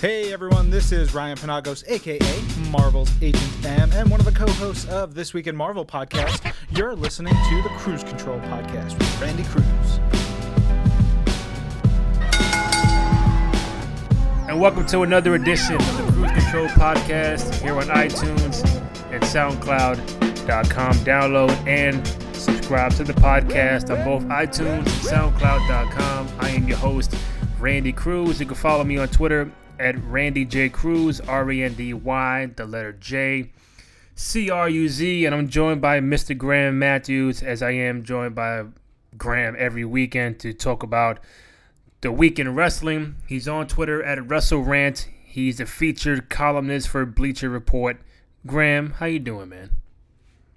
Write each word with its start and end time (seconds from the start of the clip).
Hey 0.00 0.30
everyone, 0.30 0.68
this 0.68 0.92
is 0.92 1.14
Ryan 1.14 1.38
Panagos, 1.38 1.82
aka 1.88 2.20
Marvel's 2.70 3.10
Agent 3.22 3.64
M, 3.64 3.90
and 3.92 4.10
one 4.10 4.20
of 4.20 4.26
the 4.26 4.32
co 4.32 4.46
hosts 4.46 4.86
of 4.90 5.14
This 5.14 5.32
Week 5.32 5.46
in 5.46 5.56
Marvel 5.56 5.86
podcast. 5.86 6.52
You're 6.68 6.94
listening 6.94 7.32
to 7.32 7.62
the 7.62 7.70
Cruise 7.78 8.04
Control 8.04 8.38
podcast 8.40 8.98
with 8.98 9.20
Randy 9.22 9.44
Cruz. 9.44 9.64
And 14.50 14.60
welcome 14.60 14.84
to 14.88 15.00
another 15.00 15.34
edition 15.34 15.76
of 15.76 15.96
the 15.96 16.12
Cruise 16.12 16.32
Control 16.32 16.66
podcast 16.68 17.54
here 17.62 17.74
on 17.74 17.84
iTunes 17.84 18.62
and 19.12 19.22
SoundCloud.com. 19.22 20.92
Download 20.96 21.66
and 21.66 22.06
subscribe 22.36 22.92
to 22.96 23.04
the 23.04 23.14
podcast 23.14 23.88
on 23.96 24.04
both 24.04 24.24
iTunes 24.24 24.76
and 24.76 24.86
SoundCloud.com. 25.38 26.28
I 26.38 26.50
am 26.50 26.68
your 26.68 26.76
host, 26.76 27.14
Randy 27.58 27.92
Cruz. 27.92 28.38
You 28.38 28.44
can 28.44 28.56
follow 28.56 28.84
me 28.84 28.98
on 28.98 29.08
Twitter 29.08 29.50
at 29.78 30.02
Randy 30.04 30.44
J. 30.44 30.68
Cruz, 30.68 31.20
R 31.20 31.50
E 31.50 31.62
N 31.62 31.74
D 31.74 31.94
Y, 31.94 32.46
the 32.56 32.66
letter 32.66 32.92
J, 32.92 33.50
C 34.14 34.50
R 34.50 34.68
U 34.68 34.88
Z, 34.88 35.26
and 35.26 35.34
I'm 35.34 35.48
joined 35.48 35.80
by 35.80 36.00
Mr. 36.00 36.36
Graham 36.36 36.78
Matthews, 36.78 37.42
as 37.42 37.62
I 37.62 37.72
am 37.72 38.02
joined 38.02 38.34
by 38.34 38.64
Graham 39.16 39.56
every 39.58 39.84
weekend 39.84 40.38
to 40.40 40.52
talk 40.52 40.82
about 40.82 41.20
the 42.00 42.12
week 42.12 42.38
in 42.38 42.54
wrestling. 42.54 43.16
He's 43.26 43.48
on 43.48 43.66
Twitter 43.66 44.02
at 44.02 44.18
WrestleRant. 44.18 45.06
He's 45.24 45.60
a 45.60 45.66
featured 45.66 46.30
columnist 46.30 46.88
for 46.88 47.04
Bleacher 47.04 47.50
Report. 47.50 47.98
Graham, 48.46 48.92
how 48.92 49.06
you 49.06 49.18
doing, 49.18 49.48
man? 49.48 49.70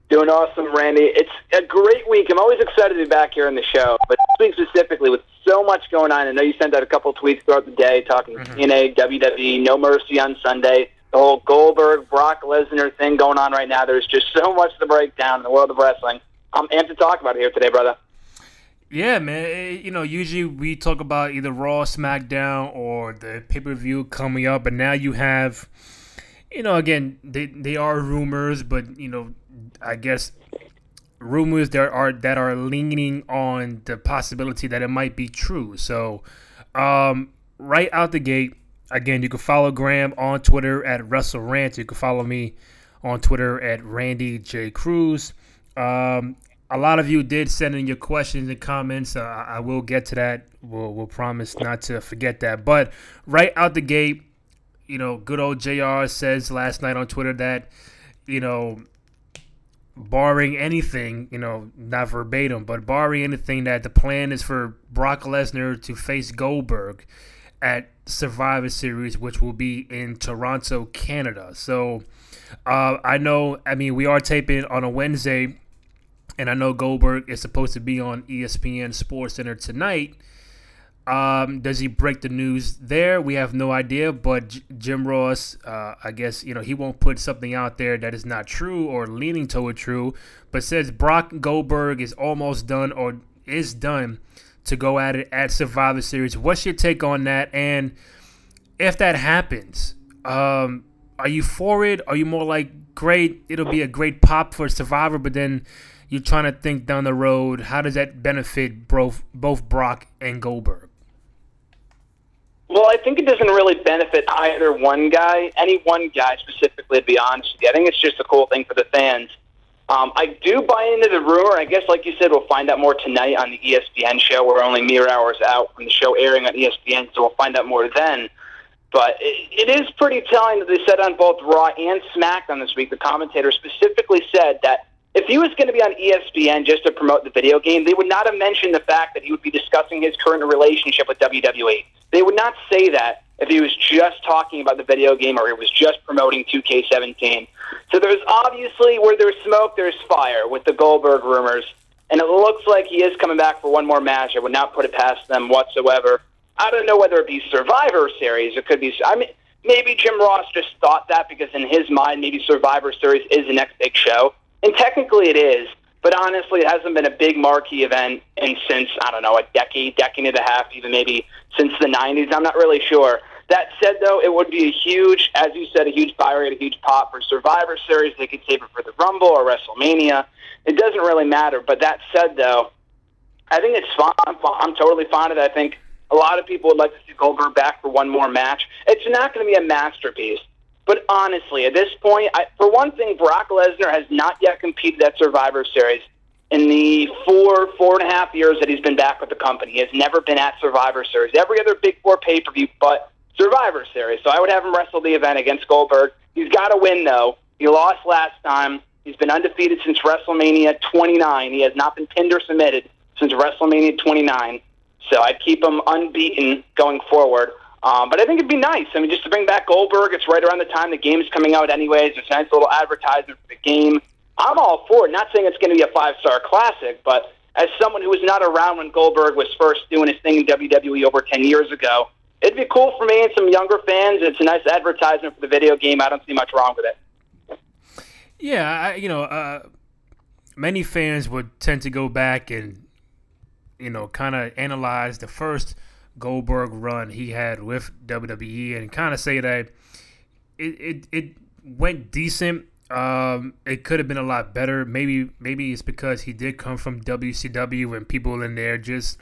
Doing 0.10 0.30
awesome, 0.30 0.76
Randy. 0.76 1.12
It's 1.14 1.30
a 1.54 1.62
great 1.62 2.10
week. 2.10 2.28
I'm 2.32 2.40
always 2.40 2.60
excited 2.60 2.96
to 2.96 3.04
be 3.04 3.10
back 3.10 3.34
here 3.34 3.48
on 3.48 3.56
the 3.56 3.64
show, 3.64 3.98
but 4.08 4.18
week 4.40 4.56
specifically 4.56 5.10
with 5.10 5.22
so 5.48 5.64
much 5.64 5.84
going 5.92 6.12
on. 6.12 6.28
I 6.28 6.32
know 6.32 6.42
you 6.42 6.54
sent 6.60 6.74
out 6.74 6.84
a 6.84 6.86
couple 6.86 7.12
of 7.12 7.18
tweets 7.18 7.44
throughout 7.44 7.66
the 7.66 7.72
day 7.72 8.02
talking 8.02 8.38
mm-hmm. 8.38 8.60
TNA, 8.60 8.96
WWE, 8.96 9.64
No 9.64 9.78
Mercy 9.78 10.20
on 10.20 10.36
Sunday, 10.44 10.92
the 11.12 11.18
whole 11.18 11.42
Goldberg, 11.46 12.10
Brock 12.10 12.42
Lesnar 12.44 12.96
thing 12.96 13.18
going 13.18 13.38
on 13.38 13.52
right 13.52 13.68
now. 13.68 13.86
There's 13.86 14.08
just 14.08 14.28
so 14.34 14.54
much 14.54 14.72
to 14.80 14.86
break 14.86 15.16
down 15.16 15.40
in 15.40 15.44
the 15.44 15.52
world 15.52 15.70
of 15.70 15.78
wrestling. 15.78 16.20
I'm 16.54 16.68
amped 16.70 16.88
to 16.88 16.96
talk 16.96 17.22
about 17.22 17.36
it 17.36 17.40
here 17.40 17.52
today, 17.52 17.70
brother. 17.70 17.96
Yeah, 18.90 19.20
man. 19.20 19.46
Eh, 19.46 19.70
you 19.84 19.92
know, 19.92 20.02
usually 20.02 20.46
we 20.46 20.76
talk 20.76 21.00
about 21.00 21.32
either 21.32 21.52
Raw, 21.52 21.84
SmackDown, 21.84 22.76
or 22.76 23.14
the 23.14 23.44
pay 23.48 23.60
per 23.60 23.76
view 23.76 24.06
coming 24.06 24.48
up, 24.48 24.64
but 24.64 24.74
now 24.74 24.94
you 24.94 25.14
have, 25.14 25.70
you 26.52 26.64
know, 26.64 26.76
again, 26.76 27.20
they 27.24 27.46
they 27.46 27.76
are 27.76 28.00
rumors, 28.00 28.64
but 28.64 28.98
you 28.98 29.08
know, 29.08 29.34
I 29.80 29.96
guess 29.96 30.32
rumors 31.20 31.70
that 31.72 31.92
are 31.92 32.12
that 32.12 32.38
are 32.38 32.56
leaning 32.56 33.24
on 33.30 33.82
the 33.86 33.98
possibility 33.98 34.68
that 34.68 34.82
it 34.82 34.88
might 34.88 35.16
be 35.16 35.28
true. 35.28 35.78
So, 35.78 36.24
um, 36.76 37.30
right 37.58 37.90
out 37.92 38.12
the 38.12 38.20
gate, 38.20 38.56
again, 38.92 39.22
you 39.22 39.30
can 39.30 39.40
follow 39.40 39.72
Graham 39.72 40.14
on 40.18 40.42
Twitter 40.42 40.84
at 40.86 41.02
WrestleRant. 41.02 41.78
You 41.78 41.86
can 41.86 41.98
follow 41.98 42.24
me 42.24 42.56
on 43.04 43.20
Twitter 43.22 43.62
at 43.62 43.84
Randy 43.84 44.40
J 44.40 44.72
Cruz. 44.72 45.34
Um, 45.78 46.36
a 46.72 46.78
lot 46.78 47.00
of 47.00 47.10
you 47.10 47.24
did 47.24 47.50
send 47.50 47.76
in 47.76 47.88
your 47.88 47.96
questions 47.96 48.50
and 48.50 48.60
comments. 48.60 49.16
Uh, 49.16 49.22
I 49.22 49.60
will 49.60 49.82
get 49.82 50.06
to 50.08 50.16
that. 50.16 50.46
We'll, 50.62 50.94
we'll 50.94 51.08
promise 51.08 51.58
not 51.60 51.82
to 51.84 52.02
forget 52.02 52.42
that. 52.42 52.64
But 52.64 52.92
right 53.26 53.52
out 53.56 53.74
the 53.74 53.82
gate, 53.82 54.24
you 54.86 54.98
know, 54.98 55.18
good 55.18 55.40
old 55.40 55.60
JR 55.60 56.06
says 56.06 56.52
last 56.52 56.82
night 56.82 56.98
on 56.98 57.08
Twitter 57.08 57.34
that, 57.34 57.70
you 58.26 58.40
know, 58.40 58.82
barring 60.00 60.58
anything, 60.58 61.28
you 61.32 61.38
know, 61.38 61.72
not 61.78 62.10
verbatim, 62.10 62.64
but 62.64 62.86
barring 62.86 63.24
anything, 63.24 63.66
that 63.66 63.84
the 63.84 63.90
plan 63.90 64.32
is 64.32 64.42
for 64.42 64.78
Brock 64.92 65.24
Lesnar 65.24 65.82
to 65.84 65.96
face 65.96 66.32
Goldberg 66.32 67.06
at 67.62 67.90
Survivor 68.06 68.70
Series, 68.70 69.18
which 69.18 69.42
will 69.42 69.54
be 69.54 69.88
in 69.90 70.16
Toronto, 70.16 70.86
Canada. 70.86 71.52
So 71.54 72.04
uh, 72.66 72.98
I 73.04 73.18
know, 73.18 73.60
I 73.66 73.76
mean, 73.76 73.96
we 73.96 74.06
are 74.06 74.20
taping 74.20 74.66
on 74.66 74.84
a 74.84 74.90
Wednesday, 74.90 75.58
and 76.38 76.50
I 76.50 76.54
know 76.54 76.74
Goldberg 76.74 77.30
is 77.30 77.42
supposed 77.42 77.74
to 77.74 77.80
be 77.80 78.00
on 78.00 78.24
ESPN 78.24 78.94
Sports 78.94 79.36
Center 79.36 79.56
tonight. 79.56 80.16
Um, 81.10 81.62
does 81.62 81.80
he 81.80 81.88
break 81.88 82.22
the 82.22 82.30
news 82.30 82.76
there? 82.78 83.20
We 83.20 83.34
have 83.34 83.54
no 83.56 83.72
idea. 83.72 84.14
But 84.14 84.50
J- 84.50 84.62
Jim 84.78 85.08
Ross, 85.08 85.58
uh, 85.66 85.96
I 86.04 86.12
guess 86.12 86.44
you 86.44 86.54
know 86.54 86.62
he 86.62 86.76
won't 86.76 87.00
put 87.00 87.18
something 87.18 87.56
out 87.56 87.80
there 87.80 87.98
that 87.98 88.14
is 88.14 88.26
not 88.28 88.46
true 88.46 88.86
or 88.86 89.08
leaning 89.08 89.48
toward 89.48 89.76
true, 89.76 90.14
but 90.52 90.64
says 90.64 90.92
Brock 90.92 91.34
Goldberg 91.42 92.00
is 92.00 92.14
almost 92.14 92.68
done 92.68 92.92
or 92.92 93.22
is 93.48 93.74
done 93.74 94.20
to 94.66 94.76
go 94.76 95.00
at 95.00 95.16
it 95.16 95.28
at 95.32 95.52
Survivor 95.52 96.02
Series. 96.02 96.38
What's 96.38 96.64
your 96.64 96.76
take 96.76 97.04
on 97.04 97.24
that? 97.24 97.50
And 97.54 97.96
if 98.78 98.96
that 99.00 99.16
happens, 99.16 99.96
um, 100.26 100.84
are 101.18 101.28
you 101.28 101.42
for 101.42 101.84
it? 101.86 102.02
Are 102.08 102.16
you 102.16 102.26
more 102.28 102.44
like 102.44 102.94
great? 102.94 103.44
It'll 103.50 103.66
be 103.66 103.82
a 103.82 103.88
great 103.88 104.22
pop 104.22 104.54
for 104.54 104.70
Survivor, 104.70 105.18
but 105.18 105.34
then 105.34 105.66
you're 106.08 106.22
trying 106.22 106.44
to 106.44 106.52
think 106.52 106.86
down 106.86 107.04
the 107.04 107.16
road. 107.16 107.62
How 107.62 107.82
does 107.82 107.96
that 107.96 108.22
benefit 108.22 108.88
both 108.88 109.24
both 109.34 109.68
Brock 109.68 110.06
and 110.22 110.40
Goldberg? 110.40 110.89
Well, 112.70 112.86
I 112.88 112.98
think 112.98 113.18
it 113.18 113.26
doesn't 113.26 113.48
really 113.48 113.76
benefit 113.84 114.26
either 114.30 114.72
one 114.72 115.10
guy, 115.10 115.52
any 115.58 115.80
one 115.86 116.10
guy 116.10 116.38
specifically, 116.38 117.00
to 117.00 117.06
be 117.06 117.18
honest 117.18 117.58
with 117.60 117.72
it's 117.76 118.00
just 118.00 118.20
a 118.20 118.24
cool 118.24 118.46
thing 118.46 118.64
for 118.64 118.76
the 118.76 118.86
fans. 118.94 119.32
Um, 119.90 120.12
I 120.16 120.38
do 120.44 120.62
buy 120.62 120.84
into 120.84 121.10
the 121.10 121.20
rumor. 121.20 121.58
I 121.58 121.66
guess, 121.66 121.82
like 121.88 122.06
you 122.06 122.14
said, 122.20 122.30
we'll 122.30 122.46
find 122.46 122.70
out 122.70 122.78
more 122.78 122.94
tonight 122.94 123.36
on 123.38 123.50
the 123.50 123.58
ESPN 123.58 124.20
show. 124.20 124.46
We're 124.46 124.62
only 124.62 124.84
mere 124.84 125.10
hours 125.10 125.38
out 125.44 125.74
from 125.74 125.86
the 125.86 125.90
show 125.90 126.14
airing 126.14 126.46
on 126.46 126.54
ESPN, 126.54 127.08
so 127.16 127.22
we'll 127.22 127.36
find 127.36 127.58
out 127.58 127.66
more 127.66 127.90
then. 127.90 128.30
But 128.92 129.16
it, 129.20 129.68
it 129.68 129.82
is 129.82 129.90
pretty 129.98 130.22
telling 130.30 130.60
that 130.60 130.68
they 130.68 130.78
said 130.88 131.00
on 131.00 131.18
both 131.18 131.42
Raw 131.42 131.70
and 131.76 132.02
SmackDown 132.16 132.60
this 132.60 132.76
week, 132.76 132.92
the 132.92 132.98
commentator 132.98 133.52
specifically 133.52 134.22
said 134.32 134.60
that 134.62 134.89
if 135.16 135.26
he 135.26 135.38
was 135.38 135.50
going 135.56 135.68
to 135.68 135.74
be 135.74 135.82
on 135.82 135.94
ESPN 135.96 136.66
just 136.66 136.84
to 136.84 136.92
promote 136.92 137.24
the 137.24 137.30
video 137.30 137.60
game, 137.60 137.84
they 137.84 137.94
would 137.94 138.08
not 138.08 138.26
have 138.26 138.38
mentioned 138.38 138.76
the 138.76 138.80
fact 138.82 139.16
that 139.16 139.24
he 139.24 139.32
would 139.32 139.42
be 139.42 139.52
discussing 139.52 140.02
his 140.02 140.16
current 140.18 140.44
relationship 140.44 141.08
with 141.08 141.18
WWE. 141.20 141.84
They 142.12 142.22
would 142.22 142.36
not 142.36 142.54
say 142.72 142.90
that 142.90 143.24
if 143.40 143.50
he 143.50 143.62
was 143.62 143.76
just 143.76 144.24
talking 144.24 144.62
about 144.62 144.78
the 144.78 144.84
video 144.84 145.16
game 145.16 145.38
or 145.38 145.48
he 145.48 145.54
was 145.54 145.70
just 145.72 146.04
promoting 146.06 146.46
2K17. 146.46 147.48
So 147.92 148.00
there's 148.00 148.22
obviously 148.28 149.00
where 149.00 149.18
there's 149.18 149.36
smoke, 149.44 149.76
there's 149.76 150.00
fire 150.08 150.48
with 150.48 150.64
the 150.66 150.74
Goldberg 150.74 151.24
rumors. 151.24 151.66
And 152.12 152.20
it 152.20 152.26
looks 152.26 152.66
like 152.68 152.88
he 152.88 153.04
is 153.04 153.16
coming 153.18 153.38
back 153.38 153.62
for 153.62 153.72
one 153.72 153.86
more 153.86 154.02
match. 154.02 154.36
I 154.36 154.40
would 154.40 154.52
not 154.52 154.74
put 154.74 154.86
it 154.86 154.92
past 154.92 155.28
them 155.28 155.48
whatsoever. 155.48 156.22
I 156.58 156.72
don't 156.72 156.86
know 156.86 156.98
whether 156.98 157.18
it 157.18 157.28
be 157.28 157.42
Survivor 157.50 158.10
Series. 158.20 158.58
It 158.58 158.66
could 158.66 158.80
be. 158.80 158.94
I 159.06 159.16
mean, 159.16 159.30
maybe 159.64 159.96
Jim 159.96 160.20
Ross 160.20 160.46
just 160.54 160.70
thought 160.82 161.08
that 161.08 161.30
because 161.30 161.50
in 161.54 161.68
his 161.68 161.90
mind, 161.90 162.20
maybe 162.20 162.44
Survivor 162.46 162.92
Series 162.94 163.26
is 163.32 163.48
the 163.48 163.54
next 163.54 163.78
big 163.80 163.96
show. 163.96 164.34
And 164.64 164.76
technically 164.76 165.30
it 165.30 165.38
is, 165.38 165.68
but 166.02 166.18
honestly, 166.18 166.62
it 166.62 166.68
hasn't 166.68 166.96
been 166.96 167.06
a 167.06 167.12
big 167.12 167.38
marquee 167.38 167.84
event 167.84 168.24
in 168.38 168.56
since, 168.70 168.90
I 169.02 169.12
don't 169.12 169.22
know, 169.22 169.38
a 169.38 169.44
decade, 169.54 169.96
decade 169.98 170.28
and 170.28 170.38
a 170.38 170.42
half, 170.42 170.68
even 170.74 170.92
maybe 170.92 171.26
since 171.58 171.74
the 171.80 171.88
90s. 171.88 172.34
I'm 172.34 172.44
not 172.44 172.56
really 172.56 172.80
sure. 172.80 173.20
That 173.50 173.70
said, 173.82 173.96
though, 174.04 174.22
it 174.22 174.34
would 174.34 174.52
be 174.52 174.66
a 174.66 174.72
huge, 174.72 175.32
as 175.34 175.48
you 175.56 175.66
said, 175.76 175.88
a 175.88 175.92
huge 175.92 176.16
buy 176.18 176.34
rate, 176.34 176.54
a 176.54 176.56
huge 176.56 176.80
pop 176.82 177.12
for 177.12 177.20
Survivor 177.20 177.78
Series. 177.88 178.14
They 178.18 178.28
could 178.28 178.42
save 178.48 178.62
it 178.62 178.70
for 178.74 178.84
the 178.84 178.94
Rumble 179.00 179.28
or 179.28 179.44
WrestleMania. 179.44 180.26
It 180.66 180.78
doesn't 180.78 181.00
really 181.00 181.26
matter. 181.26 181.60
But 181.60 181.82
that 181.82 182.00
said, 182.14 182.38
though, 182.38 182.72
I 183.50 183.60
think 183.60 183.76
it's 183.76 183.88
fine. 183.98 184.14
I'm, 184.28 184.36
I'm 184.44 184.76
totally 184.76 185.06
fine 185.10 185.30
with 185.30 185.40
it. 185.40 185.52
I 185.52 185.54
think 185.54 185.80
a 186.12 186.16
lot 186.16 186.38
of 186.40 186.46
people 186.46 186.70
would 186.70 186.78
like 186.78 186.92
to 186.92 187.00
see 187.08 187.14
Goldberg 187.18 187.56
back 187.56 187.82
for 187.82 187.90
one 187.90 188.08
more 188.08 188.30
match. 188.30 188.68
It's 188.88 189.02
not 189.10 189.34
going 189.34 189.46
to 189.46 189.52
be 189.52 189.58
a 189.58 189.68
masterpiece. 189.68 190.40
But 190.90 191.06
honestly, 191.08 191.68
at 191.68 191.76
this 191.76 191.94
point, 192.02 192.32
I, 192.34 192.48
for 192.58 192.72
one 192.72 192.92
thing, 192.94 193.16
Brock 193.16 193.50
Lesnar 193.50 193.92
has 193.92 194.06
not 194.10 194.38
yet 194.42 194.60
competed 194.60 195.04
at 195.04 195.16
Survivor 195.20 195.64
Series 195.64 196.02
in 196.50 196.68
the 196.68 197.08
four, 197.26 197.72
four 197.78 198.02
and 198.02 198.10
a 198.10 198.12
half 198.12 198.34
years 198.34 198.58
that 198.60 198.70
he's 198.70 198.80
been 198.80 198.96
back 198.96 199.22
with 199.22 199.30
the 199.30 199.36
company. 199.36 199.74
He 199.74 199.78
has 199.82 199.90
never 199.94 200.20
been 200.20 200.40
at 200.40 200.56
Survivor 200.60 201.04
Series. 201.04 201.36
Every 201.36 201.60
other 201.60 201.76
Big 201.76 202.02
Four 202.02 202.18
pay 202.18 202.42
per 202.42 202.52
view, 202.52 202.68
but 202.82 203.12
Survivor 203.40 203.86
Series. 203.94 204.20
So 204.24 204.32
I 204.32 204.40
would 204.40 204.50
have 204.50 204.66
him 204.66 204.76
wrestle 204.76 205.00
the 205.00 205.14
event 205.14 205.38
against 205.38 205.68
Goldberg. 205.68 206.10
He's 206.34 206.50
got 206.50 206.70
to 206.70 206.78
win, 206.78 207.04
though. 207.04 207.38
He 207.60 207.68
lost 207.68 208.00
last 208.08 208.42
time. 208.44 208.82
He's 209.06 209.16
been 209.16 209.30
undefeated 209.30 209.82
since 209.86 210.00
WrestleMania 210.00 210.82
29. 210.92 211.52
He 211.52 211.62
has 211.62 211.76
not 211.76 211.98
been 211.98 212.08
pinned 212.08 212.34
or 212.34 212.40
submitted 212.40 212.90
since 213.20 213.32
WrestleMania 213.32 214.00
29. 214.00 214.60
So 215.12 215.22
I'd 215.22 215.40
keep 215.40 215.64
him 215.64 215.82
unbeaten 215.86 216.64
going 216.74 217.00
forward. 217.12 217.52
Um, 217.82 218.10
but 218.10 218.20
I 218.20 218.26
think 218.26 218.40
it'd 218.40 218.50
be 218.50 218.58
nice. 218.58 218.88
I 218.94 219.00
mean, 219.00 219.10
just 219.10 219.24
to 219.24 219.30
bring 219.30 219.46
back 219.46 219.68
Goldberg. 219.68 220.14
It's 220.14 220.28
right 220.28 220.44
around 220.44 220.60
the 220.60 220.66
time 220.66 220.92
the 220.92 220.98
game 220.98 221.22
is 221.22 221.30
coming 221.30 221.56
out, 221.56 221.70
anyways. 221.70 222.14
It's 222.16 222.28
a 222.30 222.34
nice 222.34 222.52
little 222.52 222.70
advertisement 222.70 223.40
for 223.40 223.48
the 223.48 223.56
game. 223.64 224.02
I'm 224.38 224.58
all 224.58 224.86
for 224.88 225.08
it. 225.08 225.12
Not 225.12 225.28
saying 225.34 225.46
it's 225.46 225.58
going 225.58 225.72
to 225.72 225.76
be 225.76 225.82
a 225.82 225.94
five 225.94 226.16
star 226.20 226.42
classic, 226.46 227.02
but 227.04 227.34
as 227.56 227.68
someone 227.82 228.02
who 228.02 228.10
was 228.10 228.20
not 228.24 228.42
around 228.42 228.78
when 228.78 228.92
Goldberg 228.92 229.36
was 229.36 229.48
first 229.60 229.82
doing 229.90 230.08
his 230.08 230.22
thing 230.22 230.38
in 230.38 230.46
WWE 230.46 231.04
over 231.06 231.22
10 231.22 231.44
years 231.44 231.72
ago, 231.72 232.10
it'd 232.42 232.58
be 232.58 232.66
cool 232.70 232.94
for 232.98 233.06
me 233.06 233.24
and 233.24 233.32
some 233.38 233.50
younger 233.50 233.80
fans. 233.86 234.20
It's 234.22 234.40
a 234.40 234.44
nice 234.44 234.66
advertisement 234.66 235.36
for 235.36 235.42
the 235.42 235.48
video 235.48 235.76
game. 235.76 236.02
I 236.02 236.10
don't 236.10 236.26
see 236.26 236.34
much 236.34 236.52
wrong 236.54 236.76
with 236.76 236.86
it. 236.86 237.60
Yeah, 238.40 238.70
I, 238.70 238.96
you 238.96 239.10
know, 239.10 239.24
uh, 239.24 239.68
many 240.56 240.84
fans 240.84 241.28
would 241.28 241.60
tend 241.60 241.82
to 241.82 241.90
go 241.90 242.08
back 242.08 242.50
and, 242.50 242.86
you 243.78 243.90
know, 243.90 244.08
kind 244.08 244.36
of 244.36 244.54
analyze 244.56 245.18
the 245.18 245.28
first 245.28 245.76
Goldberg 246.20 246.72
run 246.74 247.10
he 247.10 247.32
had 247.32 247.64
with 247.64 247.92
WWE 248.06 248.78
and 248.78 248.92
kind 248.92 249.14
of 249.14 249.20
say 249.20 249.40
that 249.40 249.70
it, 250.58 250.82
it, 250.82 251.08
it 251.12 251.38
went 251.64 252.12
decent. 252.12 252.66
Um, 252.92 253.54
it 253.66 253.84
could 253.84 254.00
have 254.00 254.08
been 254.08 254.18
a 254.18 254.24
lot 254.24 254.54
better. 254.54 254.84
Maybe 254.84 255.30
maybe 255.40 255.72
it's 255.72 255.82
because 255.82 256.24
he 256.24 256.34
did 256.34 256.58
come 256.58 256.78
from 256.78 257.02
WCW 257.02 257.96
and 257.96 258.08
people 258.08 258.42
in 258.42 258.56
there 258.56 258.78
just 258.78 259.20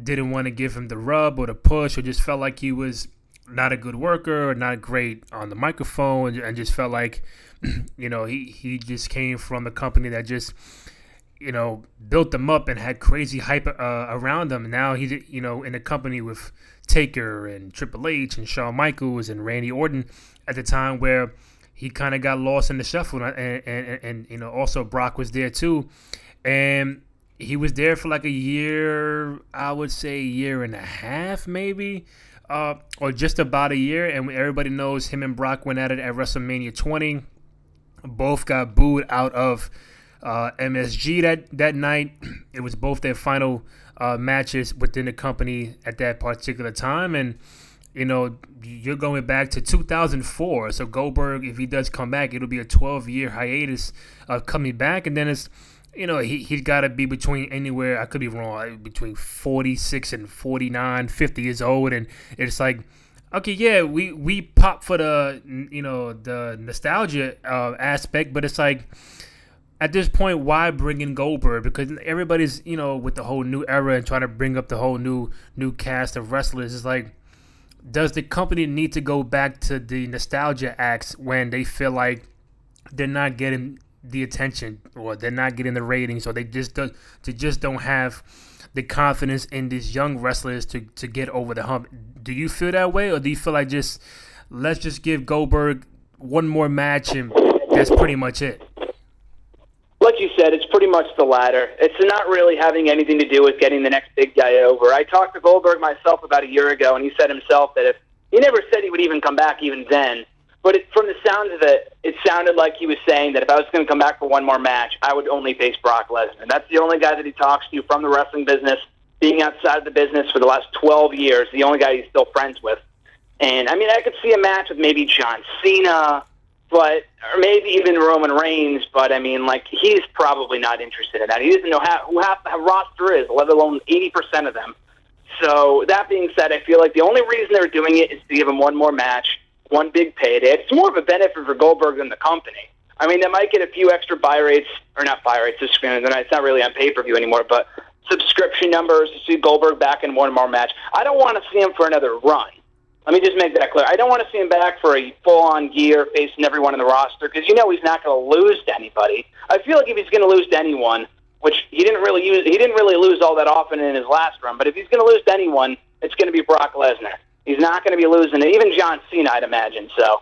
didn't 0.00 0.30
want 0.30 0.46
to 0.46 0.50
give 0.50 0.76
him 0.76 0.88
the 0.88 0.98
rub 0.98 1.38
or 1.38 1.46
the 1.46 1.54
push 1.54 1.96
or 1.96 2.02
just 2.02 2.20
felt 2.20 2.40
like 2.40 2.58
he 2.58 2.72
was 2.72 3.08
not 3.48 3.72
a 3.72 3.76
good 3.76 3.96
worker 3.96 4.50
or 4.50 4.54
not 4.54 4.80
great 4.80 5.22
on 5.32 5.48
the 5.50 5.54
microphone 5.54 6.38
and 6.40 6.56
just 6.56 6.72
felt 6.72 6.90
like 6.90 7.22
you 7.96 8.08
know 8.08 8.24
he, 8.24 8.46
he 8.46 8.78
just 8.78 9.08
came 9.08 9.38
from 9.38 9.66
a 9.66 9.70
company 9.70 10.08
that 10.08 10.26
just 10.26 10.52
you 11.44 11.52
know 11.52 11.82
built 12.08 12.30
them 12.30 12.48
up 12.48 12.68
and 12.68 12.78
had 12.78 13.00
crazy 13.00 13.38
hype 13.38 13.66
uh, 13.66 14.06
around 14.08 14.48
them 14.50 14.70
now 14.70 14.94
he's 14.94 15.12
you 15.28 15.40
know 15.40 15.62
in 15.62 15.74
a 15.74 15.80
company 15.80 16.20
with 16.20 16.52
Taker 16.86 17.46
and 17.46 17.72
Triple 17.72 18.08
H 18.08 18.36
and 18.36 18.48
Shawn 18.48 18.74
Michaels 18.74 19.28
and 19.28 19.44
Randy 19.44 19.70
Orton 19.70 20.06
at 20.46 20.54
the 20.54 20.62
time 20.62 20.98
where 20.98 21.32
he 21.72 21.90
kind 21.90 22.14
of 22.14 22.20
got 22.20 22.38
lost 22.38 22.70
in 22.70 22.78
the 22.78 22.84
shuffle 22.84 23.22
and, 23.22 23.36
and, 23.36 23.62
and, 23.66 24.04
and 24.04 24.26
you 24.30 24.38
know 24.38 24.50
also 24.50 24.84
Brock 24.84 25.18
was 25.18 25.30
there 25.32 25.50
too 25.50 25.88
and 26.44 27.02
he 27.38 27.56
was 27.56 27.72
there 27.74 27.96
for 27.96 28.08
like 28.08 28.24
a 28.24 28.30
year 28.30 29.38
I 29.52 29.72
would 29.72 29.92
say 29.92 30.20
year 30.20 30.62
and 30.62 30.74
a 30.74 30.78
half 30.78 31.46
maybe 31.46 32.06
uh, 32.48 32.74
or 32.98 33.12
just 33.12 33.38
about 33.38 33.72
a 33.72 33.76
year. 33.76 34.08
And 34.08 34.30
everybody 34.30 34.70
knows 34.70 35.08
him 35.08 35.22
and 35.22 35.36
Brock 35.36 35.66
went 35.66 35.78
at 35.78 35.90
it 35.90 35.98
at 35.98 36.14
WrestleMania 36.14 36.74
20. 36.74 37.22
Both 38.04 38.46
got 38.46 38.74
booed 38.74 39.06
out 39.08 39.32
of 39.34 39.70
uh, 40.24 40.50
MSG 40.58 41.22
that, 41.22 41.56
that 41.56 41.74
night. 41.74 42.12
It 42.52 42.60
was 42.60 42.74
both 42.74 43.02
their 43.02 43.14
final 43.14 43.62
uh, 43.98 44.16
matches 44.18 44.74
within 44.74 45.04
the 45.04 45.12
company 45.12 45.76
at 45.84 45.98
that 45.98 46.18
particular 46.18 46.72
time. 46.72 47.14
And, 47.14 47.38
you 47.94 48.04
know, 48.04 48.38
you're 48.62 48.96
going 48.96 49.26
back 49.26 49.50
to 49.52 49.60
2004. 49.60 50.72
So 50.72 50.86
Goldberg, 50.86 51.44
if 51.44 51.58
he 51.58 51.66
does 51.66 51.90
come 51.90 52.10
back, 52.10 52.34
it'll 52.34 52.48
be 52.48 52.58
a 52.58 52.64
12 52.64 53.08
year 53.08 53.30
hiatus 53.30 53.92
of 54.26 54.46
coming 54.46 54.76
back. 54.76 55.06
And 55.06 55.16
then 55.16 55.28
it's 55.28 55.48
you 55.96 56.06
know, 56.06 56.18
he, 56.18 56.38
he's 56.38 56.62
got 56.62 56.82
to 56.82 56.88
be 56.88 57.06
between 57.06 57.52
anywhere, 57.52 58.00
I 58.00 58.06
could 58.06 58.20
be 58.20 58.28
wrong, 58.28 58.78
between 58.78 59.14
46 59.14 60.12
and 60.12 60.28
49, 60.28 61.08
50 61.08 61.42
years 61.42 61.62
old. 61.62 61.92
And 61.92 62.06
it's 62.36 62.60
like, 62.60 62.80
okay, 63.32 63.52
yeah, 63.52 63.82
we, 63.82 64.12
we 64.12 64.42
pop 64.42 64.82
for 64.82 64.98
the, 64.98 65.40
you 65.70 65.82
know, 65.82 66.12
the 66.12 66.56
nostalgia 66.58 67.36
uh, 67.44 67.74
aspect, 67.78 68.32
but 68.32 68.44
it's 68.44 68.58
like, 68.58 68.88
at 69.84 69.92
this 69.92 70.08
point, 70.08 70.38
why 70.38 70.70
bring 70.70 71.02
in 71.02 71.12
Goldberg? 71.12 71.62
Because 71.62 71.92
everybody's, 72.06 72.62
you 72.64 72.74
know, 72.74 72.96
with 72.96 73.16
the 73.16 73.24
whole 73.24 73.44
new 73.44 73.66
era 73.68 73.96
and 73.96 74.06
trying 74.06 74.22
to 74.22 74.28
bring 74.28 74.56
up 74.56 74.68
the 74.68 74.78
whole 74.78 74.96
new 74.96 75.30
new 75.58 75.72
cast 75.72 76.16
of 76.16 76.32
wrestlers. 76.32 76.74
It's 76.74 76.86
like, 76.86 77.14
does 77.90 78.12
the 78.12 78.22
company 78.22 78.64
need 78.64 78.94
to 78.94 79.02
go 79.02 79.22
back 79.22 79.60
to 79.60 79.78
the 79.78 80.06
nostalgia 80.06 80.74
acts 80.80 81.18
when 81.18 81.50
they 81.50 81.64
feel 81.64 81.90
like 81.90 82.26
they're 82.92 83.06
not 83.06 83.36
getting 83.36 83.78
the 84.02 84.22
attention 84.22 84.80
or 84.96 85.16
they're 85.16 85.30
not 85.30 85.54
getting 85.54 85.74
the 85.74 85.82
ratings 85.82 86.26
or 86.26 86.32
they 86.32 86.44
just 86.44 86.74
do, 86.74 86.90
they 87.24 87.34
just 87.34 87.60
don't 87.60 87.82
have 87.82 88.22
the 88.72 88.82
confidence 88.82 89.44
in 89.46 89.68
these 89.68 89.94
young 89.94 90.16
wrestlers 90.16 90.64
to, 90.64 90.80
to 90.96 91.06
get 91.06 91.28
over 91.28 91.52
the 91.52 91.64
hump. 91.64 91.88
Do 92.22 92.32
you 92.32 92.48
feel 92.48 92.72
that 92.72 92.94
way 92.94 93.12
or 93.12 93.20
do 93.20 93.28
you 93.28 93.36
feel 93.36 93.52
like 93.52 93.68
just 93.68 94.00
let's 94.48 94.78
just 94.78 95.02
give 95.02 95.26
Goldberg 95.26 95.84
one 96.16 96.48
more 96.48 96.70
match 96.70 97.14
and 97.14 97.30
that's 97.68 97.90
pretty 97.90 98.16
much 98.16 98.40
it? 98.40 98.62
Like 100.04 100.20
you 100.20 100.28
said, 100.38 100.52
it's 100.52 100.66
pretty 100.66 100.86
much 100.86 101.06
the 101.16 101.24
latter. 101.24 101.70
It's 101.80 101.94
not 101.98 102.28
really 102.28 102.56
having 102.56 102.90
anything 102.90 103.18
to 103.20 103.26
do 103.26 103.42
with 103.42 103.58
getting 103.58 103.82
the 103.82 103.88
next 103.88 104.10
big 104.14 104.34
guy 104.34 104.56
over. 104.56 104.92
I 104.92 105.02
talked 105.02 105.32
to 105.32 105.40
Goldberg 105.40 105.80
myself 105.80 106.22
about 106.22 106.44
a 106.44 106.46
year 106.46 106.68
ago, 106.68 106.94
and 106.94 107.02
he 107.02 107.10
said 107.18 107.30
himself 107.30 107.74
that 107.74 107.86
if 107.86 107.96
he 108.30 108.38
never 108.38 108.58
said 108.70 108.84
he 108.84 108.90
would 108.90 109.00
even 109.00 109.22
come 109.22 109.34
back 109.34 109.62
even 109.62 109.86
then, 109.88 110.26
but 110.62 110.76
it, 110.76 110.86
from 110.92 111.06
the 111.06 111.14
sound 111.26 111.52
of 111.52 111.62
it, 111.62 111.96
it 112.02 112.14
sounded 112.26 112.54
like 112.54 112.74
he 112.76 112.86
was 112.86 112.98
saying 113.08 113.32
that 113.32 113.44
if 113.44 113.48
I 113.48 113.54
was 113.54 113.64
going 113.72 113.86
to 113.86 113.88
come 113.88 113.98
back 113.98 114.18
for 114.18 114.28
one 114.28 114.44
more 114.44 114.58
match, 114.58 114.92
I 115.00 115.14
would 115.14 115.26
only 115.26 115.54
face 115.54 115.76
Brock 115.82 116.10
Lesnar. 116.10 116.48
That's 116.50 116.68
the 116.68 116.80
only 116.80 116.98
guy 116.98 117.14
that 117.14 117.24
he 117.24 117.32
talks 117.32 117.66
to 117.70 117.82
from 117.84 118.02
the 118.02 118.10
wrestling 118.10 118.44
business, 118.44 118.78
being 119.20 119.40
outside 119.40 119.78
of 119.78 119.84
the 119.84 119.90
business 119.90 120.30
for 120.30 120.38
the 120.38 120.46
last 120.46 120.66
12 120.82 121.14
years, 121.14 121.48
the 121.50 121.62
only 121.62 121.78
guy 121.78 121.96
he's 121.96 122.10
still 122.10 122.26
friends 122.26 122.62
with. 122.62 122.78
And 123.40 123.70
I 123.70 123.74
mean, 123.74 123.88
I 123.88 124.02
could 124.02 124.14
see 124.22 124.34
a 124.34 124.38
match 124.38 124.68
with 124.68 124.78
maybe 124.78 125.06
John 125.06 125.38
Cena, 125.62 126.24
but 126.74 127.04
or 127.32 127.38
maybe 127.38 127.68
even 127.68 127.94
Roman 127.94 128.32
Reigns. 128.32 128.84
But 128.92 129.12
I 129.12 129.20
mean, 129.20 129.46
like 129.46 129.64
he's 129.70 130.02
probably 130.12 130.58
not 130.58 130.80
interested 130.80 131.22
in 131.22 131.28
that. 131.28 131.40
He 131.40 131.54
doesn't 131.54 131.70
know 131.70 131.80
how, 131.80 132.04
who 132.10 132.20
half 132.20 132.42
the 132.42 132.58
roster 132.58 133.12
is, 133.12 133.28
let 133.32 133.48
alone 133.48 133.78
80% 133.88 134.48
of 134.48 134.54
them. 134.54 134.74
So 135.40 135.84
that 135.86 136.08
being 136.08 136.30
said, 136.36 136.52
I 136.52 136.60
feel 136.60 136.80
like 136.80 136.92
the 136.92 137.00
only 137.00 137.22
reason 137.22 137.52
they're 137.52 137.68
doing 137.68 137.98
it 137.98 138.10
is 138.10 138.20
to 138.28 138.34
give 138.34 138.48
him 138.48 138.58
one 138.58 138.76
more 138.76 138.92
match 138.92 139.38
one 139.70 139.90
big 139.90 140.14
payday. 140.16 140.48
It's 140.48 140.72
more 140.72 140.88
of 140.88 140.96
a 140.96 141.02
benefit 141.02 141.44
for 141.46 141.54
Goldberg 141.54 141.96
than 141.98 142.08
the 142.08 142.16
company. 142.16 142.68
I 142.98 143.06
mean, 143.06 143.20
they 143.20 143.28
might 143.28 143.50
get 143.50 143.62
a 143.62 143.72
few 143.72 143.90
extra 143.90 144.16
buy 144.16 144.38
rates, 144.38 144.68
or 144.96 145.04
not 145.04 145.24
buy 145.24 145.40
rates, 145.40 145.58
it's 145.60 146.30
not 146.30 146.42
really 146.42 146.62
on 146.62 146.72
pay 146.74 146.92
per 146.92 147.02
view 147.02 147.16
anymore, 147.16 147.44
but 147.48 147.66
subscription 148.10 148.70
numbers 148.70 149.10
to 149.10 149.18
see 149.26 149.36
Goldberg 149.36 149.78
back 149.78 150.04
in 150.04 150.14
one 150.14 150.32
more 150.32 150.48
match. 150.48 150.72
I 150.92 151.02
don't 151.02 151.18
want 151.18 151.36
to 151.36 151.42
see 151.52 151.60
him 151.60 151.72
for 151.76 151.86
another 151.86 152.18
run. 152.18 152.50
Let 153.06 153.12
me 153.12 153.20
just 153.20 153.36
make 153.36 153.54
that 153.54 153.70
clear. 153.70 153.84
I 153.86 153.96
don't 153.96 154.08
want 154.08 154.22
to 154.22 154.28
see 154.32 154.38
him 154.38 154.48
back 154.48 154.80
for 154.80 154.96
a 154.96 155.14
full 155.22 155.42
on 155.42 155.70
gear 155.70 156.06
facing 156.14 156.44
everyone 156.44 156.72
in 156.72 156.80
the 156.80 156.86
roster 156.86 157.28
because 157.28 157.46
you 157.46 157.54
know 157.54 157.68
he's 157.68 157.82
not 157.82 158.02
going 158.02 158.18
to 158.18 158.40
lose 158.40 158.64
to 158.64 158.74
anybody. 158.74 159.26
I 159.50 159.58
feel 159.58 159.76
like 159.76 159.88
if 159.88 159.96
he's 159.96 160.08
going 160.08 160.22
to 160.22 160.34
lose 160.34 160.46
to 160.48 160.58
anyone, 160.58 161.06
which 161.40 161.66
he 161.70 161.84
didn't 161.84 162.00
really 162.00 162.24
use, 162.24 162.44
he 162.44 162.56
didn't 162.56 162.74
really 162.74 162.96
lose 162.96 163.20
all 163.20 163.36
that 163.36 163.46
often 163.46 163.78
in 163.78 163.94
his 163.94 164.06
last 164.06 164.42
run, 164.42 164.56
but 164.56 164.66
if 164.66 164.74
he's 164.74 164.88
going 164.88 165.06
to 165.06 165.06
lose 165.06 165.22
to 165.24 165.32
anyone, 165.32 165.76
it's 166.00 166.14
going 166.14 166.28
to 166.28 166.32
be 166.32 166.40
Brock 166.40 166.72
Lesnar. 166.72 167.16
He's 167.44 167.58
not 167.58 167.84
going 167.84 167.92
to 167.92 168.02
be 168.02 168.08
losing 168.08 168.40
it. 168.40 168.54
Even 168.54 168.72
John 168.76 169.00
Cena, 169.10 169.30
I'd 169.32 169.42
imagine. 169.42 169.90
So 169.98 170.04
uh, 170.04 170.18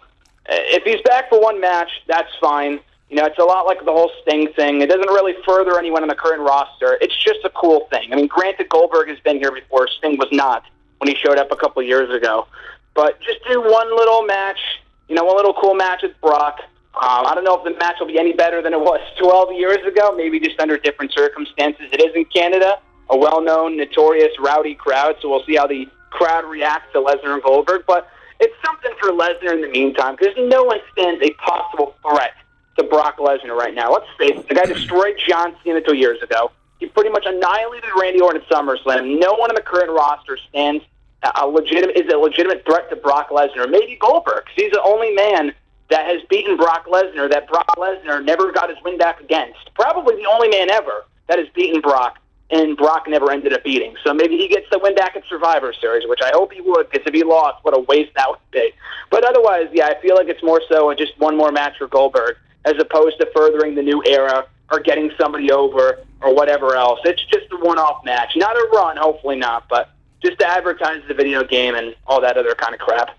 if 0.49 0.83
he's 0.83 1.01
back 1.03 1.29
for 1.29 1.41
one 1.41 1.61
match, 1.61 1.91
that's 2.09 2.31
fine. 2.41 2.81
You 3.09 3.17
know, 3.17 3.27
it's 3.27 3.39
a 3.39 3.45
lot 3.45 3.67
like 3.67 3.85
the 3.85 3.93
whole 3.93 4.11
Sting 4.23 4.49
thing. 4.55 4.81
It 4.81 4.89
doesn't 4.89 5.09
really 5.09 5.35
further 5.47 5.79
anyone 5.79 6.03
on 6.03 6.09
the 6.09 6.17
current 6.17 6.41
roster. 6.41 6.99
It's 7.01 7.17
just 7.17 7.41
a 7.45 7.51
cool 7.51 7.87
thing. 7.91 8.13
I 8.13 8.17
mean, 8.17 8.27
granted, 8.27 8.69
Goldberg 8.71 9.09
has 9.09 9.21
been 9.21 9.39
here 9.39 9.53
before. 9.53 9.87
Sting 9.87 10.17
was 10.17 10.29
not 10.33 10.65
when 11.03 11.09
he 11.09 11.21
showed 11.21 11.37
up 11.37 11.51
a 11.51 11.57
couple 11.57 11.83
years 11.83 12.09
ago. 12.15 12.47
But 12.95 13.21
just 13.23 13.41
do 13.51 13.61
one 13.61 13.97
little 13.97 14.23
match, 14.23 14.59
you 15.09 15.17
know, 15.17 15.25
one 15.25 15.35
little 15.35 15.55
cool 15.55 15.75
match 15.75 16.03
with 16.03 16.13
Brock. 16.21 16.61
Um, 16.95 17.27
I 17.27 17.33
don't 17.35 17.43
know 17.43 17.57
if 17.57 17.65
the 17.65 17.77
match 17.77 17.97
will 17.99 18.07
be 18.07 18.21
any 18.21 18.33
better 18.33 18.63
than 18.63 18.73
it 18.73 18.79
was 18.79 19.01
12 19.19 19.55
years 19.55 19.85
ago, 19.85 20.15
maybe 20.17 20.39
just 20.39 20.61
under 20.61 20.79
different 20.79 21.13
circumstances. 21.13 21.89
It 21.93 22.01
is 22.01 22.15
in 22.15 22.25
Canada, 22.27 22.79
a 23.11 23.17
well 23.17 23.43
known, 23.43 23.77
notorious, 23.77 24.31
rowdy 24.39 24.77
crowd, 24.77 25.17
so 25.21 25.29
we'll 25.29 25.45
see 25.45 25.57
how 25.57 25.67
the 25.67 25.89
crowd 26.11 26.45
reacts 26.45 26.93
to 26.93 27.01
Lesnar 27.01 27.35
and 27.35 27.43
Goldberg, 27.43 27.83
but 27.87 28.09
it's 28.39 28.55
something 28.65 28.93
for 29.01 29.11
Lesnar 29.11 29.55
in 29.55 29.61
the 29.61 29.69
meantime 29.69 30.15
because 30.15 30.35
no 30.39 30.63
one 30.63 30.79
stands 30.93 31.21
a 31.25 31.31
possible 31.33 31.97
threat 32.03 32.35
to 32.79 32.85
Brock 32.85 33.17
Lesnar 33.19 33.57
right 33.57 33.75
now. 33.75 33.91
Let's 33.91 34.07
face 34.19 34.39
it, 34.39 34.49
the 34.49 34.55
guy 34.55 34.67
destroyed 34.67 35.17
John 35.27 35.57
Cena 35.65 35.81
two 35.81 35.97
years 35.97 36.23
ago. 36.23 36.53
He 36.79 36.87
pretty 36.87 37.11
much 37.11 37.25
annihilated 37.27 37.91
Randy 38.01 38.21
Orton 38.21 38.43
at 38.43 38.49
SummerSlam. 38.49 39.19
No 39.19 39.35
one 39.35 39.51
in 39.51 39.55
the 39.55 39.63
current 39.63 39.91
roster 39.91 40.37
stands 40.49 40.85
a 41.23 41.47
legitimate 41.47 41.97
is 41.97 42.13
a 42.13 42.17
legitimate 42.17 42.65
threat 42.65 42.91
to 42.91 42.97
Brock 42.97 43.31
Lesnar. 43.31 43.71
Maybe 43.71 43.97
Goldberg, 44.01 44.45
because 44.45 44.57
he's 44.57 44.73
the 44.73 44.83
only 44.83 45.13
man 45.13 45.55
that 45.91 46.07
has 46.07 46.23
beaten 46.29 46.57
Brock 46.57 46.87
Lesnar 46.87 47.31
that 47.31 47.49
Brock 47.49 47.77
Lesnar 47.77 48.25
never 48.25 48.51
got 48.51 48.71
his 48.71 48.79
win 48.85 48.99
back 48.99 49.21
against. 49.21 49.59
Probably 49.75 50.17
the 50.17 50.27
only 50.27 50.49
man 50.49 50.71
ever 50.71 51.05
that 51.29 51.39
has 51.39 51.49
beaten 51.55 51.81
Brock 51.81 52.19
and 52.51 52.77
Brock 52.77 53.05
never 53.09 53.31
ended 53.31 53.53
up 53.53 53.65
beating. 53.65 53.97
So 54.05 54.13
maybe 54.13 54.37
he 54.37 54.47
gets 54.47 54.67
the 54.71 54.79
win 54.79 54.95
back 54.95 55.17
at 55.17 55.23
Survivor 55.29 55.73
Series, 55.73 56.07
which 56.07 56.21
I 56.23 56.31
hope 56.35 56.53
he 56.53 56.61
would, 56.61 56.91
because 56.91 57.07
if 57.07 57.15
he 57.15 57.25
lost, 57.25 57.65
what 57.65 57.77
a 57.77 57.81
waste 57.81 58.13
that 58.17 58.29
would 58.29 58.39
be. 58.51 58.71
But 59.11 59.25
otherwise, 59.25 59.69
yeah, 59.73 59.87
I 59.87 60.01
feel 60.01 60.17
like 60.17 60.29
it's 60.29 60.43
more 60.43 60.61
so 60.69 60.93
just 60.95 61.19
one 61.19 61.37
more 61.37 61.51
match 61.51 61.79
for 61.79 61.87
Goldberg, 61.87 62.37
as 62.65 62.75
opposed 62.79 63.19
to 63.21 63.31
furthering 63.35 63.75
the 63.75 63.83
new 63.83 64.03
era 64.07 64.47
or 64.71 64.81
getting 64.81 65.11
somebody 65.19 65.51
over 65.51 66.01
or 66.21 66.35
whatever 66.35 66.75
else. 66.75 67.01
It's 67.05 67.25
just 67.27 67.47
a 67.53 67.57
one-off 67.57 68.05
match, 68.05 68.33
not 68.37 68.55
a 68.55 68.69
run, 68.73 68.97
hopefully 68.97 69.37
not, 69.37 69.69
but 69.69 69.91
just 70.25 70.39
to 70.39 70.47
advertise 70.47 71.03
the 71.09 71.15
video 71.15 71.45
game 71.45 71.75
and 71.75 71.95
all 72.07 72.21
that 72.21 72.37
other 72.37 72.55
kind 72.55 72.75
of 72.75 72.81
crap. 72.81 73.17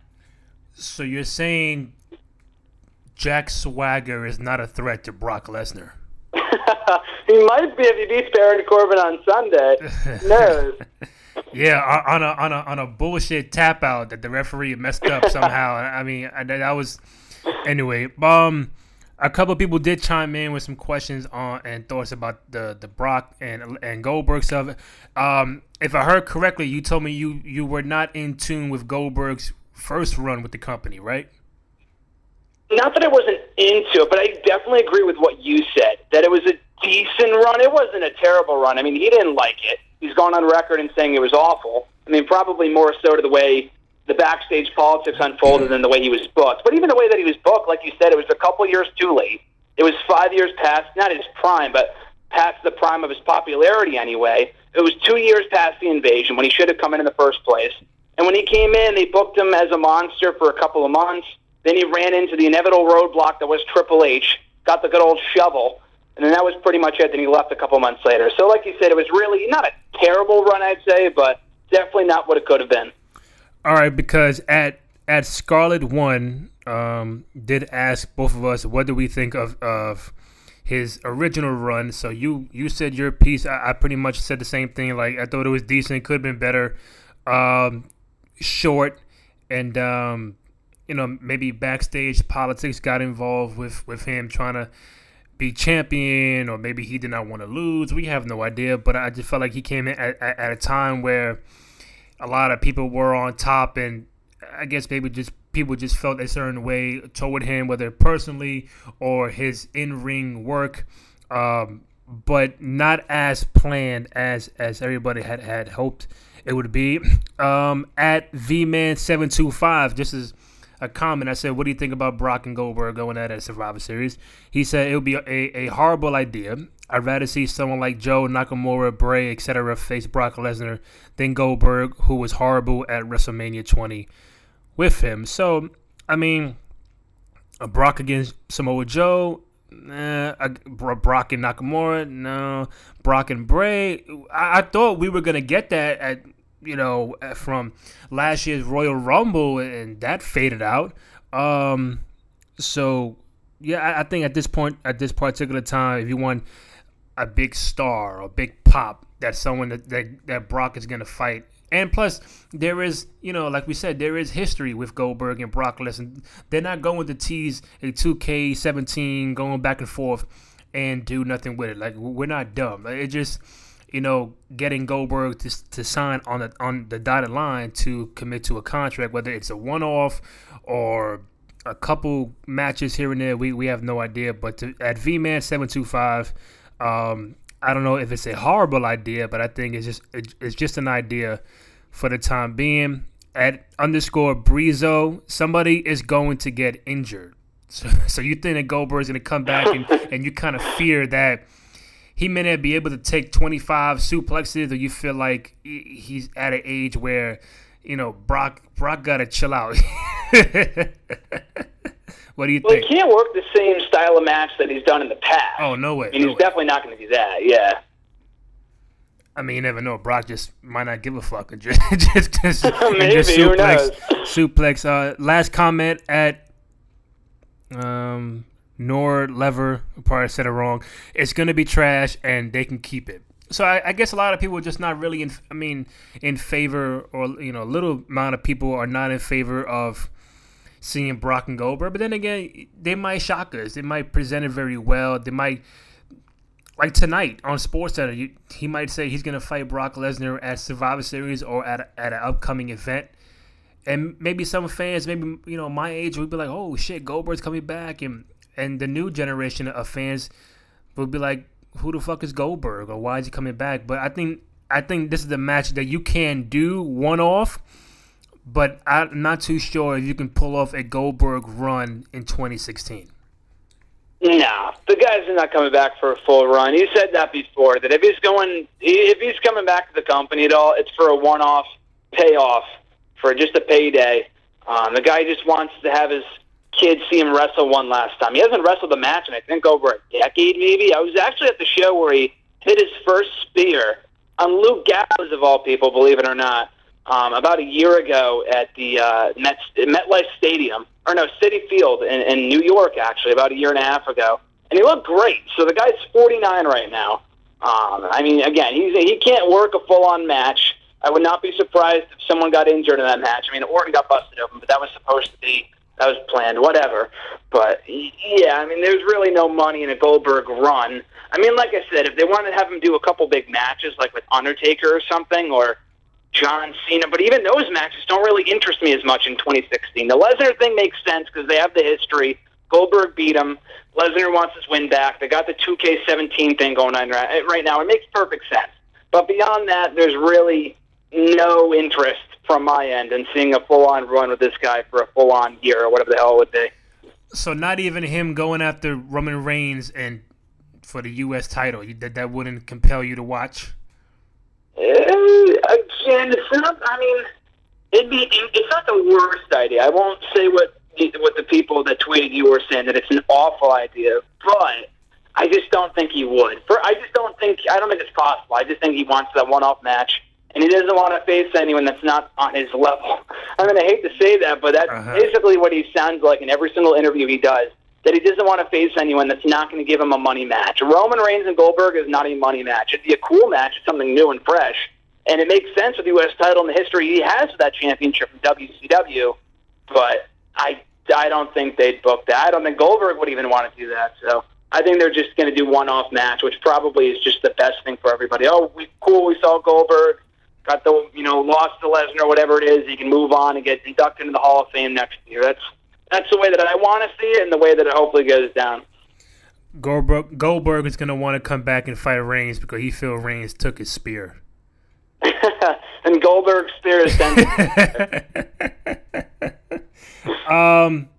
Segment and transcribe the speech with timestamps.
[0.73, 1.93] So you're saying
[3.15, 5.91] Jack Swagger is not a threat to Brock Lesnar?
[6.33, 9.77] he might be if he beats Baron Corbin on Sunday.
[10.27, 10.73] No.
[11.53, 15.29] yeah, on a on a on a bullshit tap out that the referee messed up
[15.29, 15.75] somehow.
[15.75, 16.99] I mean, that was
[17.65, 18.07] anyway.
[18.21, 18.71] Um,
[19.23, 22.87] a couple people did chime in with some questions on and thoughts about the the
[22.87, 24.75] Brock and and Goldberg stuff.
[25.15, 28.87] Um, if I heard correctly, you told me you you were not in tune with
[28.87, 31.29] Goldberg's first run with the company, right?
[32.75, 36.23] not that I wasn't into it, but I definitely agree with what you said that
[36.23, 37.61] it was a decent run.
[37.61, 38.77] It wasn't a terrible run.
[38.77, 39.79] I mean, he didn't like it.
[39.99, 41.87] He's gone on record and saying it was awful.
[42.07, 43.71] I mean, probably more so to the way
[44.07, 46.63] the backstage politics unfolded than the way he was booked.
[46.63, 48.67] But even the way that he was booked, like you said, it was a couple
[48.67, 49.41] years too late.
[49.77, 51.95] It was five years past, not his prime, but
[52.29, 54.53] past the prime of his popularity anyway.
[54.75, 57.13] It was two years past the invasion when he should have come in in the
[57.13, 57.73] first place.
[58.17, 60.91] And when he came in, they booked him as a monster for a couple of
[60.91, 61.27] months.
[61.63, 65.19] Then he ran into the inevitable roadblock that was Triple H, got the good old
[65.33, 65.81] shovel,
[66.15, 67.11] and then that was pretty much it.
[67.11, 68.29] Then he left a couple months later.
[68.37, 71.41] So, like you said, it was really not a terrible run, I'd say, but
[71.71, 72.91] definitely not what it could have been.
[73.65, 78.95] All right, because at at Scarlet One, um, did ask both of us what do
[78.95, 80.13] we think of of
[80.63, 81.91] his original run.
[81.91, 83.45] So you you said your piece.
[83.45, 84.95] I, I pretty much said the same thing.
[84.95, 86.03] Like I thought it was decent.
[86.03, 86.75] Could have been better.
[87.25, 87.89] Um,
[88.39, 88.99] short
[89.49, 90.35] and um,
[90.87, 94.69] you know maybe backstage politics got involved with with him trying to
[95.37, 97.93] be champion or maybe he did not want to lose.
[97.93, 100.51] We have no idea, but I just felt like he came in at, at, at
[100.51, 101.41] a time where
[102.23, 104.07] a lot of people were on top, and
[104.57, 109.29] I guess maybe just people just felt a certain way toward him, whether personally or
[109.29, 110.87] his in ring work,
[111.29, 116.07] um, but not as planned as as everybody had had hoped
[116.45, 116.99] it would be.
[117.37, 120.33] Um, at VMan seven two five, just as
[120.83, 121.29] a comment.
[121.29, 124.17] I said, "What do you think about Brock and Goldberg going at a Survivor Series?"
[124.51, 126.57] He said it would be a, a horrible idea.
[126.89, 129.75] I'd rather see someone like Joe Nakamura, Bray, etc.
[129.75, 130.79] face Brock Lesnar
[131.15, 134.07] than Goldberg, who was horrible at WrestleMania 20
[134.75, 135.25] with him.
[135.25, 135.69] So,
[136.07, 136.57] I mean,
[137.59, 140.33] a Brock against Samoa Joe, eh,
[140.67, 142.67] Brock and Nakamura, no.
[143.01, 146.23] Brock and Bray, I, I thought we were gonna get that at
[146.65, 147.73] you know, from
[148.09, 150.93] last year's Royal Rumble, and that faded out.
[151.31, 152.01] Um,
[152.59, 153.17] so
[153.59, 156.43] yeah, I, I think at this point, at this particular time, if you want
[157.17, 161.45] a big star or big pop, that's someone that that, that Brock is gonna fight.
[161.71, 165.51] And plus, there is, you know, like we said, there is history with Goldberg and
[165.51, 166.23] Brock Lesnar.
[166.51, 170.25] They're not going to tease a 2K17 going back and forth
[170.71, 171.77] and do nothing with it.
[171.77, 172.85] Like we're not dumb.
[172.85, 173.39] It just
[173.93, 178.43] you know, getting Goldberg to, to sign on the on the dotted line to commit
[178.45, 180.19] to a contract, whether it's a one off
[180.63, 181.21] or
[181.65, 184.33] a couple matches here and there, we, we have no idea.
[184.33, 186.33] But to, at VMan seven two five,
[186.79, 190.33] um, I don't know if it's a horrible idea, but I think it's just it,
[190.41, 191.39] it's just an idea
[191.91, 193.05] for the time being.
[193.35, 197.35] At underscore Brizo, somebody is going to get injured.
[197.67, 200.55] So, so you think that Goldberg is going to come back and, and you kind
[200.55, 201.43] of fear that
[202.15, 206.53] he may not be able to take 25 suplexes, or you feel like he's at
[206.53, 207.39] an age where,
[207.83, 209.75] you know, Brock Brock got to chill out.
[212.35, 212.73] what do you well, think?
[212.73, 215.59] Well, he can't work the same style of match that he's done in the past.
[215.59, 216.09] Oh no way!
[216.09, 216.39] I mean, no he's way.
[216.39, 217.39] definitely not going to do that.
[217.41, 217.79] Yeah.
[219.35, 219.97] I mean, you never know.
[219.97, 221.81] Brock just might not give a fuck and just
[222.13, 223.91] just, just, Maybe, just suplex.
[224.25, 224.85] Suplex.
[224.85, 226.47] Uh, last comment at
[227.71, 228.45] um
[228.87, 229.83] nor lever.
[229.97, 230.83] I Probably said it wrong.
[231.13, 233.23] It's gonna be trash, and they can keep it.
[233.49, 235.31] So I, I, guess a lot of people are just not really in.
[235.51, 235.87] I mean,
[236.21, 240.09] in favor, or you know, a little amount of people are not in favor of
[240.79, 241.93] seeing Brock and Goldberg.
[241.93, 243.73] But then again, they might shock us.
[243.73, 245.19] They might present it very well.
[245.19, 245.63] They might.
[246.75, 250.59] Like tonight on SportsCenter, you, he might say he's going to fight Brock Lesnar at
[250.59, 253.09] Survivor Series or at a, at an upcoming event
[253.85, 257.41] and maybe some fans, maybe you know my age, would be like, "Oh shit, Goldberg's
[257.41, 258.25] coming back," and
[258.55, 260.29] and the new generation of fans
[260.95, 262.89] will be like, "Who the fuck is Goldberg?
[262.89, 265.71] Or why is he coming back?" But I think I think this is the match
[265.71, 267.59] that you can do one off,
[268.45, 273.09] but I'm not too sure if you can pull off a Goldberg run in 2016.
[274.23, 276.73] No, the guy's not coming back for a full run.
[276.73, 277.77] He said that before.
[277.79, 281.09] That if he's going, if he's coming back to the company at all, it's for
[281.09, 281.65] a one-off
[282.13, 282.63] payoff
[283.19, 284.29] for just a payday.
[284.65, 286.23] Um, the guy just wants to have his
[286.79, 288.33] kids see him wrestle one last time.
[288.35, 290.93] He hasn't wrestled a match in I think over a decade, maybe.
[290.93, 293.99] I was actually at the show where he hit his first spear
[294.39, 296.71] on Luke Gallows of all people, believe it or not,
[297.05, 302.03] um, about a year ago at the uh, Met, MetLife Stadium, or no, Citi Field
[302.03, 304.39] in, in New York, actually, about a year and a half ago,
[304.71, 305.41] and he looked great.
[305.55, 307.21] So the guy's 49 right now.
[307.61, 310.75] Um, I mean, again, he's he can't work a full-on match.
[311.01, 313.47] I would not be surprised if someone got injured in that match.
[313.49, 315.69] I mean, Orton got busted open, but that was supposed to be
[315.99, 317.09] that was planned, whatever.
[317.51, 321.01] But yeah, I mean, there's really no money in a Goldberg run.
[321.31, 323.49] I mean, like I said, if they wanted to have him do a couple big
[323.49, 325.77] matches, like with Undertaker or something, or
[326.31, 330.07] John Cena, but even those matches don't really interest me as much in 2016.
[330.07, 332.39] The Lesnar thing makes sense because they have the history.
[332.69, 333.59] Goldberg beat him.
[333.95, 335.19] Lesnar wants his win back.
[335.19, 337.81] They got the 2K17 thing going on right now.
[337.81, 338.71] It makes perfect sense.
[339.11, 340.75] But beyond that, there's really
[341.15, 345.01] no interest from my end in seeing a full on run with this guy for
[345.01, 346.67] a full on year or whatever the hell it would be.
[347.33, 350.21] So not even him going after Roman Reigns and
[350.81, 351.47] for the U.S.
[351.47, 353.73] title that that wouldn't compel you to watch.
[354.77, 356.77] Uh, again, it's not.
[356.83, 357.23] I mean,
[357.91, 358.27] it'd be.
[358.31, 359.83] It's not the worst idea.
[359.83, 360.79] I won't say what
[361.19, 364.89] what the people that tweeted you were saying that it's an awful idea, but
[365.35, 366.61] I just don't think he would.
[366.67, 367.59] For I just don't think.
[367.69, 368.55] I don't think it's possible.
[368.55, 370.21] I just think he wants that one-off match
[370.53, 373.19] and he doesn't want to face anyone that's not on his level.
[373.59, 375.15] I mean, I hate to say that, but that's uh-huh.
[375.15, 377.69] basically what he sounds like in every single interview he does.
[378.05, 380.43] That he doesn't want to face anyone that's not going to give him a money
[380.43, 380.81] match.
[380.81, 382.93] Roman Reigns and Goldberg is not a money match.
[382.93, 384.75] It'd be a cool match, it's something new and fresh,
[385.25, 386.31] and it makes sense with the U.S.
[386.37, 389.37] title and the history he has with that championship from WCW.
[389.87, 390.81] But I,
[391.15, 392.45] I don't think they'd book that.
[392.45, 394.15] I don't think Goldberg would even want to do that.
[394.21, 394.43] So.
[394.75, 397.83] I think they're just going to do one-off match, which probably is just the best
[397.83, 398.47] thing for everybody.
[398.47, 399.27] Oh, we cool.
[399.27, 400.22] We saw Goldberg
[400.63, 403.55] got the you know lost to Lesnar or whatever it is, he can move on
[403.55, 405.41] and get inducted into the Hall of Fame next year.
[405.41, 405.61] That's
[406.11, 408.23] that's the way that I want to see it, and the way that it hopefully
[408.23, 408.83] goes down.
[409.81, 413.23] Goldberg, Goldberg is going to want to come back and fight Reigns because he feels
[413.23, 414.39] Reigns took his spear.
[416.05, 417.19] and Goldberg's spear is
[420.47, 421.09] um,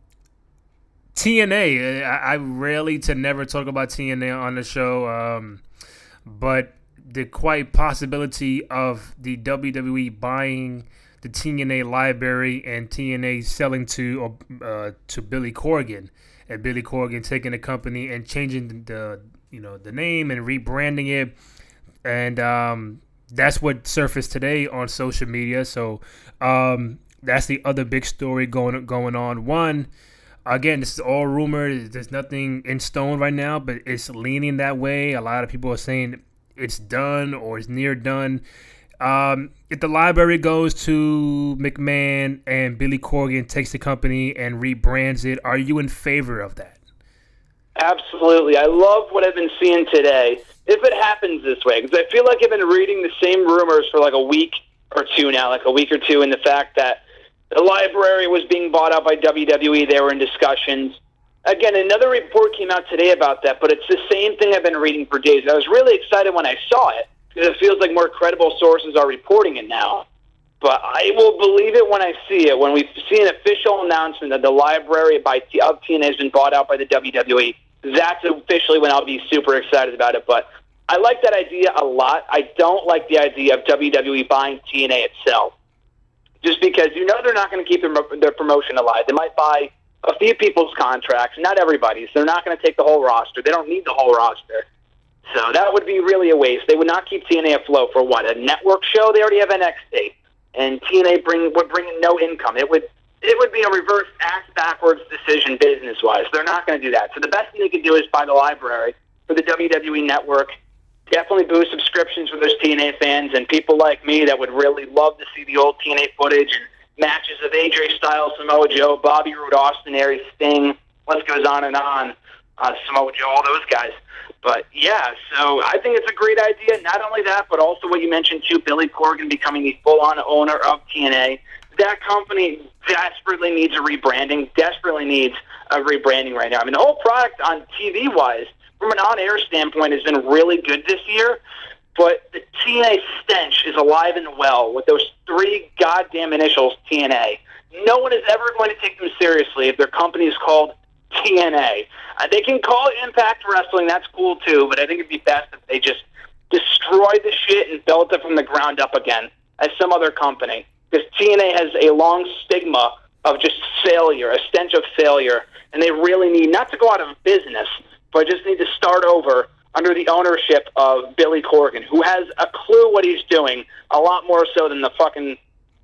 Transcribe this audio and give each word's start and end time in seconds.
TNA. 1.16 2.04
I, 2.04 2.16
I 2.16 2.36
rarely 2.36 3.00
to 3.00 3.14
never 3.16 3.44
talk 3.44 3.66
about 3.66 3.88
TNA 3.88 4.38
on 4.40 4.54
the 4.54 4.62
show, 4.62 5.08
um, 5.08 5.60
but 6.24 6.74
the 7.04 7.24
quite 7.24 7.72
possibility 7.72 8.66
of 8.68 9.14
the 9.18 9.36
WWE 9.36 10.18
buying 10.18 10.86
the 11.20 11.28
TNA 11.28 11.88
library 11.88 12.62
and 12.66 12.88
TNA 12.90 13.44
selling 13.44 13.86
to 13.86 14.36
uh, 14.62 14.90
to 15.08 15.22
Billy 15.22 15.52
Corgan, 15.52 16.08
and 16.48 16.62
Billy 16.62 16.82
Corgan 16.82 17.22
taking 17.22 17.52
the 17.52 17.58
company 17.58 18.12
and 18.12 18.26
changing 18.26 18.84
the 18.84 19.20
you 19.50 19.60
know 19.60 19.76
the 19.76 19.92
name 19.92 20.30
and 20.30 20.46
rebranding 20.46 21.08
it, 21.08 21.36
and 22.04 22.38
um, 22.40 23.00
that's 23.30 23.60
what 23.60 23.86
surfaced 23.86 24.32
today 24.32 24.66
on 24.66 24.88
social 24.88 25.28
media. 25.28 25.64
So 25.64 26.00
um, 26.40 26.98
that's 27.22 27.46
the 27.46 27.62
other 27.64 27.84
big 27.84 28.04
story 28.04 28.46
going 28.46 28.86
going 28.86 29.16
on. 29.16 29.44
One. 29.44 29.88
Again, 30.46 30.80
this 30.80 30.92
is 30.92 31.00
all 31.00 31.26
rumor. 31.26 31.74
There's 31.74 32.10
nothing 32.10 32.60
in 32.66 32.78
stone 32.78 33.18
right 33.18 33.32
now, 33.32 33.58
but 33.58 33.76
it's 33.86 34.10
leaning 34.10 34.58
that 34.58 34.76
way. 34.76 35.14
A 35.14 35.22
lot 35.22 35.42
of 35.42 35.48
people 35.48 35.72
are 35.72 35.78
saying 35.78 36.20
it's 36.56 36.78
done 36.78 37.34
or 37.34 37.58
it's 37.58 37.68
near 37.68 37.94
done. 37.94 38.42
Um, 39.00 39.50
if 39.70 39.80
the 39.80 39.88
library 39.88 40.38
goes 40.38 40.72
to 40.84 41.56
McMahon 41.60 42.40
and 42.46 42.78
Billy 42.78 42.98
Corgan 42.98 43.48
takes 43.48 43.72
the 43.72 43.78
company 43.78 44.36
and 44.36 44.62
rebrands 44.62 45.24
it, 45.24 45.38
are 45.44 45.58
you 45.58 45.78
in 45.78 45.88
favor 45.88 46.40
of 46.40 46.54
that? 46.56 46.78
Absolutely. 47.80 48.56
I 48.56 48.66
love 48.66 49.08
what 49.10 49.24
I've 49.24 49.34
been 49.34 49.50
seeing 49.60 49.84
today. 49.92 50.38
If 50.66 50.82
it 50.82 50.94
happens 50.94 51.42
this 51.42 51.64
way, 51.64 51.82
because 51.82 51.98
I 51.98 52.10
feel 52.10 52.24
like 52.24 52.38
I've 52.42 52.50
been 52.50 52.66
reading 52.66 53.02
the 53.02 53.10
same 53.22 53.46
rumors 53.46 53.86
for 53.90 54.00
like 54.00 54.14
a 54.14 54.22
week 54.22 54.54
or 54.94 55.04
two 55.16 55.32
now, 55.32 55.50
like 55.50 55.64
a 55.66 55.72
week 55.72 55.90
or 55.90 55.98
two, 55.98 56.22
in 56.22 56.30
the 56.30 56.38
fact 56.38 56.76
that 56.76 57.02
the 57.54 57.62
library 57.62 58.26
was 58.26 58.42
being 58.44 58.70
bought 58.70 58.92
out 58.92 59.04
by 59.04 59.16
WWE. 59.16 59.88
They 59.88 60.00
were 60.00 60.10
in 60.10 60.18
discussions. 60.18 60.98
Again, 61.46 61.76
another 61.76 62.08
report 62.08 62.56
came 62.56 62.70
out 62.70 62.88
today 62.88 63.10
about 63.10 63.42
that, 63.42 63.60
but 63.60 63.70
it's 63.70 63.86
the 63.88 63.98
same 64.10 64.36
thing 64.38 64.54
I've 64.54 64.62
been 64.62 64.78
reading 64.78 65.04
for 65.06 65.18
days. 65.18 65.44
I 65.48 65.54
was 65.54 65.66
really 65.66 65.94
excited 65.94 66.34
when 66.34 66.46
I 66.46 66.56
saw 66.68 66.88
it 66.90 67.08
because 67.28 67.50
it 67.50 67.56
feels 67.58 67.78
like 67.80 67.92
more 67.92 68.08
credible 68.08 68.56
sources 68.58 68.96
are 68.96 69.06
reporting 69.06 69.56
it 69.56 69.68
now. 69.68 70.06
But 70.60 70.80
I 70.82 71.12
will 71.16 71.36
believe 71.38 71.74
it 71.74 71.86
when 71.86 72.00
I 72.00 72.14
see 72.26 72.48
it. 72.48 72.58
When 72.58 72.72
we 72.72 72.88
see 73.10 73.20
an 73.20 73.28
official 73.28 73.84
announcement 73.84 74.30
that 74.30 74.40
the 74.40 74.50
library 74.50 75.18
by 75.18 75.40
T- 75.40 75.60
of 75.60 75.82
TNA 75.82 76.04
has 76.04 76.16
been 76.16 76.30
bought 76.30 76.54
out 76.54 76.66
by 76.68 76.78
the 76.78 76.86
WWE, 76.86 77.54
that's 77.82 78.24
officially 78.24 78.78
when 78.78 78.90
I'll 78.90 79.04
be 79.04 79.20
super 79.28 79.56
excited 79.56 79.94
about 79.94 80.14
it. 80.14 80.24
But 80.26 80.48
I 80.88 80.96
like 80.96 81.20
that 81.22 81.34
idea 81.34 81.72
a 81.76 81.84
lot. 81.84 82.24
I 82.30 82.48
don't 82.56 82.86
like 82.86 83.06
the 83.08 83.18
idea 83.18 83.58
of 83.58 83.64
WWE 83.64 84.26
buying 84.26 84.60
TNA 84.72 85.08
itself, 85.10 85.52
just 86.42 86.62
because 86.62 86.88
you 86.94 87.04
know 87.04 87.16
they're 87.22 87.34
not 87.34 87.50
going 87.50 87.62
to 87.62 87.68
keep 87.68 87.82
their, 87.82 87.92
their 88.18 88.32
promotion 88.32 88.78
alive. 88.78 89.04
They 89.06 89.12
might 89.12 89.36
buy 89.36 89.70
a 90.06 90.18
few 90.18 90.34
people's 90.34 90.74
contracts, 90.76 91.36
not 91.38 91.58
everybody's. 91.58 92.08
They're 92.14 92.24
not 92.24 92.44
going 92.44 92.56
to 92.56 92.62
take 92.62 92.76
the 92.76 92.82
whole 92.82 93.02
roster. 93.02 93.42
They 93.42 93.50
don't 93.50 93.68
need 93.68 93.84
the 93.84 93.92
whole 93.92 94.14
roster. 94.14 94.66
So 95.34 95.52
that 95.52 95.72
would 95.72 95.86
be 95.86 96.00
really 96.00 96.30
a 96.30 96.36
waste. 96.36 96.64
They 96.68 96.76
would 96.76 96.86
not 96.86 97.08
keep 97.08 97.26
TNA 97.26 97.62
afloat 97.62 97.90
for 97.92 98.06
what 98.06 98.24
a 98.24 98.38
network 98.38 98.84
show. 98.84 99.10
They 99.12 99.22
already 99.22 99.40
have 99.40 99.48
NXT, 99.48 100.14
and 100.54 100.80
TNA 100.82 101.24
bring 101.24 101.52
would 101.54 101.68
bring 101.70 101.88
in 101.88 102.00
no 102.00 102.20
income. 102.20 102.56
It 102.56 102.68
would 102.68 102.84
it 103.22 103.38
would 103.38 103.52
be 103.52 103.62
a 103.62 103.70
reverse 103.70 104.08
ass 104.20 104.42
backwards 104.54 105.00
decision 105.10 105.56
business 105.58 105.96
wise. 106.02 106.24
They're 106.32 106.44
not 106.44 106.66
going 106.66 106.78
to 106.78 106.86
do 106.86 106.92
that. 106.92 107.10
So 107.14 107.20
the 107.20 107.28
best 107.28 107.52
thing 107.52 107.62
they 107.62 107.70
could 107.70 107.82
do 107.82 107.94
is 107.94 108.02
buy 108.12 108.26
the 108.26 108.34
library 108.34 108.94
for 109.26 109.34
the 109.34 109.42
WWE 109.42 110.06
network. 110.06 110.50
Definitely 111.10 111.44
boost 111.44 111.70
subscriptions 111.70 112.28
for 112.28 112.38
those 112.38 112.54
TNA 112.62 112.98
fans 112.98 113.32
and 113.34 113.48
people 113.48 113.78
like 113.78 114.04
me 114.04 114.26
that 114.26 114.38
would 114.38 114.50
really 114.50 114.84
love 114.86 115.16
to 115.18 115.24
see 115.34 115.44
the 115.44 115.56
old 115.56 115.76
TNA 115.84 116.08
footage 116.18 116.52
and 116.52 116.64
matches 116.98 117.36
of 117.44 117.52
AJ 117.52 117.96
Styles, 117.96 118.32
Samoa 118.38 118.68
Joe, 118.68 118.96
Bobby 118.96 119.34
Roode, 119.34 119.54
Austin 119.54 119.94
Aries, 119.94 120.22
Sting. 120.36 120.74
List 121.08 121.26
goes 121.26 121.44
on 121.46 121.64
and 121.64 121.76
on. 121.76 122.14
Uh, 122.58 122.72
Samoa 122.86 123.10
Joe, 123.12 123.28
all 123.28 123.42
those 123.44 123.64
guys. 123.70 123.90
But 124.42 124.66
yeah, 124.72 125.12
so 125.34 125.62
I 125.64 125.78
think 125.82 125.98
it's 125.98 126.10
a 126.10 126.14
great 126.14 126.38
idea. 126.38 126.80
Not 126.82 127.00
only 127.02 127.22
that, 127.22 127.46
but 127.50 127.58
also 127.58 127.88
what 127.88 128.00
you 128.00 128.10
mentioned 128.10 128.42
too, 128.48 128.58
Billy 128.58 128.88
Corgan 128.88 129.28
becoming 129.28 129.62
the 129.62 129.76
full-on 129.82 130.18
owner 130.26 130.56
of 130.68 130.80
TNA. 130.94 131.40
That 131.78 132.00
company 132.02 132.70
desperately 132.86 133.50
needs 133.50 133.74
a 133.74 133.78
rebranding. 133.78 134.54
Desperately 134.54 135.06
needs 135.06 135.34
a 135.70 135.78
rebranding 135.78 136.34
right 136.34 136.50
now. 136.50 136.60
I 136.60 136.64
mean, 136.64 136.74
the 136.74 136.78
whole 136.78 136.96
product 136.96 137.40
on 137.40 137.62
TV-wise, 137.80 138.46
from 138.78 138.92
an 138.92 138.98
on-air 138.98 139.38
standpoint, 139.38 139.92
has 139.92 140.02
been 140.02 140.24
really 140.26 140.60
good 140.60 140.84
this 140.86 141.00
year. 141.08 141.38
But 141.96 142.30
the 142.32 142.40
TNA 142.64 142.98
stench 143.22 143.64
is 143.66 143.76
alive 143.76 144.16
and 144.16 144.36
well 144.36 144.72
with 144.72 144.86
those 144.86 145.12
three 145.26 145.70
goddamn 145.78 146.32
initials 146.32 146.74
TNA. 146.90 147.38
No 147.86 147.98
one 147.98 148.12
is 148.12 148.22
ever 148.28 148.44
going 148.58 148.70
to 148.70 148.76
take 148.80 148.98
them 148.98 149.10
seriously 149.20 149.68
if 149.68 149.76
their 149.76 149.86
company 149.86 150.26
is 150.26 150.36
called 150.44 150.72
TNA. 151.12 151.86
Uh, 152.18 152.26
they 152.30 152.40
can 152.40 152.60
call 152.60 152.88
it 152.88 152.94
Impact 153.02 153.44
Wrestling, 153.48 153.86
that's 153.86 154.06
cool 154.08 154.36
too, 154.36 154.66
but 154.68 154.78
I 154.78 154.86
think 154.86 155.00
it'd 155.00 155.10
be 155.10 155.18
best 155.18 155.48
if 155.52 155.64
they 155.66 155.78
just 155.78 156.04
destroyed 156.50 157.20
the 157.24 157.32
shit 157.32 157.70
and 157.70 157.84
built 157.84 158.12
it 158.12 158.22
from 158.22 158.36
the 158.36 158.42
ground 158.42 158.80
up 158.80 158.94
again 158.94 159.30
as 159.58 159.68
some 159.80 159.92
other 159.92 160.10
company. 160.10 160.66
Because 160.90 161.06
TNA 161.18 161.52
has 161.54 161.70
a 161.80 161.92
long 161.92 162.28
stigma 162.44 162.94
of 163.24 163.40
just 163.40 163.56
failure, 163.84 164.30
a 164.30 164.38
stench 164.48 164.74
of 164.74 164.84
failure, 164.96 165.42
and 165.72 165.82
they 165.82 165.90
really 165.90 166.30
need 166.30 166.50
not 166.50 166.70
to 166.70 166.76
go 166.76 166.90
out 166.90 167.00
of 167.00 167.16
business, 167.24 167.66
but 168.12 168.28
just 168.28 168.44
need 168.46 168.58
to 168.58 168.66
start 168.76 169.04
over 169.04 169.48
under 169.74 169.94
the 169.94 170.08
ownership 170.08 170.68
of 170.76 171.16
Billy 171.16 171.42
Corgan, 171.42 171.84
who 171.84 172.02
has 172.02 172.26
a 172.38 172.46
clue 172.52 172.92
what 172.92 173.04
he's 173.04 173.22
doing, 173.28 173.64
a 173.90 173.98
lot 173.98 174.26
more 174.26 174.46
so 174.56 174.68
than 174.68 174.80
the 174.80 174.90
fucking 174.96 175.36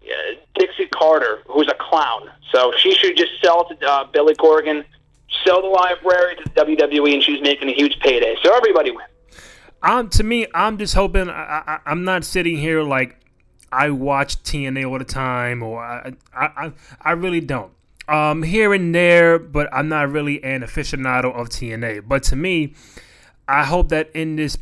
uh, 0.02 0.34
Dixie 0.58 0.86
Carter, 0.86 1.42
who's 1.46 1.68
a 1.68 1.74
clown. 1.74 2.30
So 2.52 2.72
she 2.76 2.94
should 2.94 3.16
just 3.16 3.32
sell 3.42 3.68
to 3.68 3.88
uh, 3.88 4.04
Billy 4.04 4.34
Corgan, 4.34 4.84
sell 5.44 5.62
the 5.62 5.68
library 5.68 6.36
to 6.36 6.42
WWE, 6.50 7.14
and 7.14 7.22
she's 7.22 7.40
making 7.42 7.68
a 7.68 7.74
huge 7.74 7.98
payday. 8.00 8.36
So 8.42 8.54
everybody 8.54 8.90
wins. 8.90 9.08
Um, 9.82 10.08
to 10.10 10.22
me, 10.22 10.46
I'm 10.54 10.78
just 10.78 10.94
hoping. 10.94 11.28
I, 11.28 11.62
I, 11.66 11.78
I'm 11.86 12.04
not 12.04 12.24
sitting 12.24 12.58
here 12.58 12.82
like 12.82 13.16
I 13.72 13.90
watch 13.90 14.42
TNA 14.42 14.88
all 14.90 14.98
the 14.98 15.04
time, 15.04 15.62
or 15.62 15.82
I, 15.82 16.12
I, 16.34 16.72
I 17.00 17.12
really 17.12 17.40
don't. 17.40 17.72
Um, 18.06 18.42
here 18.42 18.74
and 18.74 18.94
there, 18.94 19.38
but 19.38 19.72
I'm 19.72 19.88
not 19.88 20.10
really 20.10 20.42
an 20.42 20.62
aficionado 20.62 21.32
of 21.34 21.48
TNA. 21.48 22.08
But 22.08 22.24
to 22.24 22.36
me, 22.36 22.74
I 23.50 23.64
hope 23.64 23.88
that 23.88 24.10
in 24.14 24.36
this, 24.36 24.56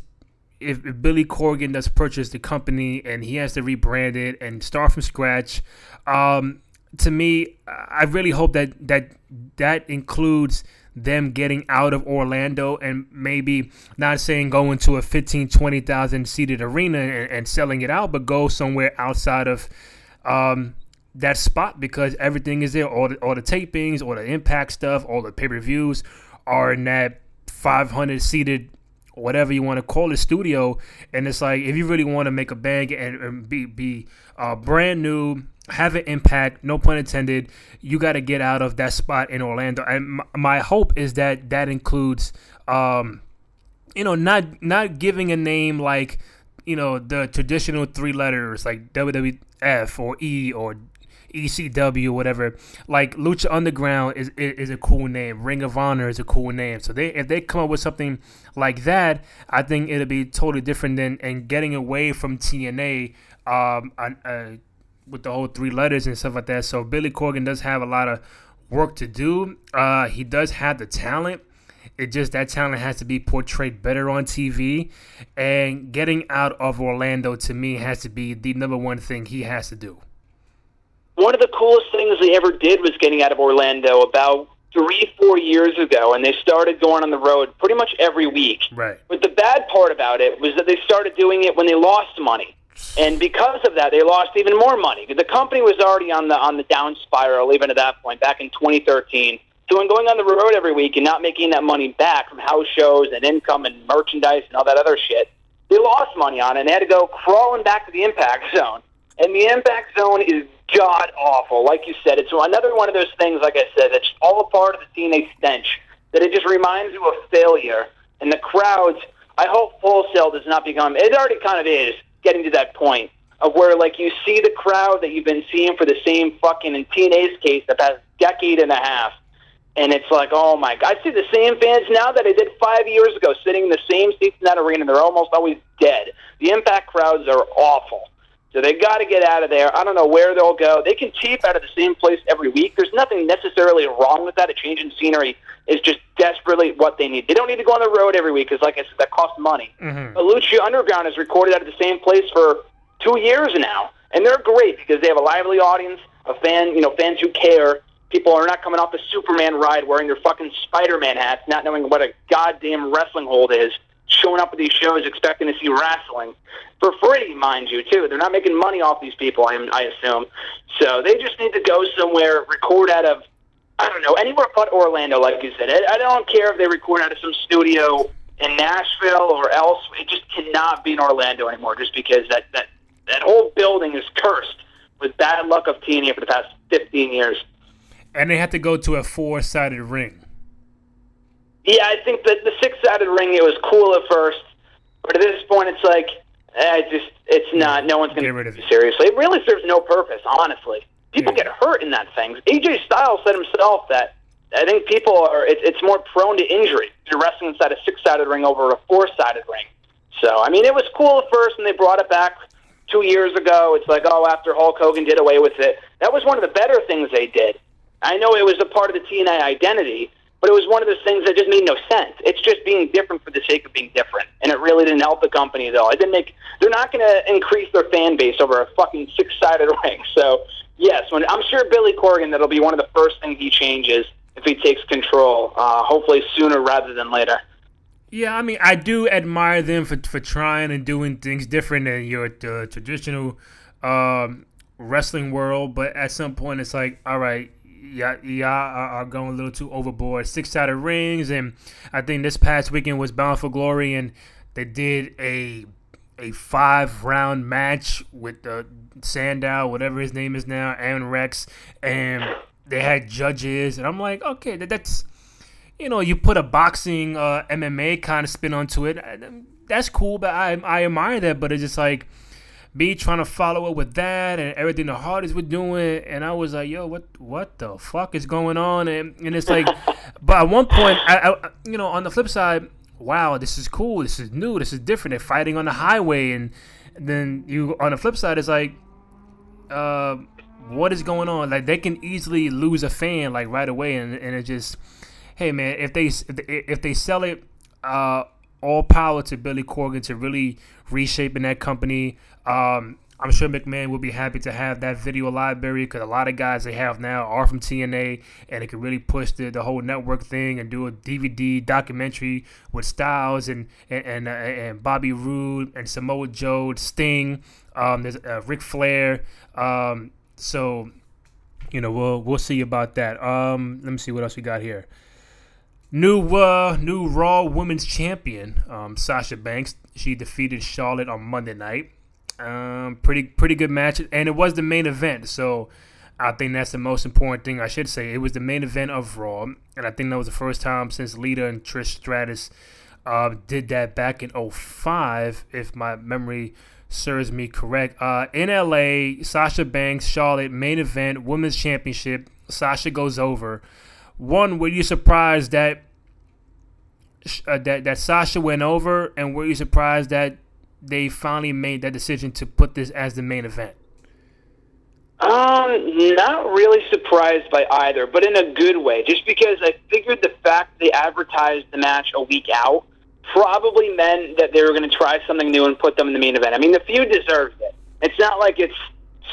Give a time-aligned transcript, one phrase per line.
[0.59, 4.63] if, if, Billy Corgan does purchase the company and he has to rebrand it and
[4.63, 5.61] start from scratch,
[6.07, 6.63] um,
[6.97, 9.11] to me, I really hope that that
[9.57, 10.63] that includes
[10.95, 16.61] them getting out of Orlando and maybe not saying going to a 15, 20,000 seated
[16.61, 19.69] arena and, and, selling it out, but go somewhere outside of
[20.25, 20.73] um,
[21.13, 22.89] that spot because everything is there.
[22.89, 26.03] All the, all the tapings, all the impact stuff, all the pay per views
[26.47, 28.69] are in that 500 seated
[29.19, 30.77] whatever you want to call it studio
[31.13, 34.07] and it's like if you really want to make a bang and, and be be
[34.37, 37.49] uh, brand new have an impact no pun intended
[37.81, 39.83] you got to get out of that spot in orlando.
[39.83, 42.33] And my hope is that that includes
[42.67, 43.21] um,
[43.95, 46.19] you know not not giving a name like
[46.65, 50.75] you know the traditional three letters like wwf or e or
[51.33, 52.57] ECW, whatever.
[52.87, 55.43] Like Lucha Underground is, is, is a cool name.
[55.43, 56.79] Ring of Honor is a cool name.
[56.79, 58.19] So they if they come up with something
[58.55, 63.15] like that, I think it'll be totally different than and getting away from TNA.
[63.47, 64.51] Um, uh,
[65.09, 66.65] with the whole three letters and stuff like that.
[66.65, 68.21] So Billy Corgan does have a lot of
[68.69, 69.57] work to do.
[69.73, 71.41] Uh, he does have the talent.
[71.97, 74.91] It just that talent has to be portrayed better on TV,
[75.35, 79.43] and getting out of Orlando to me has to be the number one thing he
[79.43, 79.99] has to do
[81.19, 85.11] one of the coolest things they ever did was getting out of Orlando about three,
[85.19, 88.61] four years ago, and they started going on the road pretty much every week.
[88.71, 88.97] Right.
[89.07, 92.19] But the bad part about it was that they started doing it when they lost
[92.19, 92.55] money.
[92.97, 95.05] And because of that, they lost even more money.
[95.13, 98.39] The company was already on the on the down spiral, even at that point, back
[98.39, 99.39] in 2013.
[99.69, 102.39] So when going on the road every week and not making that money back from
[102.39, 105.29] house shows and income and merchandise and all that other shit,
[105.69, 108.45] they lost money on it and they had to go crawling back to the impact
[108.55, 108.81] zone.
[109.19, 111.65] And the impact zone is god awful.
[111.65, 113.41] Like you said, it's another one of those things.
[113.41, 115.79] Like I said, it's all a part of the TNA stench.
[116.11, 117.87] That it just reminds you of failure.
[118.21, 118.99] And the crowds.
[119.37, 120.97] I hope Full Sail does not become.
[120.97, 123.09] It already kind of is getting to that point
[123.41, 126.75] of where like you see the crowd that you've been seeing for the same fucking
[126.75, 129.13] in TNA's case the past decade and a half.
[129.77, 132.49] And it's like, oh my god, I see the same fans now that I did
[132.59, 134.83] five years ago, sitting in the same seats in that arena.
[134.85, 136.11] They're almost always dead.
[136.39, 138.09] The impact crowds are awful.
[138.51, 139.75] So they got to get out of there.
[139.77, 140.81] I don't know where they'll go.
[140.83, 142.73] They can tape out of the same place every week.
[142.75, 144.49] There's nothing necessarily wrong with that.
[144.49, 147.27] A change in scenery is just desperately what they need.
[147.27, 149.11] They don't need to go on the road every week because, like I said, that
[149.11, 149.71] costs money.
[149.79, 150.17] Mm-hmm.
[150.17, 152.63] Lucha Underground is recorded out of the same place for
[153.01, 156.81] two years now, and they're great because they have a lively audience, a fan, you
[156.81, 157.81] know, fans who care.
[158.09, 161.87] People are not coming off the Superman ride wearing their fucking Spider-Man hats, not knowing
[161.87, 163.71] what a goddamn wrestling hold is
[164.09, 166.33] showing up at these shows expecting to see wrestling
[166.79, 168.07] for free, mind you, too.
[168.07, 170.25] They're not making money off these people, I, I assume.
[170.79, 173.23] So they just need to go somewhere, record out of,
[173.77, 175.69] I don't know, anywhere but Orlando, like you said.
[175.69, 179.79] I, I don't care if they record out of some studio in Nashville or else.
[179.99, 182.67] It just cannot be in Orlando anymore, just because that that
[183.07, 184.57] that whole building is cursed
[184.99, 187.37] with bad luck of TNA for the past 15 years.
[188.13, 190.23] And they have to go to a four-sided ring.
[191.65, 194.41] Yeah, I think that the six-sided ring it was cool at first,
[195.03, 196.07] but at this point it's like,
[196.55, 197.85] eh, just it's not.
[197.85, 199.07] No one's going to take it seriously.
[199.07, 200.85] It really serves no purpose, honestly.
[201.11, 201.43] People yeah.
[201.43, 202.37] get hurt in that thing.
[202.47, 204.15] AJ Styles said himself that
[204.55, 205.45] I think people are.
[205.45, 206.89] It, it's more prone to injury.
[207.11, 209.65] You're wrestling inside a six-sided ring over a four-sided ring.
[210.21, 212.37] So I mean, it was cool at first, and they brought it back
[212.87, 213.75] two years ago.
[213.75, 216.49] It's like, oh, after Hulk Hogan did away with it, that was one of the
[216.49, 217.59] better things they did.
[218.01, 220.87] I know it was a part of the TNA identity, but it was one of
[220.87, 222.13] those things that just made no sense.
[222.21, 225.21] It's just being different for the sake of being different, and it really didn't help
[225.21, 225.89] the company though.
[225.89, 226.33] It didn't make.
[226.61, 230.01] They're not going to increase their fan base over a fucking six-sided ring.
[230.15, 230.45] So
[230.77, 234.05] yes, when I'm sure Billy Corgan, that'll be one of the first things he changes
[234.35, 235.53] if he takes control.
[235.55, 237.39] Uh, hopefully sooner rather than later.
[238.11, 242.05] Yeah, I mean, I do admire them for for trying and doing things different than
[242.05, 243.37] your uh, traditional
[243.83, 244.45] um,
[244.77, 245.75] wrestling world.
[245.75, 249.71] But at some point, it's like, all right, yeah, yeah, are, going a little too
[249.71, 250.27] overboard.
[250.27, 251.53] Six sided rings, and
[251.93, 254.11] I think this past weekend was Bound for Glory, and
[254.53, 255.65] they did a
[256.17, 258.63] a five round match with uh,
[259.01, 261.47] Sandow, whatever his name is now, and Rex,
[261.81, 262.23] and
[262.67, 265.05] they had judges, and I'm like, okay, that, that's
[265.79, 268.97] you know, you put a boxing uh, MMA kind of spin onto it.
[269.67, 272.07] That's cool, but I I admire that, but it's just like
[272.79, 276.31] me trying to follow up with that and everything the Hardys were doing, and I
[276.31, 279.67] was like, "Yo, what what the fuck is going on?" And, and it's like,
[280.21, 283.67] but at one point, I, I, you know, on the flip side, wow, this is
[283.67, 285.11] cool, this is new, this is different.
[285.11, 286.51] They're fighting on the highway, and,
[286.97, 288.73] then you on the flip side, it's like,
[289.69, 290.15] uh,
[290.67, 291.49] what is going on?
[291.49, 294.77] Like they can easily lose a fan like right away, and and it just,
[295.35, 297.43] hey man, if they if they sell it,
[297.83, 298.23] uh,
[298.61, 300.57] all power to Billy Corgan to really
[300.89, 302.17] reshaping that company.
[302.45, 306.29] Um, I'm sure McMahon will be happy to have that video library because a lot
[306.29, 309.63] of guys they have now are from TNA, and it can really push the, the
[309.63, 314.81] whole network thing and do a DVD documentary with Styles and and and, uh, and
[314.81, 317.43] Bobby Roode and Samoa Joe, Sting,
[317.75, 319.25] um, there's uh, Ric Flair.
[319.55, 320.89] Um, so
[321.71, 323.21] you know we'll we'll see about that.
[323.21, 324.87] Um, let me see what else we got here.
[325.91, 329.75] New uh, new Raw Women's Champion, um, Sasha Banks.
[329.95, 331.91] She defeated Charlotte on Monday night.
[332.37, 335.27] Um, pretty pretty good match, and it was the main event.
[335.27, 335.69] So
[336.19, 337.59] I think that's the most important thing.
[337.59, 340.27] I should say it was the main event of Raw, and I think that was
[340.27, 342.51] the first time since Lita and Trish Stratus
[343.05, 346.53] uh, did that back in 05, if my memory
[346.87, 347.99] serves me correct.
[347.99, 352.29] Uh, in LA, Sasha Banks, Charlotte, main event, women's championship.
[352.47, 353.61] Sasha goes over
[354.19, 355.81] one, were you surprised that
[357.47, 360.37] uh, that that Sasha went over, and were you surprised that
[360.81, 363.75] they finally made that decision to put this as the main event?
[365.21, 369.03] Um, not really surprised by either, but in a good way.
[369.05, 372.85] Just because I figured the fact they advertised the match a week out
[373.33, 376.19] probably meant that they were going to try something new and put them in the
[376.19, 376.55] main event.
[376.55, 377.75] I mean, the feud deserves it.
[378.01, 378.73] It's not like it's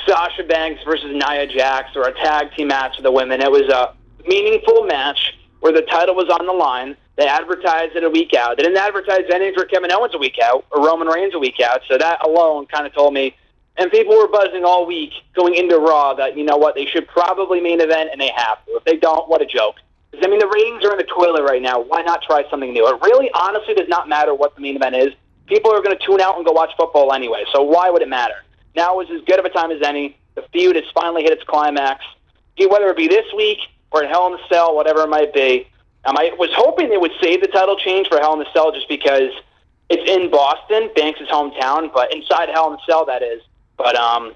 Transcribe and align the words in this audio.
Sasha 0.07 0.43
Banks 0.43 0.83
versus 0.85 1.11
Nia 1.13 1.47
Jax 1.47 1.91
or 1.95 2.03
a 2.03 2.15
tag 2.15 2.49
team 2.57 2.69
match 2.69 2.97
for 2.97 3.03
the 3.03 3.13
women. 3.13 3.41
It 3.41 3.51
was 3.51 3.69
a 3.73 3.95
meaningful 4.27 4.85
match 4.85 5.35
where 5.61 5.73
the 5.73 5.83
title 5.83 6.15
was 6.15 6.29
on 6.29 6.47
the 6.47 6.53
line. 6.53 6.97
They 7.17 7.27
advertised 7.27 7.97
it 7.97 8.05
a 8.05 8.11
week 8.11 8.35
out. 8.35 8.57
They 8.57 8.63
didn't 8.63 8.79
advertise 8.79 9.23
anything 9.33 9.55
for 9.55 9.65
Kevin 9.65 9.91
Owens 9.91 10.15
a 10.15 10.19
week 10.19 10.39
out 10.43 10.67
or 10.71 10.85
Roman 10.85 11.09
Reigns 11.09 11.35
a 11.35 11.39
week 11.39 11.61
out. 11.61 11.81
So 11.89 11.97
that 11.97 12.25
alone 12.25 12.67
kind 12.67 12.87
of 12.87 12.95
told 12.95 13.15
me. 13.15 13.35
And 13.79 13.91
people 13.91 14.17
were 14.17 14.29
buzzing 14.29 14.65
all 14.65 14.87
week 14.87 15.13
going 15.35 15.55
into 15.55 15.79
Raw 15.79 16.15
that, 16.15 16.37
you 16.37 16.45
know 16.45 16.57
what, 16.57 16.75
they 16.75 16.87
should 16.87 17.07
probably 17.09 17.61
main 17.61 17.81
event, 17.81 18.09
and 18.11 18.21
they 18.21 18.31
have 18.35 18.65
to. 18.65 18.73
If 18.77 18.85
they 18.85 18.97
don't, 18.97 19.29
what 19.29 19.43
a 19.43 19.47
joke. 19.47 19.77
I 20.23 20.29
mean, 20.29 20.39
the 20.39 20.47
ratings 20.47 20.83
are 20.85 20.93
in 20.93 20.99
the 20.99 21.05
toilet 21.05 21.43
right 21.43 21.61
now. 21.61 21.81
Why 21.81 22.01
not 22.01 22.23
try 22.23 22.49
something 22.49 22.73
new? 22.73 22.89
It 22.89 23.01
really, 23.03 23.31
honestly, 23.35 23.75
does 23.75 23.89
not 23.89 24.09
matter 24.09 24.35
what 24.35 24.55
the 24.55 24.63
main 24.63 24.77
event 24.77 24.97
is. 24.97 25.09
People 25.47 25.73
are 25.73 25.83
going 25.83 25.97
to 25.97 26.05
tune 26.05 26.23
out 26.23 26.37
and 26.37 26.47
go 26.47 26.53
watch 26.53 26.71
football 26.77 27.13
anyway, 27.13 27.45
so 27.53 27.63
why 27.63 27.91
would 27.91 28.01
it 28.01 28.09
matter? 28.09 28.35
Now 28.75 29.01
is 29.01 29.09
as 29.11 29.21
good 29.27 29.39
of 29.39 29.45
a 29.45 29.51
time 29.51 29.71
as 29.71 29.83
any. 29.83 30.17
The 30.37 30.45
feud 30.53 30.77
has 30.77 30.85
finally 30.95 31.23
hit 31.23 31.33
its 31.33 31.45
climax. 31.45 32.05
Whether 32.59 32.89
it 32.89 32.97
be 32.97 33.09
this 33.09 33.27
week 33.37 33.59
or 33.91 34.03
in 34.03 34.09
Hell 34.09 34.27
in 34.27 34.33
the 34.33 34.49
Cell, 34.49 34.75
whatever 34.75 35.03
it 35.03 35.09
might 35.09 35.33
be. 35.33 35.69
Um, 36.05 36.17
I 36.17 36.33
was 36.39 36.51
hoping 36.55 36.89
they 36.89 36.99
would 36.99 37.13
save 37.21 37.41
the 37.41 37.49
title 37.49 37.77
change 37.77 38.09
for 38.09 38.19
Hell 38.19 38.35
in 38.35 38.39
the 38.39 38.53
Cell 38.53 38.73
just 38.73 38.89
because 38.89 39.31
it's 39.89 40.11
in 40.11 40.31
Boston, 40.31 40.91
Banks' 40.95 41.21
hometown, 41.31 41.93
but 41.93 42.15
inside 42.15 42.49
Hell 42.49 42.67
in 42.69 42.73
the 42.73 42.83
Cell, 42.87 43.05
that 43.07 43.23
is. 43.23 43.43
But 43.77 43.97
um, 43.97 44.35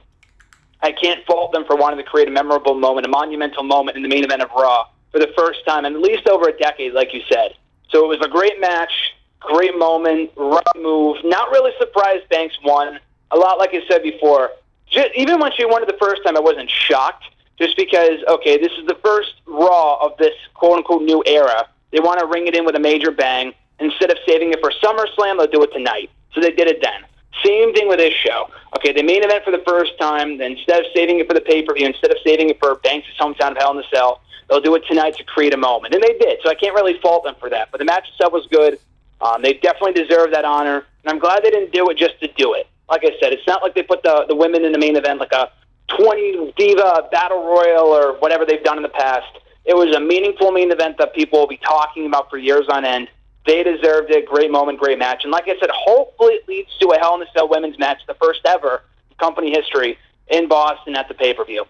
I 0.82 0.92
can't 0.92 1.24
fault 1.26 1.52
them 1.52 1.64
for 1.64 1.76
wanting 1.76 1.98
to 1.98 2.04
create 2.04 2.28
a 2.28 2.30
memorable 2.30 2.74
moment, 2.74 3.06
a 3.06 3.10
monumental 3.10 3.62
moment 3.62 3.96
in 3.96 4.02
the 4.02 4.08
main 4.08 4.24
event 4.24 4.42
of 4.42 4.50
Raw 4.50 4.86
for 5.12 5.18
the 5.18 5.32
first 5.36 5.64
time 5.66 5.84
in 5.84 5.94
at 5.94 6.00
least 6.00 6.28
over 6.28 6.48
a 6.48 6.56
decade, 6.56 6.92
like 6.92 7.12
you 7.12 7.20
said. 7.28 7.54
So 7.90 8.04
it 8.04 8.18
was 8.18 8.24
a 8.24 8.28
great 8.28 8.60
match, 8.60 8.92
great 9.40 9.76
moment, 9.76 10.30
right 10.36 10.64
move. 10.76 11.18
Not 11.24 11.50
really 11.50 11.72
surprised 11.78 12.28
Banks 12.28 12.56
won. 12.64 13.00
A 13.32 13.36
lot 13.36 13.58
like 13.58 13.74
I 13.74 13.80
said 13.88 14.02
before. 14.02 14.50
Just, 14.88 15.10
even 15.14 15.40
when 15.40 15.52
she 15.52 15.64
won 15.64 15.82
it 15.82 15.86
the 15.86 15.98
first 16.00 16.22
time, 16.24 16.36
I 16.36 16.40
wasn't 16.40 16.70
shocked 16.70 17.24
just 17.60 17.76
because, 17.76 18.18
okay, 18.26 18.56
this 18.56 18.72
is 18.72 18.86
the 18.86 18.96
first 19.04 19.34
Raw 19.46 19.96
of 19.96 20.16
this 20.18 20.34
quote 20.54 20.78
unquote 20.78 21.02
new 21.02 21.22
era. 21.26 21.68
They 21.92 22.00
want 22.00 22.20
to 22.20 22.26
ring 22.26 22.46
it 22.46 22.56
in 22.56 22.64
with 22.64 22.74
a 22.74 22.80
major 22.80 23.10
bang. 23.10 23.52
Instead 23.78 24.10
of 24.10 24.18
saving 24.26 24.52
it 24.52 24.60
for 24.60 24.72
SummerSlam, 24.82 25.38
they'll 25.38 25.46
do 25.46 25.62
it 25.62 25.72
tonight. 25.72 26.10
So 26.32 26.40
they 26.40 26.52
did 26.52 26.68
it 26.68 26.82
then. 26.82 27.04
Same 27.44 27.72
thing 27.74 27.88
with 27.88 27.98
this 27.98 28.14
show. 28.14 28.48
Okay, 28.76 28.92
the 28.92 29.02
main 29.02 29.22
event 29.22 29.44
for 29.44 29.50
the 29.50 29.62
first 29.66 29.98
time, 29.98 30.38
then 30.38 30.52
instead 30.52 30.80
of 30.80 30.86
saving 30.94 31.20
it 31.20 31.28
for 31.28 31.34
the 31.34 31.40
pay 31.40 31.62
per 31.62 31.74
view, 31.74 31.86
instead 31.86 32.10
of 32.10 32.18
saving 32.24 32.50
it 32.50 32.58
for 32.58 32.76
Banks' 32.76 33.08
hometown 33.18 33.52
of 33.52 33.56
Hell 33.56 33.70
in 33.72 33.76
the 33.78 33.84
Cell, 33.92 34.20
they'll 34.48 34.60
do 34.60 34.74
it 34.74 34.84
tonight 34.86 35.16
to 35.16 35.24
create 35.24 35.54
a 35.54 35.56
moment. 35.56 35.94
And 35.94 36.02
they 36.02 36.16
did, 36.18 36.38
so 36.42 36.50
I 36.50 36.54
can't 36.54 36.74
really 36.74 36.98
fault 37.00 37.24
them 37.24 37.34
for 37.40 37.48
that. 37.50 37.70
But 37.70 37.78
the 37.78 37.84
match 37.84 38.08
itself 38.08 38.32
was 38.32 38.46
good. 38.50 38.78
Um, 39.20 39.42
they 39.42 39.54
definitely 39.54 39.92
deserve 39.92 40.30
that 40.32 40.44
honor. 40.44 40.84
And 41.04 41.10
I'm 41.12 41.18
glad 41.18 41.42
they 41.42 41.50
didn't 41.50 41.72
do 41.72 41.88
it 41.90 41.96
just 41.96 42.20
to 42.20 42.28
do 42.36 42.54
it. 42.54 42.66
Like 42.88 43.02
I 43.04 43.10
said, 43.20 43.32
it's 43.32 43.46
not 43.46 43.62
like 43.62 43.74
they 43.74 43.82
put 43.82 44.02
the, 44.02 44.24
the 44.28 44.34
women 44.34 44.64
in 44.64 44.72
the 44.72 44.78
main 44.78 44.96
event 44.96 45.20
like 45.20 45.32
a 45.32 45.50
20 45.98 46.54
Diva 46.56 47.08
Battle 47.10 47.44
Royal 47.44 47.86
or 47.86 48.18
whatever 48.18 48.44
they've 48.46 48.62
done 48.62 48.76
in 48.76 48.82
the 48.82 48.88
past. 48.88 49.38
It 49.64 49.74
was 49.74 49.94
a 49.94 50.00
meaningful 50.00 50.52
main 50.52 50.72
event 50.72 50.96
that 50.98 51.14
people 51.14 51.40
will 51.40 51.46
be 51.46 51.58
talking 51.58 52.06
about 52.06 52.30
for 52.30 52.38
years 52.38 52.66
on 52.70 52.84
end. 52.84 53.08
They 53.46 53.62
deserved 53.62 54.10
it. 54.10 54.26
Great 54.26 54.50
moment, 54.50 54.78
great 54.78 54.98
match. 54.98 55.20
And 55.22 55.32
like 55.32 55.44
I 55.44 55.58
said, 55.58 55.70
hopefully 55.72 56.34
it 56.34 56.48
leads 56.48 56.70
to 56.80 56.88
a 56.88 56.98
Hell 56.98 57.14
in 57.16 57.22
a 57.22 57.30
Cell 57.32 57.48
women's 57.48 57.78
match, 57.78 57.98
the 58.06 58.14
first 58.14 58.40
ever 58.46 58.82
in 59.10 59.16
company 59.16 59.50
history 59.50 59.98
in 60.28 60.48
Boston 60.48 60.96
at 60.96 61.08
the 61.08 61.14
pay 61.14 61.34
per 61.34 61.44
view. 61.44 61.64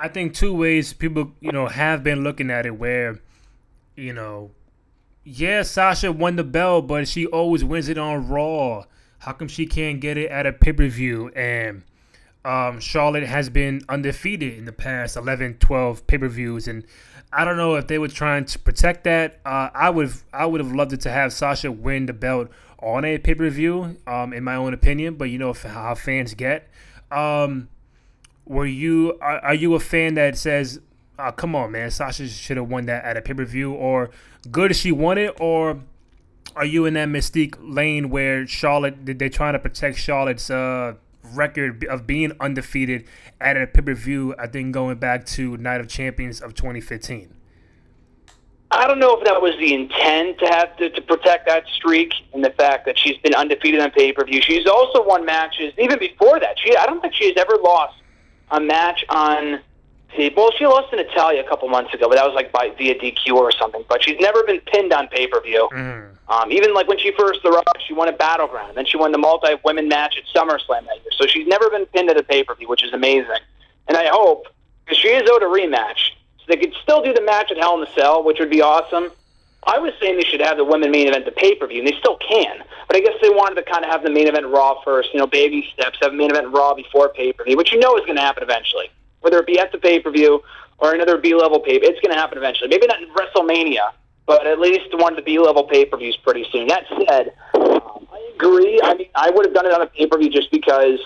I 0.00 0.08
think 0.08 0.34
two 0.34 0.54
ways 0.54 0.92
people, 0.92 1.32
you 1.40 1.50
know, 1.50 1.66
have 1.66 2.04
been 2.04 2.22
looking 2.22 2.50
at 2.50 2.66
it 2.66 2.76
where, 2.78 3.18
you 3.96 4.12
know, 4.12 4.52
yeah, 5.24 5.62
Sasha 5.62 6.12
won 6.12 6.36
the 6.36 6.44
belt, 6.44 6.86
but 6.86 7.08
she 7.08 7.26
always 7.26 7.64
wins 7.64 7.88
it 7.88 7.98
on 7.98 8.28
Raw. 8.28 8.84
How 9.18 9.32
come 9.32 9.48
she 9.48 9.66
can't 9.66 10.00
get 10.00 10.16
it 10.16 10.30
at 10.30 10.46
a 10.46 10.52
pay 10.52 10.72
per 10.72 10.86
view? 10.88 11.28
And 11.30 11.82
um, 12.44 12.80
Charlotte 12.80 13.24
has 13.24 13.50
been 13.50 13.82
undefeated 13.88 14.56
in 14.56 14.64
the 14.64 14.72
past 14.72 15.16
11, 15.16 15.58
12 15.58 16.06
pay 16.06 16.18
per 16.18 16.28
views, 16.28 16.68
and 16.68 16.84
I 17.32 17.44
don't 17.44 17.56
know 17.56 17.74
if 17.74 17.86
they 17.86 17.98
were 17.98 18.08
trying 18.08 18.44
to 18.46 18.58
protect 18.58 19.04
that. 19.04 19.40
Uh, 19.44 19.70
I 19.74 19.90
would 19.90 20.12
I 20.32 20.46
would 20.46 20.60
have 20.60 20.72
loved 20.72 20.92
it 20.92 21.00
to 21.02 21.10
have 21.10 21.32
Sasha 21.32 21.70
win 21.70 22.06
the 22.06 22.12
belt 22.12 22.48
on 22.80 23.04
a 23.04 23.18
pay 23.18 23.34
per 23.34 23.50
view, 23.50 23.96
um, 24.06 24.32
in 24.32 24.44
my 24.44 24.54
own 24.54 24.72
opinion. 24.72 25.14
But 25.14 25.26
you 25.26 25.38
know 25.38 25.52
how 25.52 25.94
fans 25.94 26.34
get. 26.34 26.68
Um, 27.10 27.68
were 28.46 28.66
you 28.66 29.18
are, 29.20 29.38
are, 29.40 29.54
you 29.54 29.74
a 29.74 29.80
fan 29.80 30.14
that 30.14 30.38
says, 30.38 30.80
oh, 31.18 31.32
"Come 31.32 31.54
on, 31.54 31.72
man, 31.72 31.90
Sasha 31.90 32.28
should 32.28 32.56
have 32.56 32.68
won 32.68 32.86
that 32.86 33.04
at 33.04 33.16
a 33.16 33.22
pay 33.22 33.34
per 33.34 33.44
view," 33.44 33.72
or 33.72 34.10
good 34.50 34.74
she 34.74 34.92
won 34.92 35.18
it, 35.18 35.36
or 35.38 35.80
are 36.56 36.64
you 36.64 36.86
in 36.86 36.94
that 36.94 37.08
mystique 37.08 37.56
lane 37.60 38.08
where 38.08 38.46
Charlotte 38.46 39.18
they're 39.18 39.28
trying 39.28 39.52
to 39.52 39.58
protect 39.58 39.98
Charlotte's 39.98 40.50
uh, 40.50 40.94
record 41.34 41.84
of 41.84 42.06
being 42.06 42.32
undefeated 42.40 43.06
at 43.40 43.56
a 43.56 43.66
pay 43.66 43.82
per 43.82 43.94
view. 43.94 44.34
I 44.38 44.46
think 44.46 44.72
going 44.72 44.98
back 44.98 45.26
to 45.26 45.56
Night 45.56 45.80
of 45.80 45.88
Champions 45.88 46.40
of 46.40 46.54
2015. 46.54 47.34
I 48.70 48.86
don't 48.86 48.98
know 48.98 49.16
if 49.16 49.24
that 49.24 49.40
was 49.40 49.54
the 49.58 49.72
intent 49.72 50.38
to 50.40 50.46
have 50.46 50.76
to, 50.76 50.90
to 50.90 51.00
protect 51.00 51.46
that 51.46 51.64
streak 51.68 52.12
and 52.34 52.44
the 52.44 52.50
fact 52.50 52.84
that 52.84 52.98
she's 52.98 53.16
been 53.18 53.34
undefeated 53.34 53.80
on 53.80 53.90
pay 53.92 54.12
per 54.12 54.24
view. 54.24 54.42
She's 54.42 54.66
also 54.66 55.04
won 55.06 55.24
matches 55.24 55.72
even 55.78 55.98
before 55.98 56.38
that. 56.38 56.58
She 56.62 56.76
I 56.76 56.84
don't 56.84 57.00
think 57.00 57.14
she 57.14 57.28
has 57.28 57.34
ever 57.38 57.56
lost 57.62 57.94
a 58.50 58.60
match 58.60 59.04
on 59.08 59.60
See, 60.16 60.32
well, 60.34 60.50
she 60.52 60.66
lost 60.66 60.92
in 60.92 60.98
Italia 60.98 61.44
a 61.44 61.48
couple 61.48 61.68
months 61.68 61.92
ago, 61.92 62.08
but 62.08 62.16
that 62.16 62.24
was 62.24 62.34
like 62.34 62.50
by 62.50 62.70
via 62.78 62.94
DQ 62.94 63.34
or 63.34 63.52
something. 63.52 63.84
But 63.88 64.02
she's 64.02 64.18
never 64.18 64.42
been 64.42 64.60
pinned 64.60 64.92
on 64.92 65.08
pay 65.08 65.26
per 65.26 65.40
view. 65.40 65.68
Mm. 65.72 66.08
Um, 66.28 66.52
even 66.52 66.74
like 66.74 66.88
when 66.88 66.98
she 66.98 67.12
first 67.12 67.44
arrived, 67.44 67.82
she 67.86 67.92
won 67.92 68.08
a 68.08 68.12
battleground. 68.12 68.76
Then 68.76 68.86
she 68.86 68.96
won 68.96 69.12
the 69.12 69.18
multi 69.18 69.54
women 69.64 69.88
match 69.88 70.16
at 70.16 70.24
SummerSlam 70.34 70.86
that 70.86 70.96
year. 71.02 71.12
So 71.12 71.26
she's 71.26 71.46
never 71.46 71.68
been 71.70 71.86
pinned 71.86 72.10
at 72.10 72.16
a 72.16 72.22
pay 72.22 72.42
per 72.42 72.54
view, 72.54 72.68
which 72.68 72.84
is 72.84 72.92
amazing. 72.92 73.38
And 73.86 73.96
I 73.96 74.08
hope 74.08 74.46
because 74.84 74.98
she 74.98 75.08
is 75.08 75.28
owed 75.30 75.42
a 75.42 75.46
rematch, 75.46 76.12
so 76.38 76.44
they 76.48 76.56
could 76.56 76.74
still 76.82 77.02
do 77.02 77.12
the 77.12 77.22
match 77.22 77.50
at 77.50 77.58
Hell 77.58 77.74
in 77.74 77.80
the 77.80 77.94
Cell, 77.94 78.24
which 78.24 78.38
would 78.38 78.50
be 78.50 78.62
awesome. 78.62 79.10
I 79.64 79.78
was 79.78 79.92
saying 80.00 80.16
they 80.16 80.24
should 80.24 80.40
have 80.40 80.56
the 80.56 80.64
women 80.64 80.90
main 80.90 81.08
event 81.08 81.26
the 81.26 81.32
pay 81.32 81.54
per 81.54 81.66
view, 81.66 81.80
and 81.80 81.86
they 81.86 81.98
still 81.98 82.16
can. 82.16 82.62
But 82.86 82.96
I 82.96 83.00
guess 83.00 83.14
they 83.20 83.28
wanted 83.28 83.56
to 83.56 83.70
kind 83.70 83.84
of 83.84 83.90
have 83.90 84.02
the 84.02 84.10
main 84.10 84.26
event 84.26 84.46
Raw 84.46 84.80
first, 84.82 85.12
you 85.12 85.20
know, 85.20 85.26
baby 85.26 85.68
steps, 85.74 85.98
have 86.00 86.14
main 86.14 86.30
event 86.30 86.48
Raw 86.48 86.72
before 86.72 87.10
pay 87.10 87.34
per 87.34 87.44
view, 87.44 87.58
which 87.58 87.72
you 87.72 87.78
know 87.78 87.96
is 87.98 88.04
going 88.06 88.16
to 88.16 88.22
happen 88.22 88.42
eventually 88.42 88.90
whether 89.20 89.38
it 89.38 89.46
be 89.46 89.58
at 89.58 89.72
the 89.72 89.78
pay 89.78 90.00
per 90.00 90.10
view 90.10 90.42
or 90.78 90.94
another 90.94 91.18
B 91.18 91.34
level 91.34 91.60
pay. 91.60 91.76
It's 91.76 92.00
going 92.00 92.12
to 92.12 92.18
happen 92.18 92.38
eventually. 92.38 92.68
Maybe 92.68 92.86
not 92.86 93.02
in 93.02 93.08
WrestleMania, 93.10 93.92
but 94.26 94.46
at 94.46 94.60
least 94.60 94.94
one 94.94 95.12
of 95.12 95.16
the 95.16 95.22
B 95.22 95.38
level 95.38 95.64
pay 95.64 95.84
per 95.84 95.96
views 95.96 96.16
pretty 96.16 96.46
soon. 96.52 96.68
That 96.68 96.84
said, 97.08 97.32
um, 97.54 98.06
I 98.12 98.32
agree. 98.34 98.80
I 98.82 98.94
mean, 98.94 99.08
I 99.14 99.30
would 99.30 99.46
have 99.46 99.54
done 99.54 99.66
it 99.66 99.72
on 99.72 99.82
a 99.82 99.86
pay 99.86 100.06
per 100.06 100.18
view 100.18 100.30
just 100.30 100.50
because. 100.50 101.00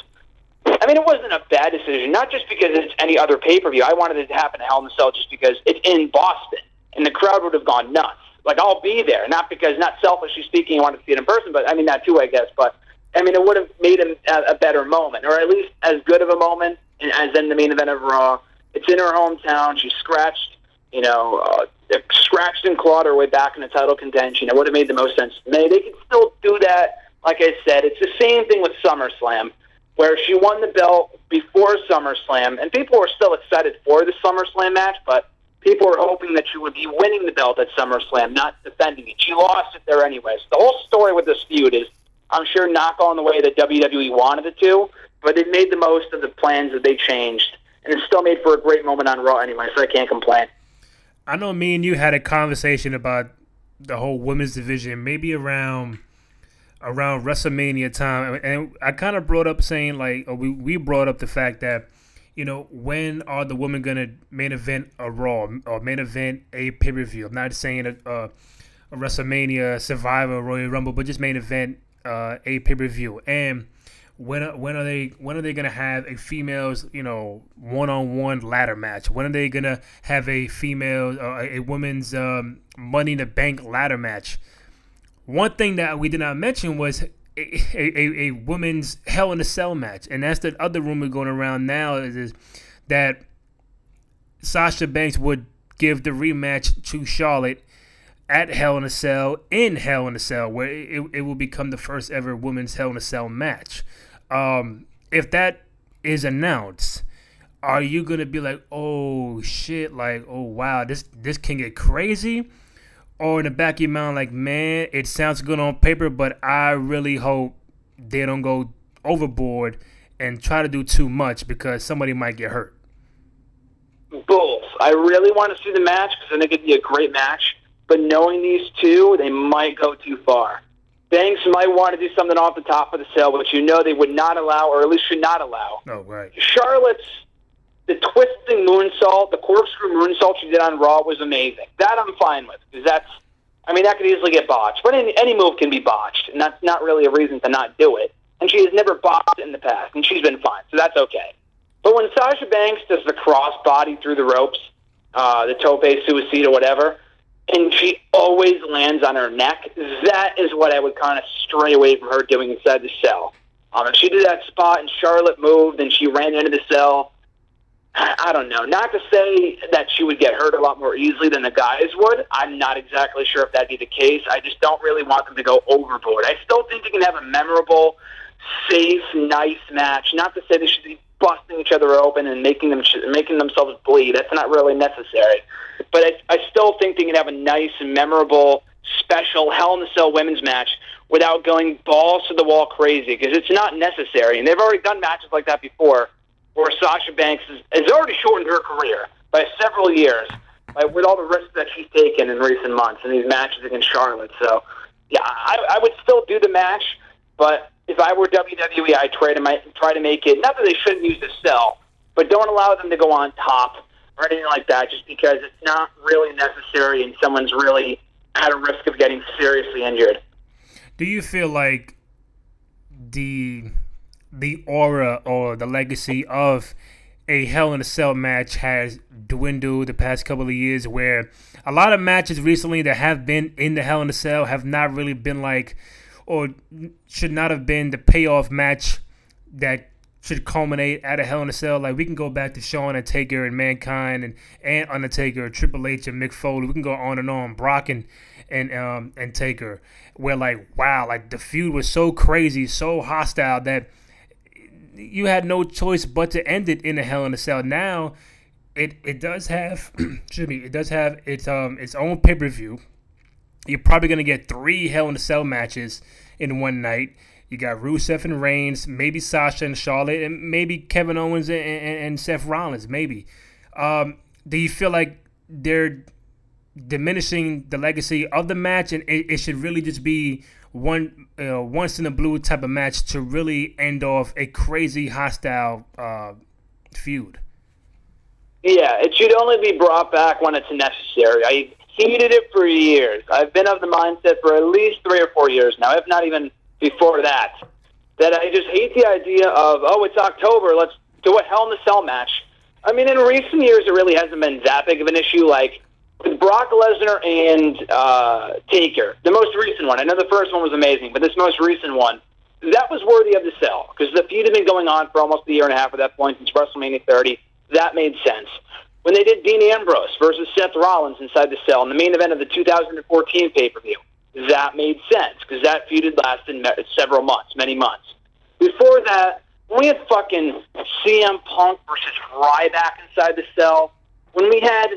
I 0.65 0.87
mean, 0.87 0.97
it 0.97 1.05
wasn't 1.05 1.33
a 1.33 1.43
bad 1.51 1.73
decision. 1.73 2.13
Not 2.13 2.31
just 2.31 2.49
because 2.49 2.71
it's 2.73 2.95
any 2.99 3.19
other 3.19 3.37
pay 3.37 3.59
per 3.59 3.71
view. 3.71 3.83
I 3.85 3.95
wanted 3.95 4.19
it 4.19 4.29
to 4.29 4.35
happen 4.35 4.61
at 4.61 4.69
Hell 4.69 4.81
in 4.81 4.87
a 4.87 4.91
Cell 4.97 5.11
just 5.11 5.29
because 5.29 5.57
it's 5.67 5.81
in 5.83 6.09
Boston, 6.11 6.61
and 6.95 7.05
the 7.05 7.11
crowd 7.11 7.43
would 7.43 7.55
have 7.55 7.65
gone 7.65 7.93
nuts. 7.93 8.19
Like 8.45 8.59
I'll 8.59 8.81
be 8.81 9.03
there, 9.03 9.27
not 9.29 9.49
because 9.49 9.79
not 9.79 9.95
selfishly 10.03 10.43
speaking, 10.45 10.79
I 10.79 10.83
wanted 10.83 10.99
to 10.99 11.05
see 11.05 11.13
it 11.13 11.19
in 11.19 11.25
person, 11.25 11.53
but 11.53 11.69
I 11.69 11.75
mean 11.75 11.87
that 11.87 12.05
too, 12.05 12.21
I 12.21 12.27
guess. 12.27 12.47
But 12.57 12.77
I 13.15 13.23
mean, 13.23 13.35
it 13.35 13.45
would 13.45 13.57
have 13.57 13.69
made 13.81 14.01
a, 14.01 14.51
a 14.51 14.55
better 14.55 14.85
moment, 14.85 15.25
or 15.25 15.39
at 15.39 15.49
least 15.49 15.73
as 15.83 16.01
good 16.05 16.23
of 16.23 16.29
a 16.29 16.37
moment 16.37 16.79
as 17.11 17.37
in 17.37 17.49
the 17.49 17.55
main 17.55 17.73
event 17.73 17.91
of 17.91 18.01
Raw. 18.03 18.41
It's 18.75 18.91
in 18.91 18.99
her 18.99 19.13
hometown. 19.13 19.79
She 19.79 19.91
scratched, 19.99 20.57
you 20.93 21.01
know, 21.01 21.39
uh, 21.39 21.67
scratched 22.13 22.65
and 22.65 22.79
clawed 22.79 23.07
her 23.07 23.15
way 23.15 23.27
back 23.27 23.57
in 23.57 23.63
the 23.63 23.69
title 23.69 23.97
contention. 23.97 24.49
It 24.49 24.57
would 24.57 24.67
have 24.67 24.75
made 24.75 24.89
the 24.89 24.95
most 24.95 25.17
sense 25.17 25.35
to. 25.45 25.51
They 25.51 25.69
could 25.69 25.95
still 26.07 26.35
do 26.43 26.59
that. 26.61 26.99
Like 27.25 27.37
I 27.41 27.55
said, 27.67 27.85
it's 27.85 28.01
the 28.01 28.09
same 28.21 28.47
thing 28.49 28.63
with 28.63 28.73
SummerSlam, 28.85 29.51
where 29.97 30.17
she 30.19 30.35
won 30.35 30.61
the 30.61 30.69
belt 30.69 31.19
before 31.29 31.77
SummerSlam, 31.89 32.61
and 32.61 32.73
people 32.73 32.99
were 32.99 33.11
still 33.15 33.35
excited 33.35 33.77
for 33.85 34.05
the 34.05 34.13
SummerSlam 34.25 34.75
match, 34.75 34.97
but 35.07 35.29
people 35.61 35.87
were 35.87 35.99
hoping 35.99 36.35
that 36.35 36.45
she 36.51 36.59
would 36.59 36.75
be 36.75 36.87
winning 36.87 37.25
the 37.25 37.33
belt 37.33 37.59
at 37.59 37.69
SummerSlam, 37.79 38.33
not 38.33 38.57
defending 38.65 39.07
it. 39.09 39.15
She 39.19 39.33
lost 39.35 39.77
it 39.77 39.83
there 39.87 40.05
anyway. 40.05 40.37
So 40.39 40.47
the 40.51 40.59
whole 40.59 40.81
story 40.87 41.13
with 41.13 41.27
this 41.27 41.43
feud 41.45 41.75
is, 41.75 41.87
I'm 42.31 42.45
sure, 42.47 42.71
not 42.71 42.99
going 42.99 43.17
the 43.17 43.23
way 43.23 43.41
that 43.41 43.57
WWE 43.57 44.11
wanted 44.11 44.47
it 44.47 44.59
to, 44.61 44.91
but 45.23 45.37
they 45.37 45.45
made 45.45 45.71
the 45.71 45.77
most 45.77 46.13
of 46.13 46.21
the 46.21 46.29
plans 46.29 46.73
that 46.73 46.83
they 46.83 46.97
changed, 46.97 47.57
and 47.85 47.95
it 47.95 48.01
still 48.07 48.23
made 48.23 48.39
for 48.43 48.55
a 48.55 48.61
great 48.61 48.85
moment 48.85 49.09
on 49.09 49.21
Raw 49.21 49.39
anyway. 49.39 49.69
So 49.77 49.83
I 49.83 49.87
can't 49.87 50.09
complain. 50.09 50.47
I 51.27 51.37
know 51.37 51.53
me 51.53 51.75
and 51.75 51.85
you 51.85 51.95
had 51.95 52.15
a 52.15 52.21
conversation 52.21 52.95
about 52.95 53.31
the 53.79 53.97
whole 53.97 54.19
women's 54.19 54.55
division, 54.55 55.05
maybe 55.05 55.33
around 55.35 55.99
around 56.81 57.25
WrestleMania 57.25 57.93
time, 57.93 58.41
and 58.43 58.77
I 58.83 58.91
kind 58.93 59.15
of 59.15 59.27
brought 59.27 59.47
up 59.47 59.63
saying 59.63 59.99
like, 59.99 60.27
we 60.29 60.51
we 60.51 60.77
brought 60.77 61.09
up 61.09 61.19
the 61.19 61.29
fact 61.29 61.61
that 61.61 61.89
you 62.35 62.45
know, 62.45 62.67
when 62.71 63.23
are 63.23 63.45
the 63.45 63.55
women 63.55 63.83
gonna 63.83 64.09
main 64.31 64.53
event 64.53 64.93
a 64.99 65.11
Raw 65.11 65.49
or 65.67 65.81
main 65.81 65.99
event 65.99 66.43
a 66.53 66.71
pay 66.73 66.93
per 66.93 67.05
view? 67.05 67.27
I'm 67.27 67.35
not 67.35 67.53
saying 67.53 67.87
a, 67.87 67.97
a, 68.11 68.25
a, 68.93 68.97
WrestleMania, 68.97 69.81
Survivor, 69.81 70.41
Royal 70.41 70.71
Rumble, 70.71 70.93
but 70.93 71.07
just 71.07 71.21
main 71.21 71.37
event 71.37 71.79
uh, 72.05 72.39
a 72.47 72.61
pay 72.61 72.75
per 72.75 72.89
view. 72.89 73.21
And 73.27 73.67
when 74.25 74.61
when 74.61 74.77
are 74.77 74.85
they 74.85 75.09
when 75.19 75.37
are 75.37 75.43
they 75.43 75.53
gonna 75.53 75.71
have 75.71 76.07
a 76.07 76.17
females 76.17 76.87
you 76.93 77.03
know 77.03 77.43
one 77.57 77.91
on 77.91 78.17
one 78.17 78.41
ladder 78.41 78.77
match? 78.77 79.11
When 79.11 79.27
are 79.27 79.33
they 79.33 79.49
gonna 79.49 79.81
have 80.03 80.29
a 80.29 80.47
female 80.49 81.19
uh, 81.21 81.41
a 81.43 81.59
women's 81.61 82.15
um, 82.15 82.61
Money 82.77 83.13
in 83.13 83.19
the 83.19 83.27
Bank 83.27 83.65
ladder 83.65 83.99
match? 83.99 84.39
One 85.27 85.55
thing 85.55 85.77
that 85.77 85.99
we 85.99 86.09
did 86.09 86.21
not 86.21 86.37
mention 86.37 86.79
was 86.79 87.03
a, 87.37 87.79
a, 87.79 88.29
a 88.29 88.31
women's 88.31 88.99
Hell 89.07 89.33
in 89.33 89.41
a 89.41 89.45
Cell 89.45 89.75
match, 89.75 90.07
and 90.11 90.23
that's 90.23 90.41
the 90.41 90.61
other 90.63 90.81
rumor 90.81 91.09
going 91.09 91.29
around 91.29 91.67
now 91.67 91.97
is, 91.97 92.17
is 92.17 92.35
that 92.89 93.23
Sasha 94.43 94.87
Banks 94.87 95.19
would 95.19 95.47
give 95.79 96.05
the 96.05 96.11
rematch 96.11 96.85
to 96.91 97.05
Charlotte 97.05 97.65
at 98.29 98.51
Hell 98.51 98.77
in 98.77 98.85
a 98.85 98.91
Cell 98.91 99.39
in 99.51 99.77
Hell 99.77 100.07
in 100.07 100.15
a 100.15 100.21
Cell, 100.21 100.49
where 100.49 100.69
it, 100.69 101.03
it 101.13 101.21
will 101.23 101.35
become 101.35 101.71
the 101.71 101.77
first 101.77 102.11
ever 102.11 102.37
women's 102.37 102.75
Hell 102.75 102.91
in 102.91 102.97
a 102.97 103.01
Cell 103.01 103.29
match. 103.29 103.83
Um, 104.33 104.87
if 105.11 105.31
that 105.33 105.63
is 106.03 106.25
announced, 106.25 107.03
are 107.63 107.83
you 107.83 108.03
gonna 108.03 108.27
be 108.27 108.41
like, 108.41 108.63
oh 108.73 109.43
shit, 109.43 109.93
like, 109.93 110.25
oh 110.29 110.43
wow, 110.43 110.85
this 110.85 111.05
this 111.15 111.39
can 111.39 111.59
get 111.59 111.77
crazy? 111.77 112.49
or 113.23 113.39
in 113.39 113.45
the 113.45 113.51
back 113.51 113.77
of 113.77 113.81
your 113.81 113.91
mind, 113.91 114.17
like, 114.17 114.33
man, 114.33 114.89
it 114.93 115.07
sounds 115.07 115.43
good 115.43 115.61
on 115.61 115.77
paper, 115.77 116.11
but 116.11 116.43
I 116.43 116.71
really 116.71 117.17
hope 117.17 117.55
they 117.97 118.27
don't 118.27 118.43
go 118.43 118.73
overboard 119.05 119.79
and 120.19 120.43
try 120.43 120.61
to 120.63 120.69
do 120.69 120.83
too 120.83 121.09
much 121.09 121.47
because 121.47 121.85
somebody 121.85 122.13
might 122.13 122.37
get 122.37 122.51
hurt. 122.51 122.75
Both. 124.27 124.65
I 124.81 124.91
really 124.91 125.31
want 125.31 125.57
to 125.57 125.63
see 125.63 125.73
the 125.73 125.81
match 125.81 126.11
because 126.21 126.37
I 126.37 126.41
think 126.41 126.53
it'd 126.53 126.67
be 126.67 126.75
a 126.75 126.81
great 126.81 127.13
match. 127.13 127.57
But 127.87 128.01
knowing 128.01 128.43
these 128.43 128.69
two, 128.81 129.15
they 129.19 129.31
might 129.31 129.79
go 129.79 129.95
too 129.95 130.19
far. 130.27 130.61
Banks 131.13 131.43
might 131.47 131.69
want 131.69 131.95
to 131.95 132.09
do 132.09 132.13
something 132.15 132.39
off 132.39 132.55
the 132.55 132.63
top 132.63 132.95
of 132.95 132.99
the 132.99 133.07
cell, 133.15 133.33
which 133.33 133.53
you 133.53 133.61
know 133.61 133.83
they 133.83 133.93
would 133.93 134.11
not 134.11 134.39
allow, 134.39 134.71
or 134.71 134.81
at 134.81 134.89
least 134.89 135.07
should 135.07 135.21
not 135.21 135.43
allow. 135.43 135.83
Oh, 135.87 136.01
right. 136.01 136.33
Charlotte's 136.39 137.05
the 137.87 137.97
twisting 137.97 138.67
moonsault, 138.67 139.31
the 139.31 139.37
corkscrew 139.37 139.91
moonsault 139.91 140.37
she 140.41 140.51
did 140.51 140.61
on 140.61 140.81
Raw 140.81 141.03
was 141.03 141.21
amazing. 141.21 141.67
That 141.79 141.97
I'm 141.99 142.17
fine 142.17 142.47
with 142.47 142.61
because 142.71 142.87
that's, 142.87 143.11
I 143.67 143.75
mean, 143.75 143.85
that 143.85 143.99
could 143.99 144.07
easily 144.07 144.31
get 144.31 144.49
botched. 144.49 144.81
But 144.83 144.95
any, 144.95 145.15
any 145.19 145.37
move 145.37 145.59
can 145.59 145.69
be 145.69 145.81
botched, 145.81 146.31
and 146.31 146.41
that's 146.41 146.63
not 146.63 146.83
really 146.83 147.05
a 147.05 147.11
reason 147.11 147.41
to 147.41 147.49
not 147.51 147.77
do 147.77 147.99
it. 147.99 148.15
And 148.41 148.51
she 148.51 148.65
has 148.65 148.73
never 148.73 148.95
botched 148.95 149.39
in 149.39 149.53
the 149.53 149.59
past, 149.59 149.95
and 149.95 150.07
she's 150.07 150.23
been 150.23 150.39
fine, 150.39 150.63
so 150.71 150.79
that's 150.79 150.97
okay. 150.97 151.35
But 151.83 151.95
when 151.95 152.09
Sasha 152.17 152.47
Banks 152.47 152.81
does 152.89 153.05
the 153.05 153.13
cross 153.13 153.53
body 153.67 153.99
through 154.03 154.15
the 154.15 154.25
ropes, 154.25 154.59
uh, 155.13 155.45
the 155.45 155.55
tope 155.55 155.85
suicide 156.07 156.47
or 156.47 156.53
whatever, 156.53 156.97
and 157.49 157.73
she 157.75 157.99
always 158.13 158.55
lands 158.69 159.05
on 159.05 159.17
her 159.17 159.31
neck, 159.31 159.71
that 159.77 160.35
is 160.39 160.53
what 160.53 160.73
I 160.73 160.81
would 160.81 160.97
kind 160.97 161.19
of 161.19 161.25
stray 161.45 161.73
away 161.73 161.97
from 161.97 162.09
her 162.09 162.23
doing 162.23 162.51
inside 162.51 162.83
the 162.83 162.91
cell. 163.03 163.35
Um, 163.73 163.87
if 163.87 163.97
she 163.97 164.09
did 164.09 164.25
that 164.27 164.45
spot 164.47 164.81
and 164.81 164.91
Charlotte 165.01 165.41
moved 165.41 165.81
and 165.81 165.93
she 165.93 166.07
ran 166.07 166.35
into 166.35 166.51
the 166.51 166.61
cell, 166.71 167.13
I 167.95 168.33
don't 168.33 168.49
know. 168.49 168.65
Not 168.65 168.91
to 168.93 169.01
say 169.11 169.59
that 169.71 169.91
she 169.91 170.03
would 170.03 170.19
get 170.19 170.33
hurt 170.33 170.55
a 170.55 170.61
lot 170.61 170.79
more 170.79 170.97
easily 170.97 171.29
than 171.29 171.43
the 171.43 171.51
guys 171.51 171.89
would. 171.95 172.25
I'm 172.31 172.59
not 172.59 172.79
exactly 172.79 173.27
sure 173.27 173.45
if 173.45 173.53
that'd 173.53 173.69
be 173.69 173.77
the 173.77 173.87
case. 173.87 174.23
I 174.31 174.41
just 174.41 174.61
don't 174.61 174.83
really 174.83 175.03
want 175.03 175.27
them 175.27 175.37
to 175.37 175.43
go 175.43 175.63
overboard. 175.67 176.25
I 176.27 176.37
still 176.43 176.63
think 176.65 176.85
they 176.85 176.91
can 176.91 177.03
have 177.03 177.17
a 177.17 177.23
memorable, 177.23 177.99
safe, 178.71 179.03
nice 179.15 179.59
match. 179.71 180.09
Not 180.15 180.35
to 180.35 180.43
say 180.51 180.57
they 180.57 180.67
should 180.67 180.85
be 180.85 180.99
busting 181.23 181.61
each 181.61 181.73
other 181.73 181.95
open 181.95 182.27
and 182.27 182.43
making 182.43 182.71
them 182.71 182.83
making 183.11 183.39
themselves 183.39 183.79
bleed. 183.87 184.17
That's 184.17 184.33
not 184.33 184.51
really 184.51 184.75
necessary. 184.75 185.41
But 185.93 186.05
I, 186.05 186.13
I 186.35 186.39
still 186.51 186.77
think 186.79 186.99
they 186.99 187.05
can 187.05 187.15
have 187.15 187.29
a 187.29 187.33
nice, 187.33 187.71
and 187.81 187.95
memorable, 187.95 188.65
special 188.99 189.51
Hell 189.51 189.75
in 189.75 189.87
a 189.87 189.91
Cell 189.95 190.13
women's 190.13 190.43
match 190.43 190.69
without 191.09 191.45
going 191.45 191.79
balls 191.87 192.27
to 192.29 192.35
the 192.35 192.45
wall 192.45 192.67
crazy 192.67 193.17
because 193.17 193.37
it's 193.37 193.51
not 193.51 193.77
necessary. 193.77 194.39
And 194.39 194.47
they've 194.47 194.59
already 194.59 194.83
done 194.83 195.01
matches 195.01 195.31
like 195.33 195.47
that 195.47 195.63
before 195.63 196.11
where 196.55 196.71
Sasha 196.81 197.13
Banks 197.13 197.45
has, 197.49 197.61
has 197.73 197.91
already 197.91 198.15
shortened 198.21 198.51
her 198.51 198.61
career 198.61 199.07
by 199.31 199.47
several 199.61 199.91
years 199.91 200.29
by, 200.75 200.85
with 200.85 201.05
all 201.05 201.17
the 201.17 201.23
risks 201.23 201.51
that 201.55 201.67
she's 201.75 201.87
taken 201.95 202.31
in 202.31 202.39
recent 202.39 202.75
months 202.75 203.01
in 203.05 203.11
these 203.11 203.27
matches 203.27 203.65
against 203.65 203.91
Charlotte. 203.91 204.31
So, 204.41 204.63
yeah, 205.11 205.21
I, 205.23 205.59
I 205.71 205.79
would 205.81 205.93
still 206.03 206.25
do 206.27 206.41
the 206.41 206.49
match, 206.49 206.83
but 207.37 207.72
if 207.93 208.01
I 208.01 208.13
were 208.13 208.27
WWE, 208.27 208.97
I'd 208.97 209.13
try 209.13 209.35
to, 209.35 209.63
try 209.77 209.93
to 209.93 210.01
make 210.01 210.27
it, 210.27 210.39
not 210.41 210.57
that 210.57 210.65
they 210.65 210.75
shouldn't 210.85 211.05
use 211.05 211.21
the 211.21 211.29
cell, 211.45 211.79
but 212.15 212.31
don't 212.31 212.49
allow 212.49 212.75
them 212.75 212.91
to 212.91 212.97
go 212.97 213.13
on 213.13 213.33
top 213.33 213.87
or 214.19 214.27
anything 214.27 214.47
like 214.47 214.67
that 214.69 214.91
just 214.91 215.07
because 215.07 215.37
it's 215.37 215.63
not 215.65 215.91
really 216.03 216.35
necessary 216.35 217.03
and 217.03 217.15
someone's 217.23 217.53
really 217.53 218.01
at 218.35 218.51
a 218.51 218.57
risk 218.57 218.87
of 218.87 218.99
getting 218.99 219.23
seriously 219.39 219.85
injured. 219.85 220.21
Do 220.97 221.05
you 221.05 221.23
feel 221.23 221.49
like 221.49 221.97
the 223.11 223.71
the 224.33 224.65
aura 224.67 225.21
or 225.27 225.57
the 225.57 225.67
legacy 225.67 226.25
of 226.27 226.75
a 227.29 227.45
Hell 227.45 227.73
in 227.75 227.81
a 227.81 227.85
Cell 227.85 228.15
match 228.15 228.57
has 228.57 228.99
dwindled 229.27 229.87
the 229.89 229.95
past 229.95 230.25
couple 230.25 230.45
of 230.45 230.53
years, 230.53 230.89
where 230.89 231.31
a 231.65 231.73
lot 231.73 231.93
of 231.93 232.01
matches 232.01 232.41
recently 232.41 232.83
that 232.83 232.97
have 232.97 233.27
been 233.27 233.53
in 233.57 233.75
the 233.75 233.83
Hell 233.83 234.03
in 234.03 234.11
a 234.11 234.13
Cell 234.13 234.47
have 234.47 234.65
not 234.65 234.95
really 234.95 235.13
been 235.13 235.43
like, 235.43 235.77
or 236.27 236.49
should 237.07 237.33
not 237.33 237.51
have 237.51 237.67
been 237.67 237.91
the 237.91 237.99
payoff 237.99 238.51
match 238.51 238.99
that 239.53 239.89
should 240.23 240.45
culminate 240.45 241.03
at 241.03 241.19
a 241.19 241.25
Hell 241.25 241.43
in 241.43 241.49
a 241.49 241.53
Cell. 241.53 241.81
Like 241.81 241.97
we 241.97 242.05
can 242.05 242.15
go 242.15 242.31
back 242.31 242.55
to 242.55 242.61
Shawn 242.61 242.95
and 242.95 243.05
Taker 243.05 243.45
and 243.45 243.57
Mankind 243.57 244.23
and, 244.25 244.35
and 244.63 244.89
Undertaker, 244.89 245.51
Triple 245.51 245.87
H 245.87 246.07
and 246.07 246.23
Mick 246.23 246.33
Foley. 246.33 246.67
We 246.67 246.73
can 246.73 246.83
go 246.83 246.95
on 246.95 247.19
and 247.19 247.29
on. 247.29 247.55
Brock 247.55 247.89
and 247.89 248.05
and 248.49 248.73
um 248.73 249.13
and 249.17 249.35
Taker, 249.35 249.83
where 250.15 250.37
like 250.37 250.69
wow, 250.77 251.09
like 251.09 251.31
the 251.31 251.39
feud 251.39 251.75
was 251.75 251.89
so 251.89 252.13
crazy, 252.13 252.67
so 252.67 253.03
hostile 253.03 253.61
that 253.63 253.91
you 254.95 255.27
had 255.27 255.45
no 255.45 255.65
choice 255.65 256.05
but 256.05 256.31
to 256.31 256.47
end 256.47 256.69
it 256.69 256.83
in 256.83 256.99
a 256.99 257.03
Hell 257.03 257.27
in 257.27 257.35
a 257.35 257.37
Cell. 257.37 257.65
Now, 257.65 258.15
it 258.77 258.95
it 259.03 259.19
does 259.19 259.49
have 259.49 259.91
excuse 259.99 260.47
me, 260.47 260.59
it 260.59 260.71
does 260.71 260.89
have 260.91 261.21
its 261.27 261.49
um 261.49 261.79
its 261.81 261.97
own 261.97 262.21
pay 262.21 262.37
per 262.37 262.49
view. 262.49 262.79
You're 263.67 263.79
probably 263.79 264.09
gonna 264.09 264.23
get 264.23 264.49
three 264.49 264.89
Hell 264.89 265.09
in 265.09 265.17
a 265.17 265.19
Cell 265.19 265.45
matches 265.45 266.03
in 266.39 266.61
one 266.61 266.81
night. 266.83 267.17
You 267.49 267.59
got 267.59 267.77
Rusev 267.77 268.25
and 268.25 268.41
Reigns, 268.41 268.87
maybe 268.87 269.21
Sasha 269.21 269.67
and 269.67 269.77
Charlotte, 269.77 270.23
and 270.23 270.51
maybe 270.51 270.79
Kevin 270.79 271.19
Owens 271.19 271.51
and, 271.51 271.59
and, 271.59 271.99
and 271.99 272.21
Seth 272.21 272.47
Rollins. 272.47 272.89
Maybe. 272.89 273.27
Um, 273.77 274.19
do 274.49 274.57
you 274.57 274.69
feel 274.69 274.91
like 274.91 275.25
they're 275.49 276.05
diminishing 276.87 277.67
the 277.69 277.79
legacy 277.79 278.27
of 278.27 278.49
the 278.49 278.55
match, 278.55 278.93
and 278.93 279.03
it, 279.09 279.27
it 279.31 279.37
should 279.39 279.57
really 279.57 279.83
just 279.83 280.03
be 280.03 280.45
one 280.73 281.27
uh, 281.39 281.61
once 281.63 281.99
in 281.99 282.07
a 282.07 282.11
blue 282.11 282.39
type 282.39 282.63
of 282.63 282.71
match 282.71 283.05
to 283.05 283.21
really 283.21 283.75
end 283.79 284.03
off 284.03 284.33
a 284.37 284.47
crazy 284.47 285.09
hostile 285.09 285.87
uh, 285.99 286.33
feud. 286.95 287.39
Yeah, 288.63 288.97
it 289.01 289.15
should 289.15 289.35
only 289.35 289.59
be 289.59 289.77
brought 289.77 290.11
back 290.13 290.41
when 290.41 290.55
it's 290.55 290.71
necessary. 290.71 291.45
I 291.45 291.75
heated 291.97 292.33
it 292.33 292.51
for 292.53 292.67
years. 292.67 293.23
I've 293.31 293.53
been 293.53 293.69
of 293.69 293.81
the 293.81 293.87
mindset 293.87 294.41
for 294.41 294.55
at 294.57 294.65
least 294.65 295.01
three 295.03 295.21
or 295.21 295.29
four 295.35 295.51
years 295.51 295.77
now, 295.79 295.93
if 295.93 296.07
not 296.07 296.27
even 296.27 296.51
before 296.81 297.23
that, 297.23 297.55
that 298.19 298.35
I 298.35 298.51
just 298.51 298.69
hate 298.69 298.95
the 298.95 299.07
idea 299.07 299.49
of 299.49 299.81
oh, 299.85 300.05
it's 300.05 300.17
October, 300.17 300.75
let's 300.75 300.95
do 301.23 301.39
a 301.39 301.43
Hell 301.45 301.71
in 301.71 301.79
a 301.79 301.83
Cell 301.85 302.03
match. 302.03 302.31
I 302.85 302.93
mean, 302.93 303.09
in 303.09 303.17
recent 303.19 303.63
years, 303.63 303.85
it 303.87 303.93
really 303.93 304.15
hasn't 304.15 304.41
been 304.41 304.61
that 304.65 304.87
big 304.87 305.01
of 305.01 305.07
an 305.07 305.17
issue. 305.17 305.47
Like 305.47 305.83
with 306.25 306.39
Brock 306.39 306.71
Lesnar 306.71 307.25
and 307.25 307.91
uh, 307.91 308.55
Taker, 308.71 309.17
the 309.25 309.31
most 309.31 309.55
recent 309.57 309.89
one. 309.89 310.01
I 310.01 310.05
know 310.05 310.15
the 310.15 310.29
first 310.31 310.53
one 310.53 310.63
was 310.63 310.73
amazing, 310.73 311.13
but 311.13 311.23
this 311.23 311.37
most 311.37 311.61
recent 311.61 311.95
one, 311.95 312.21
that 312.63 312.91
was 312.91 313.03
worthy 313.05 313.37
of 313.37 313.43
the 313.43 313.53
cell 313.61 313.93
because 313.97 314.13
the 314.15 314.23
feud 314.29 314.47
had 314.47 314.55
been 314.55 314.67
going 314.67 314.89
on 314.89 315.11
for 315.11 315.21
almost 315.21 315.49
a 315.49 315.53
year 315.53 315.65
and 315.65 315.73
a 315.73 315.77
half 315.77 315.93
at 315.93 315.99
that 315.99 316.17
point 316.17 316.39
since 316.39 316.51
WrestleMania 316.51 317.05
30. 317.07 317.39
That 317.73 317.95
made 317.95 318.15
sense. 318.25 318.49
When 319.03 319.15
they 319.15 319.25
did 319.25 319.43
Dean 319.43 319.63
Ambrose 319.63 320.17
versus 320.21 320.47
Seth 320.57 320.77
Rollins 320.77 321.17
inside 321.21 321.51
the 321.51 321.57
cell 321.67 321.83
in 321.83 321.89
the 321.89 321.95
main 321.95 322.15
event 322.15 322.33
of 322.33 322.39
the 322.39 322.45
2014 322.45 323.53
pay 323.53 323.69
per 323.69 323.81
view, 323.81 323.99
that 324.49 324.77
made 324.77 325.01
sense 325.13 325.35
because 325.41 325.63
that 325.63 325.89
feud 325.89 326.05
had 326.05 326.17
lasted 326.25 326.65
several 326.97 327.23
months, 327.23 327.55
many 327.57 327.75
months. 327.75 328.15
Before 328.59 329.01
that, 329.07 329.43
when 329.69 329.81
we 329.81 329.87
had 329.89 329.99
fucking 330.09 330.63
CM 331.05 331.45
Punk 331.45 331.81
versus 331.89 332.13
Ryback 332.33 332.93
inside 333.09 333.37
the 333.37 333.45
cell, 333.59 333.93
when 334.35 334.49
we 334.49 334.61
had 334.61 334.89